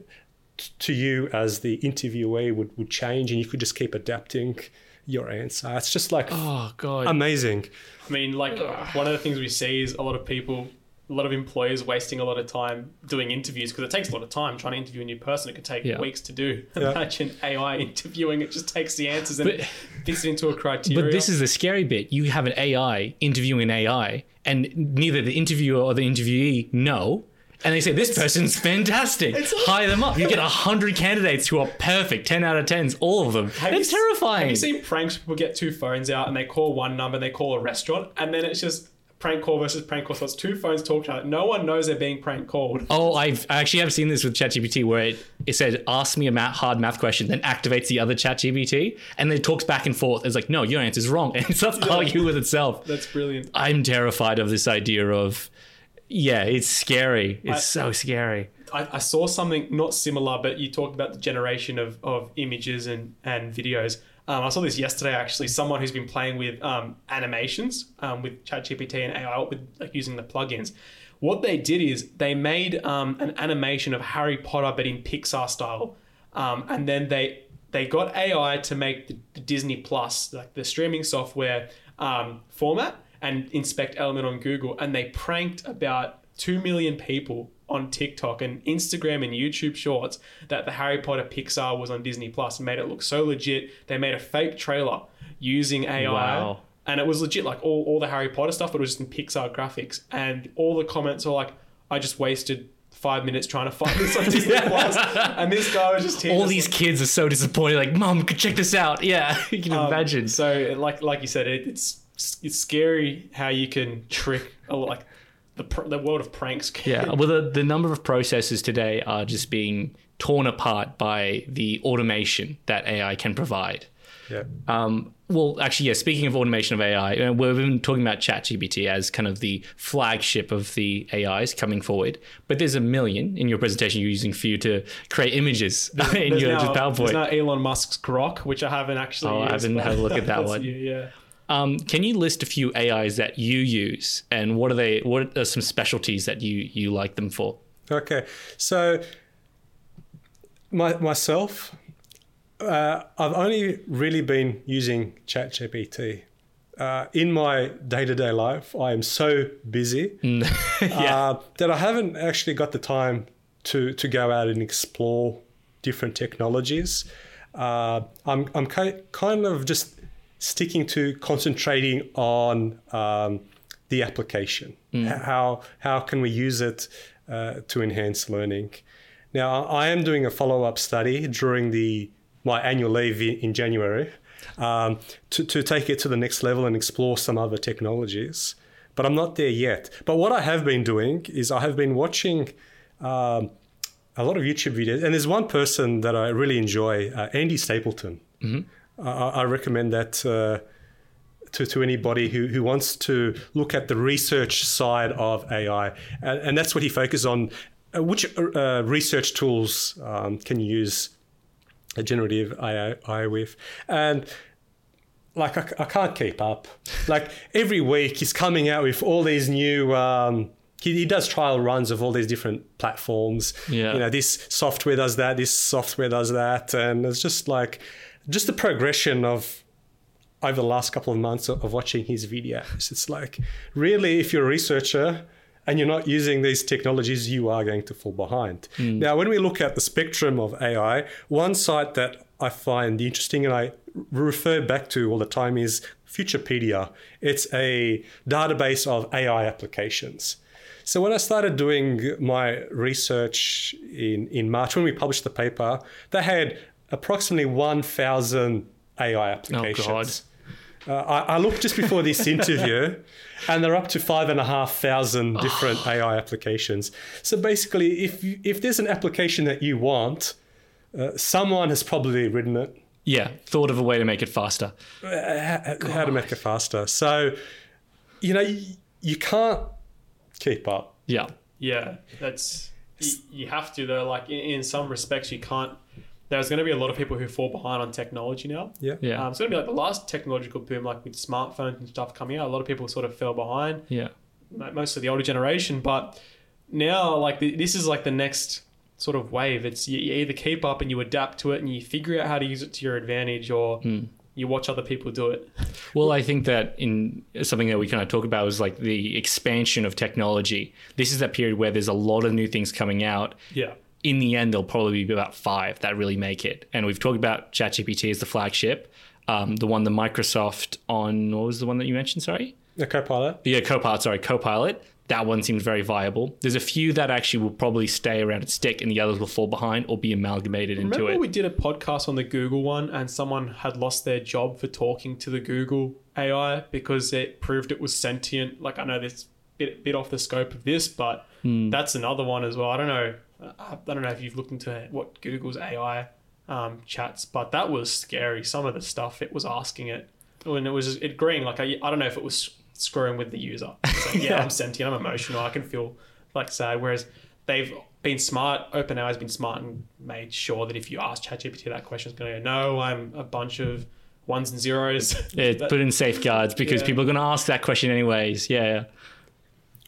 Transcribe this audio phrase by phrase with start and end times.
[0.80, 4.58] to you as the interviewee would, would change, and you could just keep adapting
[5.06, 5.72] your answer.
[5.78, 7.06] It's just like Oh, God.
[7.06, 7.66] amazing.
[8.10, 8.58] I mean, like
[8.96, 10.68] one of the things we see is a lot of people,
[11.10, 14.14] a lot of employers wasting a lot of time doing interviews because it takes a
[14.14, 15.50] lot of time trying to interview a new person.
[15.50, 16.00] It could take Yeah.
[16.02, 16.64] weeks to do.
[16.76, 16.92] Yeah.
[16.92, 19.62] Imagine AI interviewing; it just takes the answers and But-
[20.06, 21.02] fits it into a criteria.
[21.04, 22.12] But this is the scary bit.
[22.12, 27.24] You have an AI interviewing an AI, and neither the interviewer or the interviewee know.
[27.66, 29.36] And they say, This person's fantastic.
[29.66, 30.16] Hire them up.
[30.20, 33.50] You get 100 candidates who are perfect, 10 out of 10s, all of them.
[33.50, 34.42] Have It's s- terrifying.
[34.42, 35.18] Have you seen pranks?
[35.18, 38.12] People get two phones out and they call one number and they call a restaurant,
[38.18, 38.90] and then it's just
[39.20, 40.16] prank call versus prank call.
[40.16, 41.28] So it's two phones talking to each other.
[41.28, 42.86] No one knows they're being prank called.
[42.90, 46.28] Oh, I've I actually have seen this with ChatGPT where it, it said, ask me
[46.28, 49.86] a math, hard math question, then activates the other ChatGPT, and then it talks back
[49.86, 50.26] and forth.
[50.26, 51.32] It's like, no, your answer's wrong.
[51.38, 52.86] And it starts arguing with itself.
[52.86, 53.50] That's brilliant.
[53.54, 55.50] I'm terrified of this idea of,
[56.10, 57.42] yeah, it's scary.
[57.44, 58.50] It's I- so scary.
[58.74, 62.86] I, I saw something not similar, but you talked about the generation of, of images
[62.88, 64.02] and, and videos.
[64.28, 65.48] Um, I saw this yesterday actually.
[65.48, 70.16] Someone who's been playing with um, animations um, with ChatGPT and AI with like using
[70.16, 70.74] the plugins.
[71.20, 75.50] What they did is they made um, an animation of Harry Potter, but in Pixar
[75.50, 75.96] style,
[76.34, 80.64] um, and then they they got AI to make the, the Disney Plus, like the
[80.64, 86.98] streaming software um, format, and inspect element on Google, and they pranked about two million
[86.98, 92.02] people on TikTok and Instagram and YouTube Shorts that the Harry Potter Pixar was on
[92.04, 93.72] Disney Plus and made it look so legit.
[93.88, 95.02] They made a fake trailer
[95.40, 96.10] using AI.
[96.12, 96.62] Wow.
[96.86, 99.02] And it was legit, like all, all the Harry Potter stuff, but it was just
[99.02, 100.02] in Pixar graphics.
[100.12, 101.52] And all the comments are like,
[101.92, 104.96] I just wasted five minutes trying to find this on Disney Plus.
[104.96, 106.26] And this guy was just.
[106.28, 107.76] All these like- kids are so disappointed.
[107.76, 109.04] Like, mom, could check this out.
[109.04, 110.30] Yeah, you can Um, imagine.
[110.30, 112.00] So, like like you said, it, it's
[112.42, 115.02] it's scary how you can trick a, like
[115.58, 116.72] the pr- the world of pranks.
[116.86, 121.82] Yeah, well, the, the number of processes today are just being torn apart by the
[121.84, 123.86] automation that AI can provide.
[124.30, 124.44] Yeah.
[124.68, 125.94] Um, well, actually, yeah.
[125.94, 129.64] Speaking of automation of AI, uh, we've been talking about ChatGPT as kind of the
[129.76, 132.18] flagship of the AIs coming forward.
[132.48, 136.30] But there's a million in your presentation you're using for you to create images in
[136.32, 139.32] There's your now, just there's now Elon Musk's Grok, which I haven't actually.
[139.32, 140.62] Oh, I haven't had a look at that one.
[140.62, 141.10] new, Yeah.
[141.50, 145.00] Um, can you list a few AIs that you use, and what are they?
[145.00, 147.58] What are some specialties that you you like them for?
[147.90, 148.26] Okay,
[148.58, 149.02] so
[150.72, 151.76] my, myself,
[152.60, 156.24] uh, I've only really been using ChatGPT.
[156.78, 160.20] Uh, in my day to day life, I am so busy
[160.82, 163.26] uh, that I haven't actually got the time
[163.64, 165.40] to, to go out and explore
[165.82, 167.06] different technologies.
[167.56, 169.97] Uh, I'm, I'm ki- kind of just
[170.40, 173.40] sticking to concentrating on um,
[173.90, 174.76] the application.
[174.94, 176.88] H- How, how can we use it
[177.30, 178.72] uh, to enhance learning?
[179.34, 182.10] Now, I am doing a follow up study during the
[182.44, 184.10] my annual leave in, January
[184.58, 185.00] um,
[185.32, 188.56] to, to take it to the next level and explore some other technologies.
[188.96, 189.90] But I'm not there yet.
[190.06, 192.50] But what I have been doing is I have been watching
[193.02, 193.50] um,
[194.16, 197.58] a lot of YouTube videos, and there's one person that I really enjoy, uh, Andy
[197.58, 198.22] Stapleton.
[198.98, 200.66] I, I recommend that uh,
[201.52, 205.94] to, to anybody who, who wants to look at the research side of AI.
[206.22, 207.52] And, and that's what he focuses on.
[207.96, 211.10] Uh, which uh, research tools um, can you use
[211.96, 213.56] a generative AI, AI with,
[213.88, 214.26] and
[215.36, 216.68] like I, I can't keep up.
[217.08, 219.96] Like every week he's coming out with all these new.
[219.96, 220.50] Um,
[220.82, 223.54] he, he does trial runs of all these different platforms.
[223.70, 223.94] Yeah.
[223.94, 227.80] You know, this software does that, this software does that, and it's just like
[228.30, 229.64] just the progression of
[230.44, 232.92] over the last couple of months of, watching his videos.
[232.92, 233.40] It's like
[233.74, 235.26] really, if you're a researcher
[235.66, 238.70] and you're not using these technologies, you are going to fall behind.
[238.78, 239.00] Hmm.
[239.00, 243.46] Now, when we look at the spectrum of AI, one site that I find interesting
[243.46, 243.72] and I
[244.12, 246.92] refer back to all the time is Futurepedia.
[247.20, 250.38] It's a database of AI applications.
[250.84, 255.82] So when I started doing my research in, in March, when we published the paper,
[256.12, 256.58] they had
[256.92, 258.68] approximately 1,000
[259.00, 260.24] AI applications.
[260.88, 262.96] Uh, I, I looked just before this interview,
[263.48, 266.92] and they're up to five and a half thousand different AI applications.
[267.24, 270.36] So basically, if you, if there's an application that you want,
[270.98, 272.82] uh, someone has probably written it.
[273.04, 274.74] Yeah, thought of a way to make it faster.
[275.04, 276.88] uh, how to make it faster.
[276.88, 277.36] So,
[278.22, 279.62] you know, you, you can't
[280.40, 280.96] keep up.
[281.06, 281.28] Yeah.
[281.60, 284.08] Yeah, that's you, you have to though.
[284.08, 285.74] Like in, in some respects, you can't.
[286.30, 288.74] There's going to be a lot of people who fall behind on technology now.
[288.80, 288.96] Yeah.
[289.02, 289.24] Yeah.
[289.24, 292.14] Um, it's going to be like the last technological boom, like with smartphones and stuff
[292.14, 292.48] coming out.
[292.48, 294.10] A lot of people sort of fell behind, Yeah.
[294.56, 295.80] mo- most of the older generation.
[295.80, 296.20] But
[296.72, 298.64] now, like the, this is like the next
[298.98, 299.66] sort of wave.
[299.66, 302.28] It's you, you either keep up and you adapt to it and you figure out
[302.28, 303.82] how to use it to your advantage, or
[304.36, 305.50] you watch other people do it.
[305.94, 309.18] Well, I think that in something that we kind of talk about was like the
[309.18, 310.74] expansion of technology.
[310.96, 313.34] This is that period where there's a lot of new things coming out.
[313.54, 313.74] Yeah.
[314.08, 316.70] In the end, there'll probably be about five that really make it.
[316.72, 318.92] And we've talked about ChatGPT as the flagship,
[319.28, 322.24] um, the one the Microsoft on what was the one that you mentioned?
[322.24, 323.42] Sorry, The Copilot.
[323.44, 324.02] yeah, Copilot.
[324.04, 324.82] Sorry, Copilot.
[325.10, 326.36] That one seems very viable.
[326.42, 329.28] There's a few that actually will probably stay around its stick, and the others will
[329.28, 332.62] fall behind or be amalgamated into it Remember we did a podcast on the Google
[332.64, 337.40] one, and someone had lost their job for talking to the Google AI because it
[337.42, 338.62] proved it was sentient.
[338.62, 339.28] Like I know this
[339.58, 342.70] bit bit off the scope of this, but that's another one as well.
[342.70, 343.16] I don't know.
[343.42, 346.08] I I don't know if you've looked into what Google's AI
[346.50, 348.44] um, chats, but that was scary.
[348.44, 350.10] Some of the stuff it was asking it,
[350.46, 351.44] when it was it agreeing.
[351.44, 353.72] Like I, I don't know if it was screwing with the user.
[354.08, 354.94] Like, yeah, I'm sentient.
[354.94, 355.42] I'm emotional.
[355.42, 355.96] I can feel
[356.34, 356.82] like sad.
[356.82, 357.06] Whereas
[357.46, 357.74] they've
[358.04, 358.72] been smart.
[358.72, 362.18] OpenAI has been smart and made sure that if you ask ChatGPT that question, it's
[362.20, 363.86] going to go, no, I'm a bunch of
[364.28, 365.14] ones and zeros.
[365.34, 366.88] Yeah, That- put in safeguards because Yeah.
[366.88, 368.50] people are going to ask that question anyways.
[368.50, 368.86] Yeah.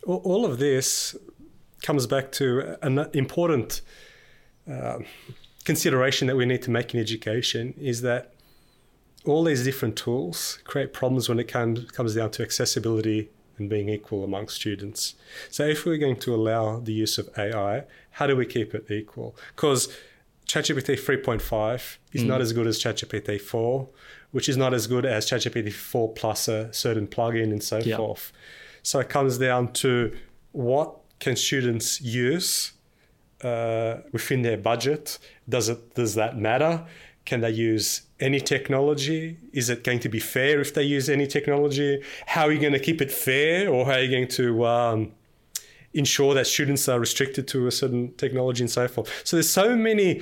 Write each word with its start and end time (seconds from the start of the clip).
All 0.06 0.18
all 0.26 0.46
of 0.46 0.58
this 0.60 1.16
comes 1.82 2.08
back 2.08 2.32
to 2.34 2.78
an 2.82 3.08
important 3.14 3.82
uh, 4.70 5.00
consideration 5.66 6.28
that 6.28 6.36
we 6.36 6.46
need 6.46 6.62
to 6.64 6.72
make 6.72 6.94
in 6.94 7.00
education 7.00 7.74
is 7.80 8.02
that 8.02 8.34
all 9.26 9.44
these 9.44 9.64
different 9.64 9.96
tools 9.96 10.60
create 10.64 10.94
problems 10.94 11.28
when 11.30 11.40
it 11.40 11.48
comes 11.48 11.90
comes 11.92 12.16
down 12.16 12.32
to 12.32 12.42
accessibility 12.44 13.30
and 13.58 13.70
being 13.70 13.90
equal 13.90 14.24
among 14.24 14.48
students. 14.48 15.16
So 15.50 15.66
if 15.66 15.86
we're 15.86 15.98
going 15.98 16.16
to 16.22 16.34
allow 16.34 16.80
the 16.80 16.94
use 16.94 17.18
of 17.18 17.30
AI, 17.38 17.84
how 18.12 18.28
do 18.28 18.36
we 18.36 18.46
keep 18.46 18.74
it 18.74 18.90
equal? 18.90 19.36
Because 19.56 19.90
ChatGPT 20.48 20.96
3.5 20.98 21.98
is 22.14 22.24
not 22.24 22.40
as 22.42 22.54
good 22.54 22.66
as 22.66 22.82
ChatGPT 22.82 23.40
4, 23.40 23.88
which 24.32 24.48
is 24.48 24.56
not 24.58 24.74
as 24.74 24.88
good 24.88 25.06
as 25.06 25.30
ChatGPT 25.30 25.74
4 25.74 26.14
plus 26.14 26.48
a 26.48 26.74
certain 26.74 27.06
plugin 27.06 27.52
and 27.52 27.62
so 27.62 27.80
Yeah. 27.80 27.98
forth. 27.98 28.32
So 28.82 29.00
it 29.00 29.10
comes 29.10 29.38
down 29.38 29.74
to 29.74 30.16
what 30.54 30.96
can 31.20 31.36
students 31.36 32.02
use 32.02 32.74
uh, 33.44 33.98
within 34.12 34.42
their 34.42 34.58
budget? 34.58 35.20
Does 35.48 35.70
it 35.70 35.96
does 35.96 36.16
that 36.16 36.38
matter? 36.38 36.86
Can 37.26 37.42
they 37.42 37.52
use 37.52 38.04
any 38.20 38.40
technology? 38.40 39.38
Is 39.54 39.70
it 39.70 39.84
going 39.84 40.00
to 40.00 40.10
be 40.10 40.20
fair 40.20 40.60
if 40.60 40.74
they 40.74 40.84
use 40.84 41.10
any 41.10 41.28
technology? 41.28 42.02
How 42.26 42.44
are 42.48 42.52
you 42.52 42.60
going 42.60 42.74
to 42.74 42.80
keep 42.80 43.02
it 43.02 43.12
fair, 43.12 43.70
or 43.70 43.86
how 43.86 43.94
are 43.94 44.02
you 44.02 44.10
going 44.10 44.28
to 44.30 44.66
um, 44.66 45.12
ensure 45.94 46.34
that 46.34 46.48
students 46.48 46.88
are 46.90 47.00
restricted 47.00 47.48
to 47.50 47.68
a 47.68 47.72
certain 47.72 48.14
technology 48.16 48.64
and 48.64 48.72
so 48.72 48.88
forth? 48.88 49.10
So 49.24 49.36
there's 49.36 49.50
so 49.50 49.76
many 49.76 50.22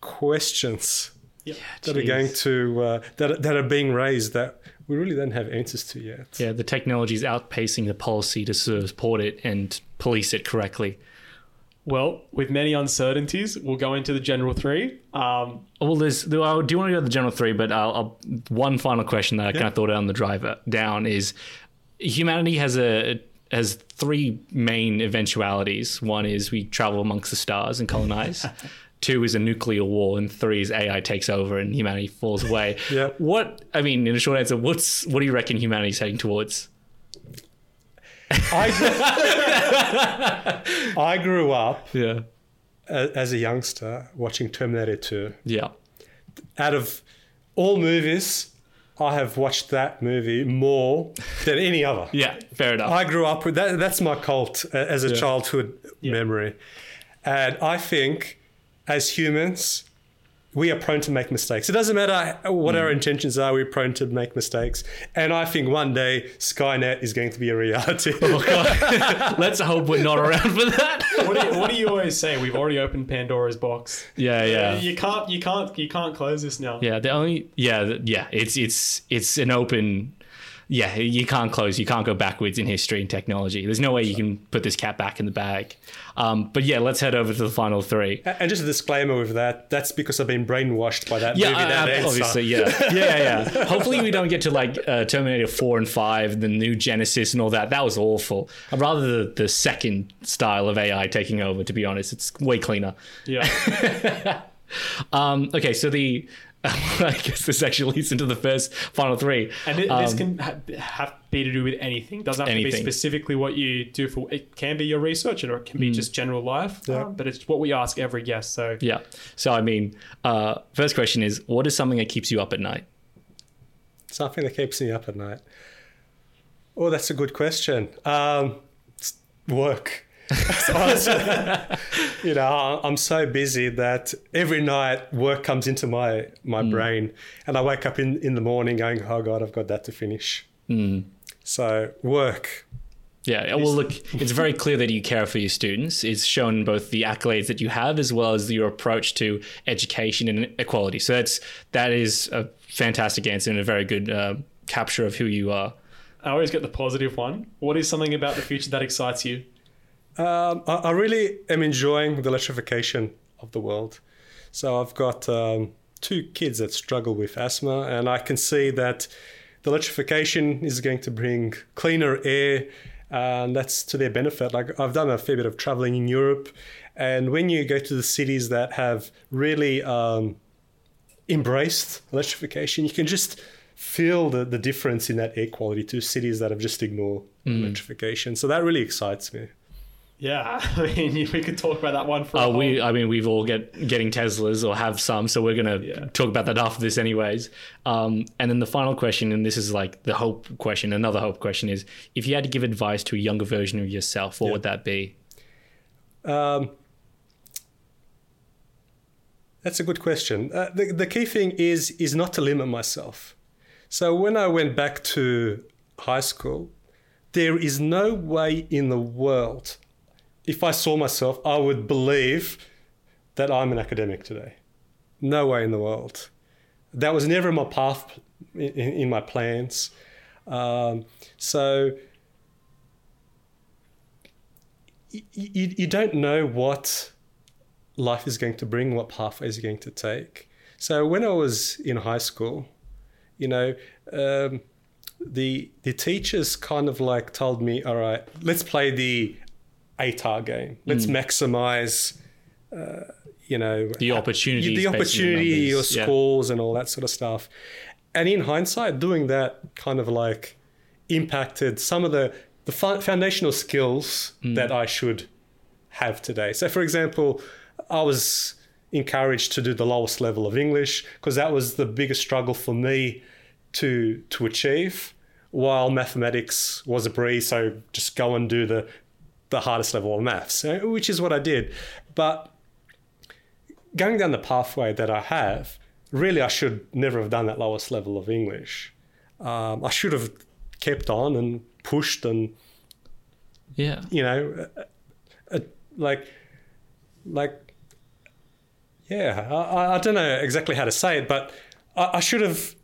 questions 0.00 1.10
Yep. 1.44 1.56
that 1.82 1.96
are 1.98 2.02
going 2.02 2.32
to 2.32 2.82
uh, 2.82 3.02
that 3.16 3.42
that 3.42 3.54
are 3.54 3.62
being 3.62 3.92
raised 3.92 4.32
that 4.32 4.60
we 4.88 4.96
really 4.96 5.14
don't 5.14 5.32
have 5.32 5.48
answers 5.48 5.86
to 5.88 6.00
yet. 6.00 6.38
Yeah, 6.38 6.52
the 6.52 6.64
technology 6.64 7.14
is 7.14 7.22
outpacing 7.22 7.86
the 7.86 7.94
policy 7.94 8.44
to 8.46 8.54
support 8.54 9.20
it 9.20 9.40
and 9.44 9.78
police 10.04 10.32
it 10.34 10.44
correctly. 10.44 10.98
Well, 11.86 12.22
with 12.32 12.48
many 12.50 12.72
uncertainties, 12.72 13.58
we'll 13.58 13.76
go 13.76 13.92
into 13.94 14.12
the 14.14 14.20
general 14.20 14.54
three. 14.54 14.98
Um, 15.12 15.60
Well, 15.80 15.96
there's. 15.96 16.22
there- 16.24 16.40
I 16.42 16.62
do 16.62 16.78
want 16.78 16.88
to 16.88 16.92
go 16.92 17.00
to 17.00 17.04
the 17.04 17.10
general 17.18 17.30
three, 17.30 17.52
but 17.52 17.70
I'll, 17.72 17.92
I'll, 17.98 18.18
one 18.48 18.78
final 18.78 19.04
question 19.04 19.36
that 19.38 19.48
I 19.48 19.52
kind 19.52 19.66
of 19.66 19.74
thought 19.74 19.90
out 19.90 19.96
on 19.96 20.06
the 20.06 20.14
driver 20.14 20.56
down 20.68 21.04
is: 21.06 21.34
humanity 21.98 22.56
has 22.56 22.78
a 22.78 23.20
has 23.50 23.74
three 23.92 24.38
main 24.50 25.00
eventualities. 25.02 26.00
One 26.00 26.24
is 26.26 26.50
we 26.50 26.64
travel 26.64 27.00
amongst 27.00 27.30
the 27.30 27.36
stars 27.36 27.80
and 27.80 27.88
colonize. 27.88 28.46
Two 29.00 29.22
is 29.22 29.34
a 29.34 29.38
nuclear 29.38 29.84
war, 29.84 30.16
and 30.16 30.32
three 30.32 30.62
is 30.62 30.70
AI 30.70 31.00
takes 31.00 31.28
over 31.28 31.58
and 31.58 31.74
humanity 31.74 32.06
falls 32.06 32.42
away. 32.48 32.76
Yeah. 32.90 33.08
What 33.18 33.62
I 33.74 33.82
mean, 33.82 34.06
in 34.06 34.14
a 34.16 34.18
short 34.18 34.38
answer, 34.38 34.56
what's 34.56 35.06
what 35.06 35.20
do 35.20 35.26
you 35.26 35.32
reckon 35.32 35.58
humanity's 35.58 35.98
heading 35.98 36.16
towards? 36.16 36.68
I 38.30 38.70
grew, 40.94 40.96
I 41.02 41.18
grew 41.22 41.52
up 41.52 41.88
Yeah. 41.92 42.20
a- 42.88 43.16
as 43.16 43.32
a 43.32 43.38
youngster 43.38 44.08
watching 44.14 44.48
Terminator 44.50 44.96
2. 44.96 45.32
Yeah. 45.44 45.68
Out 46.58 46.74
of 46.74 47.02
all 47.54 47.76
movies, 47.78 48.50
I 48.98 49.14
have 49.14 49.36
watched 49.36 49.70
that 49.70 50.02
movie 50.02 50.44
more 50.44 51.12
than 51.44 51.58
any 51.58 51.84
other. 51.84 52.08
Yeah. 52.12 52.38
Fair 52.54 52.74
enough. 52.74 52.90
I 52.90 53.04
grew 53.04 53.26
up 53.26 53.44
with 53.44 53.54
that. 53.56 53.78
That's 53.78 54.00
my 54.00 54.14
cult 54.14 54.64
uh, 54.72 54.78
as 54.78 55.04
a 55.04 55.08
Yeah. 55.08 55.14
childhood 55.16 55.78
memory. 56.02 56.54
And 57.24 57.56
I 57.60 57.76
think 57.78 58.38
as 58.86 59.10
humans, 59.18 59.84
we 60.54 60.70
are 60.70 60.78
prone 60.78 61.00
to 61.02 61.10
make 61.10 61.30
mistakes. 61.30 61.68
It 61.68 61.72
doesn't 61.72 61.94
matter 61.96 62.38
what 62.50 62.74
Mm. 62.74 62.80
our 62.80 62.90
intentions 62.90 63.36
are, 63.38 63.52
we're 63.52 63.66
prone 63.66 63.92
to 63.94 64.06
make 64.06 64.34
mistakes. 64.36 64.84
And 65.14 65.32
I 65.32 65.44
think 65.44 65.68
one 65.68 65.92
day 65.94 66.30
Skynet 66.38 67.02
is 67.02 67.12
going 67.12 67.30
to 67.30 67.40
be 67.40 67.50
a 67.50 67.56
reality. 67.56 68.12
Oh, 68.22 69.34
Let's 69.38 69.60
hope 69.60 69.86
we're 69.86 70.02
not 70.02 70.18
around 70.18 70.40
for 70.50 70.64
that. 70.70 71.02
what, 71.26 71.40
do 71.40 71.46
you, 71.46 71.58
what 71.58 71.70
do 71.70 71.76
you 71.76 71.88
always 71.88 72.18
say? 72.18 72.40
We've 72.40 72.54
already 72.56 72.78
opened 72.78 73.08
Pandora's 73.08 73.56
box. 73.56 74.06
Yeah. 74.16 74.44
Yeah. 74.44 74.76
You 74.76 74.94
can't, 74.96 75.28
you 75.28 75.40
can't, 75.40 75.76
you 75.78 75.88
can't 75.88 76.14
close 76.14 76.42
this 76.42 76.60
now. 76.60 76.78
Yeah, 76.82 76.98
the 76.98 77.10
only 77.10 77.48
yeah, 77.56 77.98
yeah, 78.04 78.26
it's 78.32 78.56
it's 78.56 79.02
it's 79.10 79.38
an 79.38 79.50
open 79.50 80.12
yeah, 80.68 80.96
you 80.96 81.26
can't 81.26 81.52
close, 81.52 81.78
you 81.78 81.86
can't 81.86 82.06
go 82.06 82.14
backwards 82.14 82.58
in 82.58 82.66
history 82.66 83.00
and 83.00 83.10
technology. 83.10 83.64
There's 83.64 83.80
no 83.80 83.92
way 83.92 84.02
you 84.02 84.14
can 84.14 84.38
put 84.50 84.62
this 84.62 84.76
cat 84.76 84.96
back 84.96 85.20
in 85.20 85.26
the 85.26 85.32
bag. 85.32 85.76
Um, 86.16 86.50
but 86.52 86.62
yeah, 86.62 86.78
let's 86.78 87.00
head 87.00 87.14
over 87.14 87.32
to 87.32 87.42
the 87.42 87.50
final 87.50 87.82
three. 87.82 88.22
And 88.24 88.48
just 88.48 88.62
a 88.62 88.66
disclaimer 88.66 89.16
with 89.18 89.34
that, 89.34 89.68
that's 89.70 89.92
because 89.92 90.20
I've 90.20 90.26
been 90.26 90.46
brainwashed 90.46 91.10
by 91.10 91.18
that 91.18 91.36
Yeah, 91.36 91.50
movie, 91.52 91.64
that 91.64 92.04
uh, 92.04 92.08
obviously, 92.08 92.42
yeah, 92.44 92.70
yeah, 92.92 93.44
yeah. 93.52 93.64
Hopefully, 93.64 94.00
we 94.00 94.10
don't 94.10 94.28
get 94.28 94.40
to 94.42 94.50
like 94.50 94.78
uh, 94.88 95.04
Terminator 95.04 95.46
Four 95.46 95.78
and 95.78 95.88
Five, 95.88 96.40
the 96.40 96.48
new 96.48 96.74
Genisys, 96.74 97.34
and 97.34 97.40
all 97.42 97.50
that. 97.50 97.70
That 97.70 97.84
was 97.84 97.98
awful. 97.98 98.48
I'd 98.72 98.80
rather 98.80 99.24
the, 99.24 99.32
the 99.34 99.48
second 99.48 100.12
style 100.22 100.68
of 100.68 100.78
AI 100.78 101.06
taking 101.08 101.40
over. 101.40 101.64
To 101.64 101.72
be 101.72 101.84
honest, 101.84 102.12
it's 102.12 102.32
way 102.40 102.58
cleaner. 102.58 102.94
Yeah. 103.26 104.42
Um, 105.12 105.50
okay, 105.54 105.72
so 105.72 105.88
the 105.88 106.26
I 107.04 107.10
guess 107.22 107.44
this 107.44 107.62
actually 107.62 107.92
leads 107.92 108.10
into 108.10 108.24
the 108.24 108.34
first 108.36 108.72
final 108.74 109.16
three. 109.16 109.50
And 109.66 109.78
it, 109.78 109.88
this 109.88 110.12
Um, 110.12 110.16
can 110.18 110.38
ha- 110.38 110.54
have 110.78 111.14
be 111.30 111.44
to 111.44 111.52
do 111.52 111.62
with 111.62 111.74
anything. 111.78 112.20
It 112.20 112.24
Doesn't 112.26 112.46
have 112.46 112.56
to 112.56 112.62
be 112.62 112.70
specifically 112.70 113.34
what 113.34 113.54
you 113.54 113.84
do 113.84 114.08
for. 114.08 114.32
It 114.32 114.56
can 114.56 114.78
be 114.78 114.86
your 114.86 114.98
research, 115.00 115.44
or 115.44 115.56
it 115.58 115.66
can 115.66 115.78
be 115.78 115.90
Mm. 115.90 115.94
just 115.94 116.14
general 116.14 116.42
life. 116.42 116.80
Yeah. 116.88 117.02
Um, 117.04 117.14
but 117.16 117.26
it's 117.26 117.46
what 117.46 117.60
we 117.60 117.72
ask 117.74 117.98
every 117.98 118.22
guest. 118.22 118.54
So 118.54 118.78
Yeah. 118.80 119.00
So 119.36 119.52
I 119.52 119.60
mean, 119.60 119.94
uh, 120.24 120.60
first 120.72 120.94
question 120.94 121.22
is, 121.22 121.42
what 121.46 121.66
is 121.66 121.76
something 121.76 121.98
that 121.98 122.08
keeps 122.08 122.30
you 122.30 122.40
up 122.40 122.52
at 122.54 122.60
night? 122.60 122.84
Something 124.10 124.44
that 124.44 124.56
keeps 124.56 124.80
me 124.80 124.90
up 124.90 125.08
at 125.08 125.16
night. 125.16 125.40
Oh, 126.76 126.88
that's 126.88 127.10
a 127.10 127.14
good 127.14 127.34
question. 127.34 127.88
Um, 128.04 128.56
it's 128.96 129.14
work. 130.30 131.78
you 132.24 132.34
know, 132.34 132.42
I- 132.46 132.80
I'm 132.86 132.96
so 132.96 133.26
busy 133.26 133.68
that 133.70 134.14
every 134.32 134.62
night 134.62 135.12
work 135.12 135.42
comes 135.44 135.66
into 135.66 135.86
my 135.86 136.28
my 136.44 136.62
brain, 136.62 137.12
and 137.46 137.56
I 137.56 137.62
wake 137.62 137.86
up 137.86 137.98
in, 137.98 138.18
in 138.18 138.34
the 138.34 138.40
morning 138.40 138.76
going, 138.76 139.02
"Oh 139.02 139.22
God, 139.22 139.42
I've 139.42 139.52
got 139.52 139.68
that 139.68 139.84
to 139.84 139.92
finish." 139.92 140.46
So 141.44 141.92
work. 142.02 142.66
Yeah, 143.26 143.54
well, 143.54 143.72
look, 143.74 143.90
it's 144.14 144.32
very 144.32 144.52
clear 144.52 144.76
that 144.76 144.90
you 144.90 145.00
care 145.00 145.24
for 145.24 145.38
your 145.38 145.48
students. 145.48 146.04
It's 146.04 146.24
shown 146.24 146.58
in 146.58 146.64
both 146.66 146.90
the 146.90 147.02
accolades 147.02 147.46
that 147.46 147.58
you 147.58 147.70
have 147.70 147.98
as 147.98 148.12
well 148.12 148.34
as 148.34 148.50
your 148.52 148.68
approach 148.68 149.14
to 149.14 149.40
education 149.66 150.28
and 150.28 150.52
equality. 150.58 150.98
So 150.98 151.14
that's 151.14 151.40
that 151.72 151.90
is 151.90 152.28
a 152.32 152.50
fantastic 152.68 153.26
answer 153.26 153.50
and 153.50 153.58
a 153.58 153.64
very 153.64 153.84
good 153.86 154.10
uh, 154.10 154.34
capture 154.66 155.06
of 155.06 155.16
who 155.16 155.24
you 155.24 155.50
are. 155.52 155.72
I 156.22 156.30
always 156.30 156.50
get 156.50 156.60
the 156.62 156.68
positive 156.68 157.16
one. 157.16 157.46
What 157.60 157.78
is 157.78 157.88
something 157.88 158.12
about 158.12 158.36
the 158.36 158.42
future 158.42 158.68
that 158.70 158.82
excites 158.82 159.24
you? 159.24 159.44
Um, 160.16 160.62
I, 160.66 160.74
I 160.74 160.90
really 160.90 161.38
am 161.48 161.62
enjoying 161.62 162.22
the 162.22 162.28
electrification 162.28 163.12
of 163.40 163.52
the 163.52 163.60
world. 163.60 164.00
So 164.52 164.80
I've 164.80 164.94
got 164.94 165.28
um, 165.28 165.72
two 166.00 166.24
kids 166.34 166.58
that 166.58 166.72
struggle 166.72 167.14
with 167.14 167.36
asthma, 167.36 167.82
and 167.82 168.08
I 168.08 168.18
can 168.18 168.36
see 168.36 168.70
that 168.70 169.08
the 169.62 169.70
electrification 169.70 170.64
is 170.64 170.80
going 170.80 171.00
to 171.00 171.10
bring 171.10 171.54
cleaner 171.74 172.20
air, 172.24 172.66
and 173.10 173.56
that's 173.56 173.82
to 173.84 173.98
their 173.98 174.10
benefit. 174.10 174.52
Like 174.52 174.78
I've 174.78 174.92
done 174.92 175.10
a 175.10 175.18
fair 175.18 175.36
bit 175.36 175.46
of 175.46 175.56
traveling 175.56 175.96
in 175.96 176.06
Europe, 176.06 176.48
and 176.94 177.30
when 177.30 177.48
you 177.48 177.64
go 177.64 177.78
to 177.78 177.94
the 177.94 178.02
cities 178.02 178.50
that 178.50 178.74
have 178.74 179.10
really 179.30 179.82
um, 179.82 180.36
embraced 181.28 182.02
electrification, 182.12 182.84
you 182.84 182.92
can 182.92 183.06
just 183.06 183.40
feel 183.74 184.30
the, 184.30 184.44
the 184.44 184.58
difference 184.58 185.10
in 185.10 185.16
that 185.16 185.32
air 185.36 185.48
quality 185.48 185.82
to 185.82 186.00
cities 186.00 186.38
that 186.38 186.52
have 186.52 186.60
just 186.60 186.82
ignored 186.82 187.22
electrification. 187.44 188.36
So 188.36 188.46
that 188.46 188.62
really 188.62 188.80
excites 188.80 189.32
me. 189.32 189.48
Yeah, 190.24 190.58
I 190.76 190.86
mean, 190.96 191.28
we 191.34 191.42
could 191.42 191.58
talk 191.58 191.78
about 191.78 191.92
that 191.92 192.06
one 192.06 192.24
for. 192.24 192.38
a 192.38 192.40
Uh, 192.44 192.48
we, 192.48 192.80
I 192.80 192.92
mean, 192.92 193.08
we've 193.08 193.26
all 193.26 193.44
get 193.44 193.86
getting 193.86 194.10
Teslas 194.10 194.66
or 194.66 194.74
have 194.74 194.98
some, 194.98 195.28
so 195.28 195.42
we're 195.42 195.54
gonna 195.54 195.76
Yeah. 195.78 196.06
talk 196.14 196.28
about 196.28 196.46
that 196.46 196.56
after 196.56 196.80
this, 196.80 196.96
anyways. 196.96 197.50
Um, 197.84 198.24
and 198.38 198.50
then 198.50 198.58
the 198.58 198.66
final 198.66 198.94
question, 198.94 199.32
and 199.32 199.44
this 199.44 199.58
is 199.58 199.74
like 199.74 200.02
the 200.04 200.14
hope 200.14 200.46
question. 200.56 200.94
Another 200.94 201.20
hope 201.20 201.40
question 201.40 201.68
is: 201.68 201.84
if 202.14 202.26
you 202.26 202.34
had 202.34 202.44
to 202.44 202.48
give 202.48 202.62
advice 202.62 203.04
to 203.04 203.16
a 203.16 203.18
younger 203.18 203.44
version 203.44 203.78
of 203.80 203.88
yourself, 203.90 204.40
what 204.40 204.50
would 204.52 204.62
that 204.62 204.82
be? 204.82 205.14
Um, 206.24 206.70
that's 209.60 209.78
a 209.78 209.84
good 209.84 210.00
question. 210.00 210.50
Uh, 210.54 210.70
the, 210.74 210.90
the 210.92 211.06
key 211.06 211.26
thing 211.26 211.50
is 211.58 211.90
is 211.98 212.14
not 212.14 212.32
to 212.32 212.40
limit 212.40 212.68
myself. 212.68 213.36
So 213.90 214.14
when 214.14 214.38
I 214.38 214.46
went 214.46 214.74
back 214.74 215.04
to 215.04 215.62
high 215.98 216.20
school, 216.20 216.70
there 217.32 217.58
is 217.58 217.78
no 217.78 218.14
way 218.14 218.66
in 218.70 218.88
the 218.88 218.98
world, 218.98 219.76
if 220.46 220.62
I 220.62 220.70
saw 220.70 220.96
myself, 220.96 221.38
I 221.44 221.56
would 221.56 221.86
believe 221.86 222.58
that 223.36 223.50
I'm 223.50 223.72
an 223.72 223.78
academic 223.78 224.24
today. 224.24 224.54
No 225.20 225.46
way 225.46 225.64
in 225.64 225.70
the 225.70 225.78
world. 225.78 226.30
That 226.92 227.14
was 227.14 227.26
never 227.26 227.48
in 227.48 227.54
my 227.54 227.64
path 227.64 228.18
in, 228.54 228.60
in 228.60 229.10
my 229.10 229.20
plans. 229.20 229.90
Um, 230.46 231.06
so 231.36 231.92
you, 235.10 235.72
you, 235.76 235.86
don't 235.86 236.14
know 236.14 236.46
what 236.46 237.12
life 237.96 238.26
is 238.26 238.36
going 238.36 238.56
to 238.56 238.66
bring, 238.66 238.94
what 238.94 239.08
pathway 239.08 239.46
is 239.46 239.58
going 239.58 239.78
to 239.78 239.90
take. 239.90 240.50
So 240.76 241.06
when 241.06 241.24
I 241.24 241.28
was 241.28 241.80
in 241.80 241.96
high 241.96 242.18
school, 242.18 242.68
you 243.38 243.48
know, 243.48 243.74
um, 244.12 244.60
the 245.24 245.70
the 245.82 245.92
teachers 245.92 246.56
kind 246.56 246.88
of 246.88 247.00
like 247.00 247.32
told 247.32 247.62
me, 247.62 247.82
all 247.82 247.96
right, 247.96 248.22
let's 248.42 248.62
play 248.62 248.90
the 248.90 249.36
ATAR 249.98 250.44
game. 250.44 250.78
Let's 250.86 251.06
maximize, 251.06 252.18
uh, 252.76 253.12
you 253.46 253.58
know, 253.58 253.90
The 253.98 254.12
opportunity, 254.12 254.76
the 254.76 254.86
opportunity, 254.86 255.44
your 255.46 255.76
numbers, 255.76 255.96
yeah. 255.96 256.02
scores, 256.04 256.50
and 256.50 256.60
all 256.60 256.74
that 256.74 256.88
sort 256.88 257.04
of 257.04 257.10
stuff. 257.10 257.48
And 258.14 258.28
in 258.28 258.42
hindsight, 258.42 258.98
doing 259.00 259.26
that 259.28 259.60
kind 259.74 259.98
of 260.00 260.08
like 260.08 260.56
impacted 261.08 261.78
some 261.80 262.04
of 262.04 262.12
the 262.12 262.32
the 262.64 262.72
foundational 262.72 263.52
skills 263.52 264.32
Hmm. 264.42 264.54
that 264.54 264.72
I 264.72 264.86
should 264.86 265.28
have 265.90 266.22
today. 266.22 266.52
So, 266.54 266.68
for 266.68 266.80
example, 266.80 267.42
I 267.90 268.00
was 268.02 268.54
encouraged 268.90 269.52
to 269.52 269.60
do 269.60 269.74
the 269.74 269.84
lowest 269.84 270.20
level 270.20 270.46
of 270.46 270.56
English 270.56 271.04
because 271.20 271.34
that 271.34 271.52
was 271.52 271.74
the 271.74 271.84
biggest 271.84 272.20
struggle 272.22 272.54
for 272.54 272.74
me 272.74 273.22
to 273.72 274.22
to 274.30 274.46
achieve. 274.46 275.12
While 275.50 275.90
mathematics 275.90 276.84
was 276.86 277.06
a 277.06 277.10
breeze, 277.10 277.46
so 277.46 277.80
just 277.92 278.16
go 278.16 278.34
and 278.34 278.48
do 278.50 278.66
the 278.66 278.88
the 279.54 279.60
hardest 279.68 279.94
level 279.94 280.10
of 280.16 280.22
maths, 280.22 280.64
eh, 280.64 280.78
which 280.96 281.08
is 281.08 281.20
what 281.22 281.32
I 281.32 281.38
did. 281.52 281.72
But 282.14 282.36
going 283.96 284.16
down 284.18 284.32
the 284.32 284.38
pathway 284.52 284.92
that 285.00 285.10
I 285.10 285.20
have, 285.20 285.78
really, 286.10 286.40
I 286.40 286.48
should 286.48 286.76
never 286.94 287.20
have 287.20 287.30
done 287.30 287.46
that 287.46 287.58
lowest 287.58 287.90
level 287.90 288.18
of 288.18 288.28
English. 288.28 288.92
Um, 289.40 289.84
I 289.84 289.90
should 289.90 290.12
have 290.12 290.30
kept 290.80 291.08
on 291.10 291.36
and 291.36 291.60
pushed 291.82 292.24
and 292.24 292.54
Yeah. 293.76 294.02
you 294.10 294.22
know, 294.22 294.66
uh, 294.76 294.82
uh, 295.56 295.58
like, 295.96 296.22
like, 297.26 297.54
yeah, 299.08 299.46
I- 299.50 299.54
I, 299.78 299.94
I 299.94 299.98
don't 299.98 300.14
know 300.14 300.34
exactly 300.48 300.74
how 300.74 300.84
to 300.84 300.92
say 300.92 301.18
it, 301.18 301.28
but 301.28 301.52
I, 301.96 302.04
I 302.18 302.20
should 302.20 302.40
have 302.40 302.74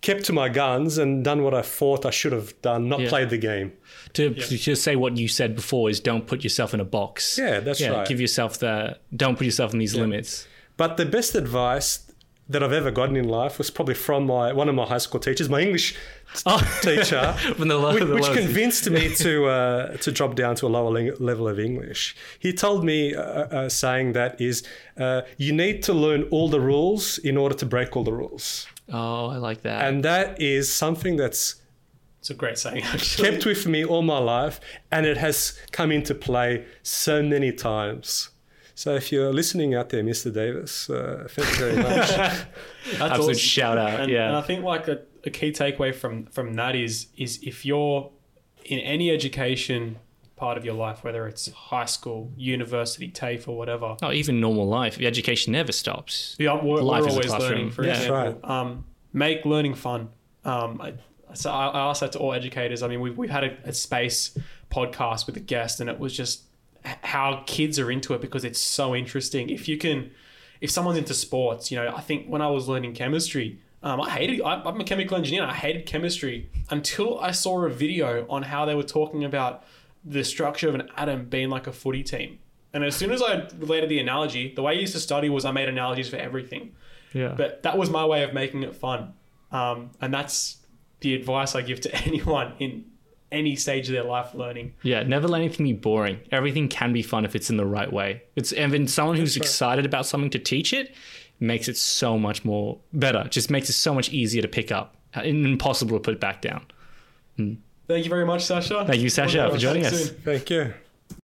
kept 0.00 0.24
to 0.24 0.32
my 0.32 0.48
guns 0.48 0.98
and 0.98 1.22
done 1.24 1.42
what 1.42 1.52
I 1.54 1.62
thought 1.62 2.06
I 2.06 2.10
should 2.10 2.32
have 2.32 2.60
done, 2.62 2.88
not 2.88 3.00
Yeah. 3.00 3.08
played 3.08 3.30
the 3.30 3.38
game. 3.38 3.72
To, 4.14 4.32
to 4.34 4.56
just 4.56 4.82
say 4.82 4.96
what 4.96 5.16
you 5.16 5.28
said 5.28 5.54
before 5.54 5.90
is 5.90 6.00
don't 6.00 6.26
put 6.26 6.42
yourself 6.42 6.72
in 6.74 6.80
a 6.80 6.84
box. 6.84 7.38
Yeah, 7.38 7.60
that's 7.60 7.80
right. 7.86 8.06
Give 8.08 8.20
yourself 8.20 8.58
the 8.58 8.98
don't 9.14 9.36
put 9.36 9.44
yourself 9.44 9.72
in 9.72 9.78
these 9.78 9.94
limits. 9.94 10.46
But 10.76 10.96
the 10.96 11.04
best 11.06 11.34
advice 11.34 12.06
that 12.48 12.64
I've 12.64 12.72
ever 12.72 12.90
gotten 12.90 13.14
in 13.16 13.28
life 13.28 13.58
was 13.58 13.70
probably 13.70 13.94
from 13.94 14.26
my 14.26 14.52
one 14.52 14.68
of 14.68 14.74
my 14.74 14.84
high 14.86 14.98
school 14.98 15.20
teachers, 15.20 15.48
my 15.48 15.60
English 15.60 15.94
teacher. 16.82 17.32
From 17.56 17.68
the 17.68 17.76
low, 17.76 17.94
which, 17.94 18.04
the 18.04 18.14
which 18.14 18.24
convinced 18.32 18.88
me 18.90 19.14
to 19.24 19.46
uh, 19.46 19.96
to 19.98 20.10
drop 20.12 20.34
down 20.34 20.54
to 20.56 20.66
a 20.66 20.68
lower 20.76 20.90
ling- 20.90 21.14
level 21.18 21.46
of 21.48 21.58
English. 21.58 22.16
He 22.38 22.52
told 22.52 22.84
me 22.84 23.14
uh, 23.14 23.22
uh, 23.22 23.68
saying 23.68 24.12
that 24.14 24.40
is 24.40 24.62
uh, 24.98 25.22
you 25.36 25.52
need 25.52 25.82
to 25.84 25.92
learn 25.92 26.24
all 26.30 26.48
the 26.48 26.60
rules 26.60 27.18
in 27.18 27.36
order 27.36 27.54
to 27.56 27.66
break 27.66 27.96
all 27.96 28.04
the 28.04 28.12
rules, 28.12 28.66
Oh, 28.92 29.26
I 29.28 29.36
like 29.36 29.62
that. 29.62 29.86
and 29.86 30.04
that 30.04 30.40
is 30.40 30.72
something 30.72 31.16
that's 31.16 31.56
It's 32.20 32.30
a 32.30 32.34
great 32.34 32.58
saying, 32.58 32.82
actually. 32.84 33.30
kept 33.30 33.46
with 33.46 33.66
me 33.66 33.84
all 33.84 34.02
my 34.02 34.18
life, 34.18 34.60
and 34.90 35.06
it 35.06 35.16
has 35.16 35.58
come 35.72 35.90
into 35.92 36.14
play 36.14 36.64
so 36.82 37.22
many 37.22 37.52
times. 37.52 38.30
So 38.74 38.94
if 38.94 39.12
you're 39.12 39.32
listening 39.32 39.74
out 39.74 39.90
there, 39.90 40.02
Mr. 40.02 40.32
Davis, 40.32 40.88
uh, 40.88 41.26
thank 41.30 41.48
you 41.50 41.56
very 41.56 41.76
much. 41.82 42.08
That's 42.98 43.00
Absolute 43.00 43.38
shout 43.38 43.76
out. 43.78 44.00
And, 44.00 44.10
yeah. 44.10 44.28
and 44.28 44.36
I 44.36 44.40
think 44.42 44.64
like 44.64 44.88
a, 44.88 45.00
a 45.24 45.30
key 45.30 45.52
takeaway 45.52 45.94
from 45.94 46.26
from 46.26 46.54
that 46.54 46.74
is 46.74 47.08
is 47.16 47.38
if 47.42 47.64
you're 47.66 48.10
in 48.64 48.78
any 48.80 49.10
education 49.10 49.98
part 50.40 50.56
of 50.58 50.64
your 50.64 50.74
life, 50.74 51.04
whether 51.04 51.28
it's 51.28 51.52
high 51.52 51.84
school, 51.96 52.32
university, 52.36 53.08
TAFE, 53.10 53.46
or 53.46 53.56
whatever, 53.56 53.96
oh, 54.02 54.10
even 54.12 54.40
normal 54.40 54.66
life. 54.66 54.96
The 54.96 55.06
Education 55.06 55.52
never 55.52 55.72
stops. 55.72 56.36
yeah, 56.38 56.54
we're, 56.62 56.80
Life 56.80 57.02
we're 57.02 57.08
is 57.08 57.14
a 57.14 57.16
always 57.16 57.26
classroom. 57.30 57.50
learning. 57.50 57.70
For 57.70 57.82
Yeah. 57.84 57.92
That's 57.92 58.04
example, 58.06 58.50
um, 58.52 58.84
make 59.12 59.44
learning 59.44 59.74
fun. 59.74 60.08
Um, 60.44 60.80
I, 60.80 60.94
so 61.34 61.50
I, 61.50 61.66
I 61.68 61.80
asked 61.90 62.00
that 62.00 62.12
to 62.12 62.18
all 62.18 62.32
educators. 62.32 62.82
I 62.82 62.88
mean, 62.88 63.00
we've 63.00 63.16
we've 63.16 63.30
had 63.38 63.44
a, 63.44 63.56
a 63.64 63.72
space 63.72 64.36
podcast 64.70 65.26
with 65.26 65.36
a 65.36 65.40
guest, 65.54 65.80
and 65.80 65.88
it 65.90 65.98
was 65.98 66.16
just 66.16 66.42
how 67.04 67.42
kids 67.46 67.78
are 67.78 67.90
into 67.90 68.14
it 68.14 68.20
because 68.20 68.44
it's 68.44 68.58
so 68.58 68.94
interesting. 68.96 69.50
If 69.50 69.68
you 69.68 69.76
can, 69.76 70.10
if 70.60 70.70
someone's 70.70 70.98
into 70.98 71.14
sports, 71.14 71.70
you 71.70 71.76
know, 71.78 71.92
I 71.94 72.00
think 72.00 72.26
when 72.26 72.40
I 72.42 72.50
was 72.56 72.68
learning 72.68 72.94
chemistry, 72.94 73.48
Um, 73.82 73.98
I 74.00 74.10
hated. 74.10 74.40
I, 74.42 74.52
I'm 74.68 74.80
a 74.80 74.84
chemical 74.84 75.16
engineer. 75.16 75.42
And 75.42 75.50
I 75.50 75.54
hated 75.66 75.82
chemistry 75.86 76.36
until 76.70 77.18
I 77.28 77.30
saw 77.32 77.64
a 77.64 77.70
video 77.70 78.26
on 78.28 78.42
how 78.52 78.62
they 78.66 78.74
were 78.80 78.88
talking 78.98 79.22
about 79.24 79.52
the 80.04 80.24
structure 80.24 80.68
of 80.68 80.74
an 80.74 80.88
atom 80.96 81.26
being 81.26 81.50
like 81.50 81.66
a 81.66 81.72
footy 81.72 82.02
team. 82.02 82.38
And 82.72 82.84
as 82.84 82.94
soon 82.94 83.10
as 83.10 83.22
I 83.22 83.48
related 83.58 83.90
the 83.90 83.98
analogy, 83.98 84.54
the 84.54 84.62
way 84.62 84.72
I 84.72 84.76
used 84.76 84.92
to 84.94 85.00
study 85.00 85.28
was 85.28 85.44
I 85.44 85.50
made 85.50 85.68
analogies 85.68 86.08
for 86.08 86.16
everything. 86.16 86.74
Yeah. 87.12 87.34
But 87.36 87.64
that 87.64 87.76
was 87.76 87.90
my 87.90 88.04
way 88.06 88.22
of 88.22 88.32
making 88.32 88.62
it 88.62 88.76
fun. 88.76 89.14
Um, 89.50 89.90
and 90.00 90.14
that's 90.14 90.58
the 91.00 91.14
advice 91.14 91.54
I 91.54 91.62
give 91.62 91.80
to 91.82 91.94
anyone 92.06 92.54
in 92.58 92.84
any 93.32 93.56
stage 93.56 93.88
of 93.88 93.94
their 93.94 94.04
life 94.04 94.34
learning. 94.34 94.74
Yeah, 94.82 95.02
never 95.02 95.28
let 95.28 95.40
anything 95.40 95.66
be 95.66 95.72
boring. 95.72 96.20
Everything 96.32 96.68
can 96.68 96.92
be 96.92 97.02
fun 97.02 97.24
if 97.24 97.34
it's 97.34 97.50
in 97.50 97.56
the 97.56 97.66
right 97.66 97.92
way. 97.92 98.22
It's 98.36 98.52
and 98.52 98.72
then 98.72 98.86
someone 98.86 99.16
who's 99.16 99.36
excited 99.36 99.86
about 99.86 100.06
something 100.06 100.30
to 100.30 100.38
teach 100.38 100.72
it 100.72 100.94
makes 101.38 101.68
it 101.68 101.76
so 101.76 102.18
much 102.18 102.44
more 102.44 102.78
better. 102.92 103.24
Just 103.30 103.50
makes 103.50 103.68
it 103.70 103.74
so 103.74 103.94
much 103.94 104.10
easier 104.10 104.42
to 104.42 104.48
pick 104.48 104.70
up. 104.70 104.96
Uh, 105.16 105.22
Impossible 105.22 105.96
to 105.96 106.02
put 106.02 106.20
back 106.20 106.42
down. 106.42 106.66
Thank 107.90 108.04
you 108.04 108.10
very 108.10 108.24
much, 108.24 108.44
Sasha. 108.44 108.84
Thank 108.86 109.02
you, 109.02 109.08
Sasha, 109.10 109.50
for 109.50 109.58
joining 109.58 109.84
us. 109.84 110.04
Soon. 110.04 110.14
Thank 110.22 110.48
you. 110.48 110.72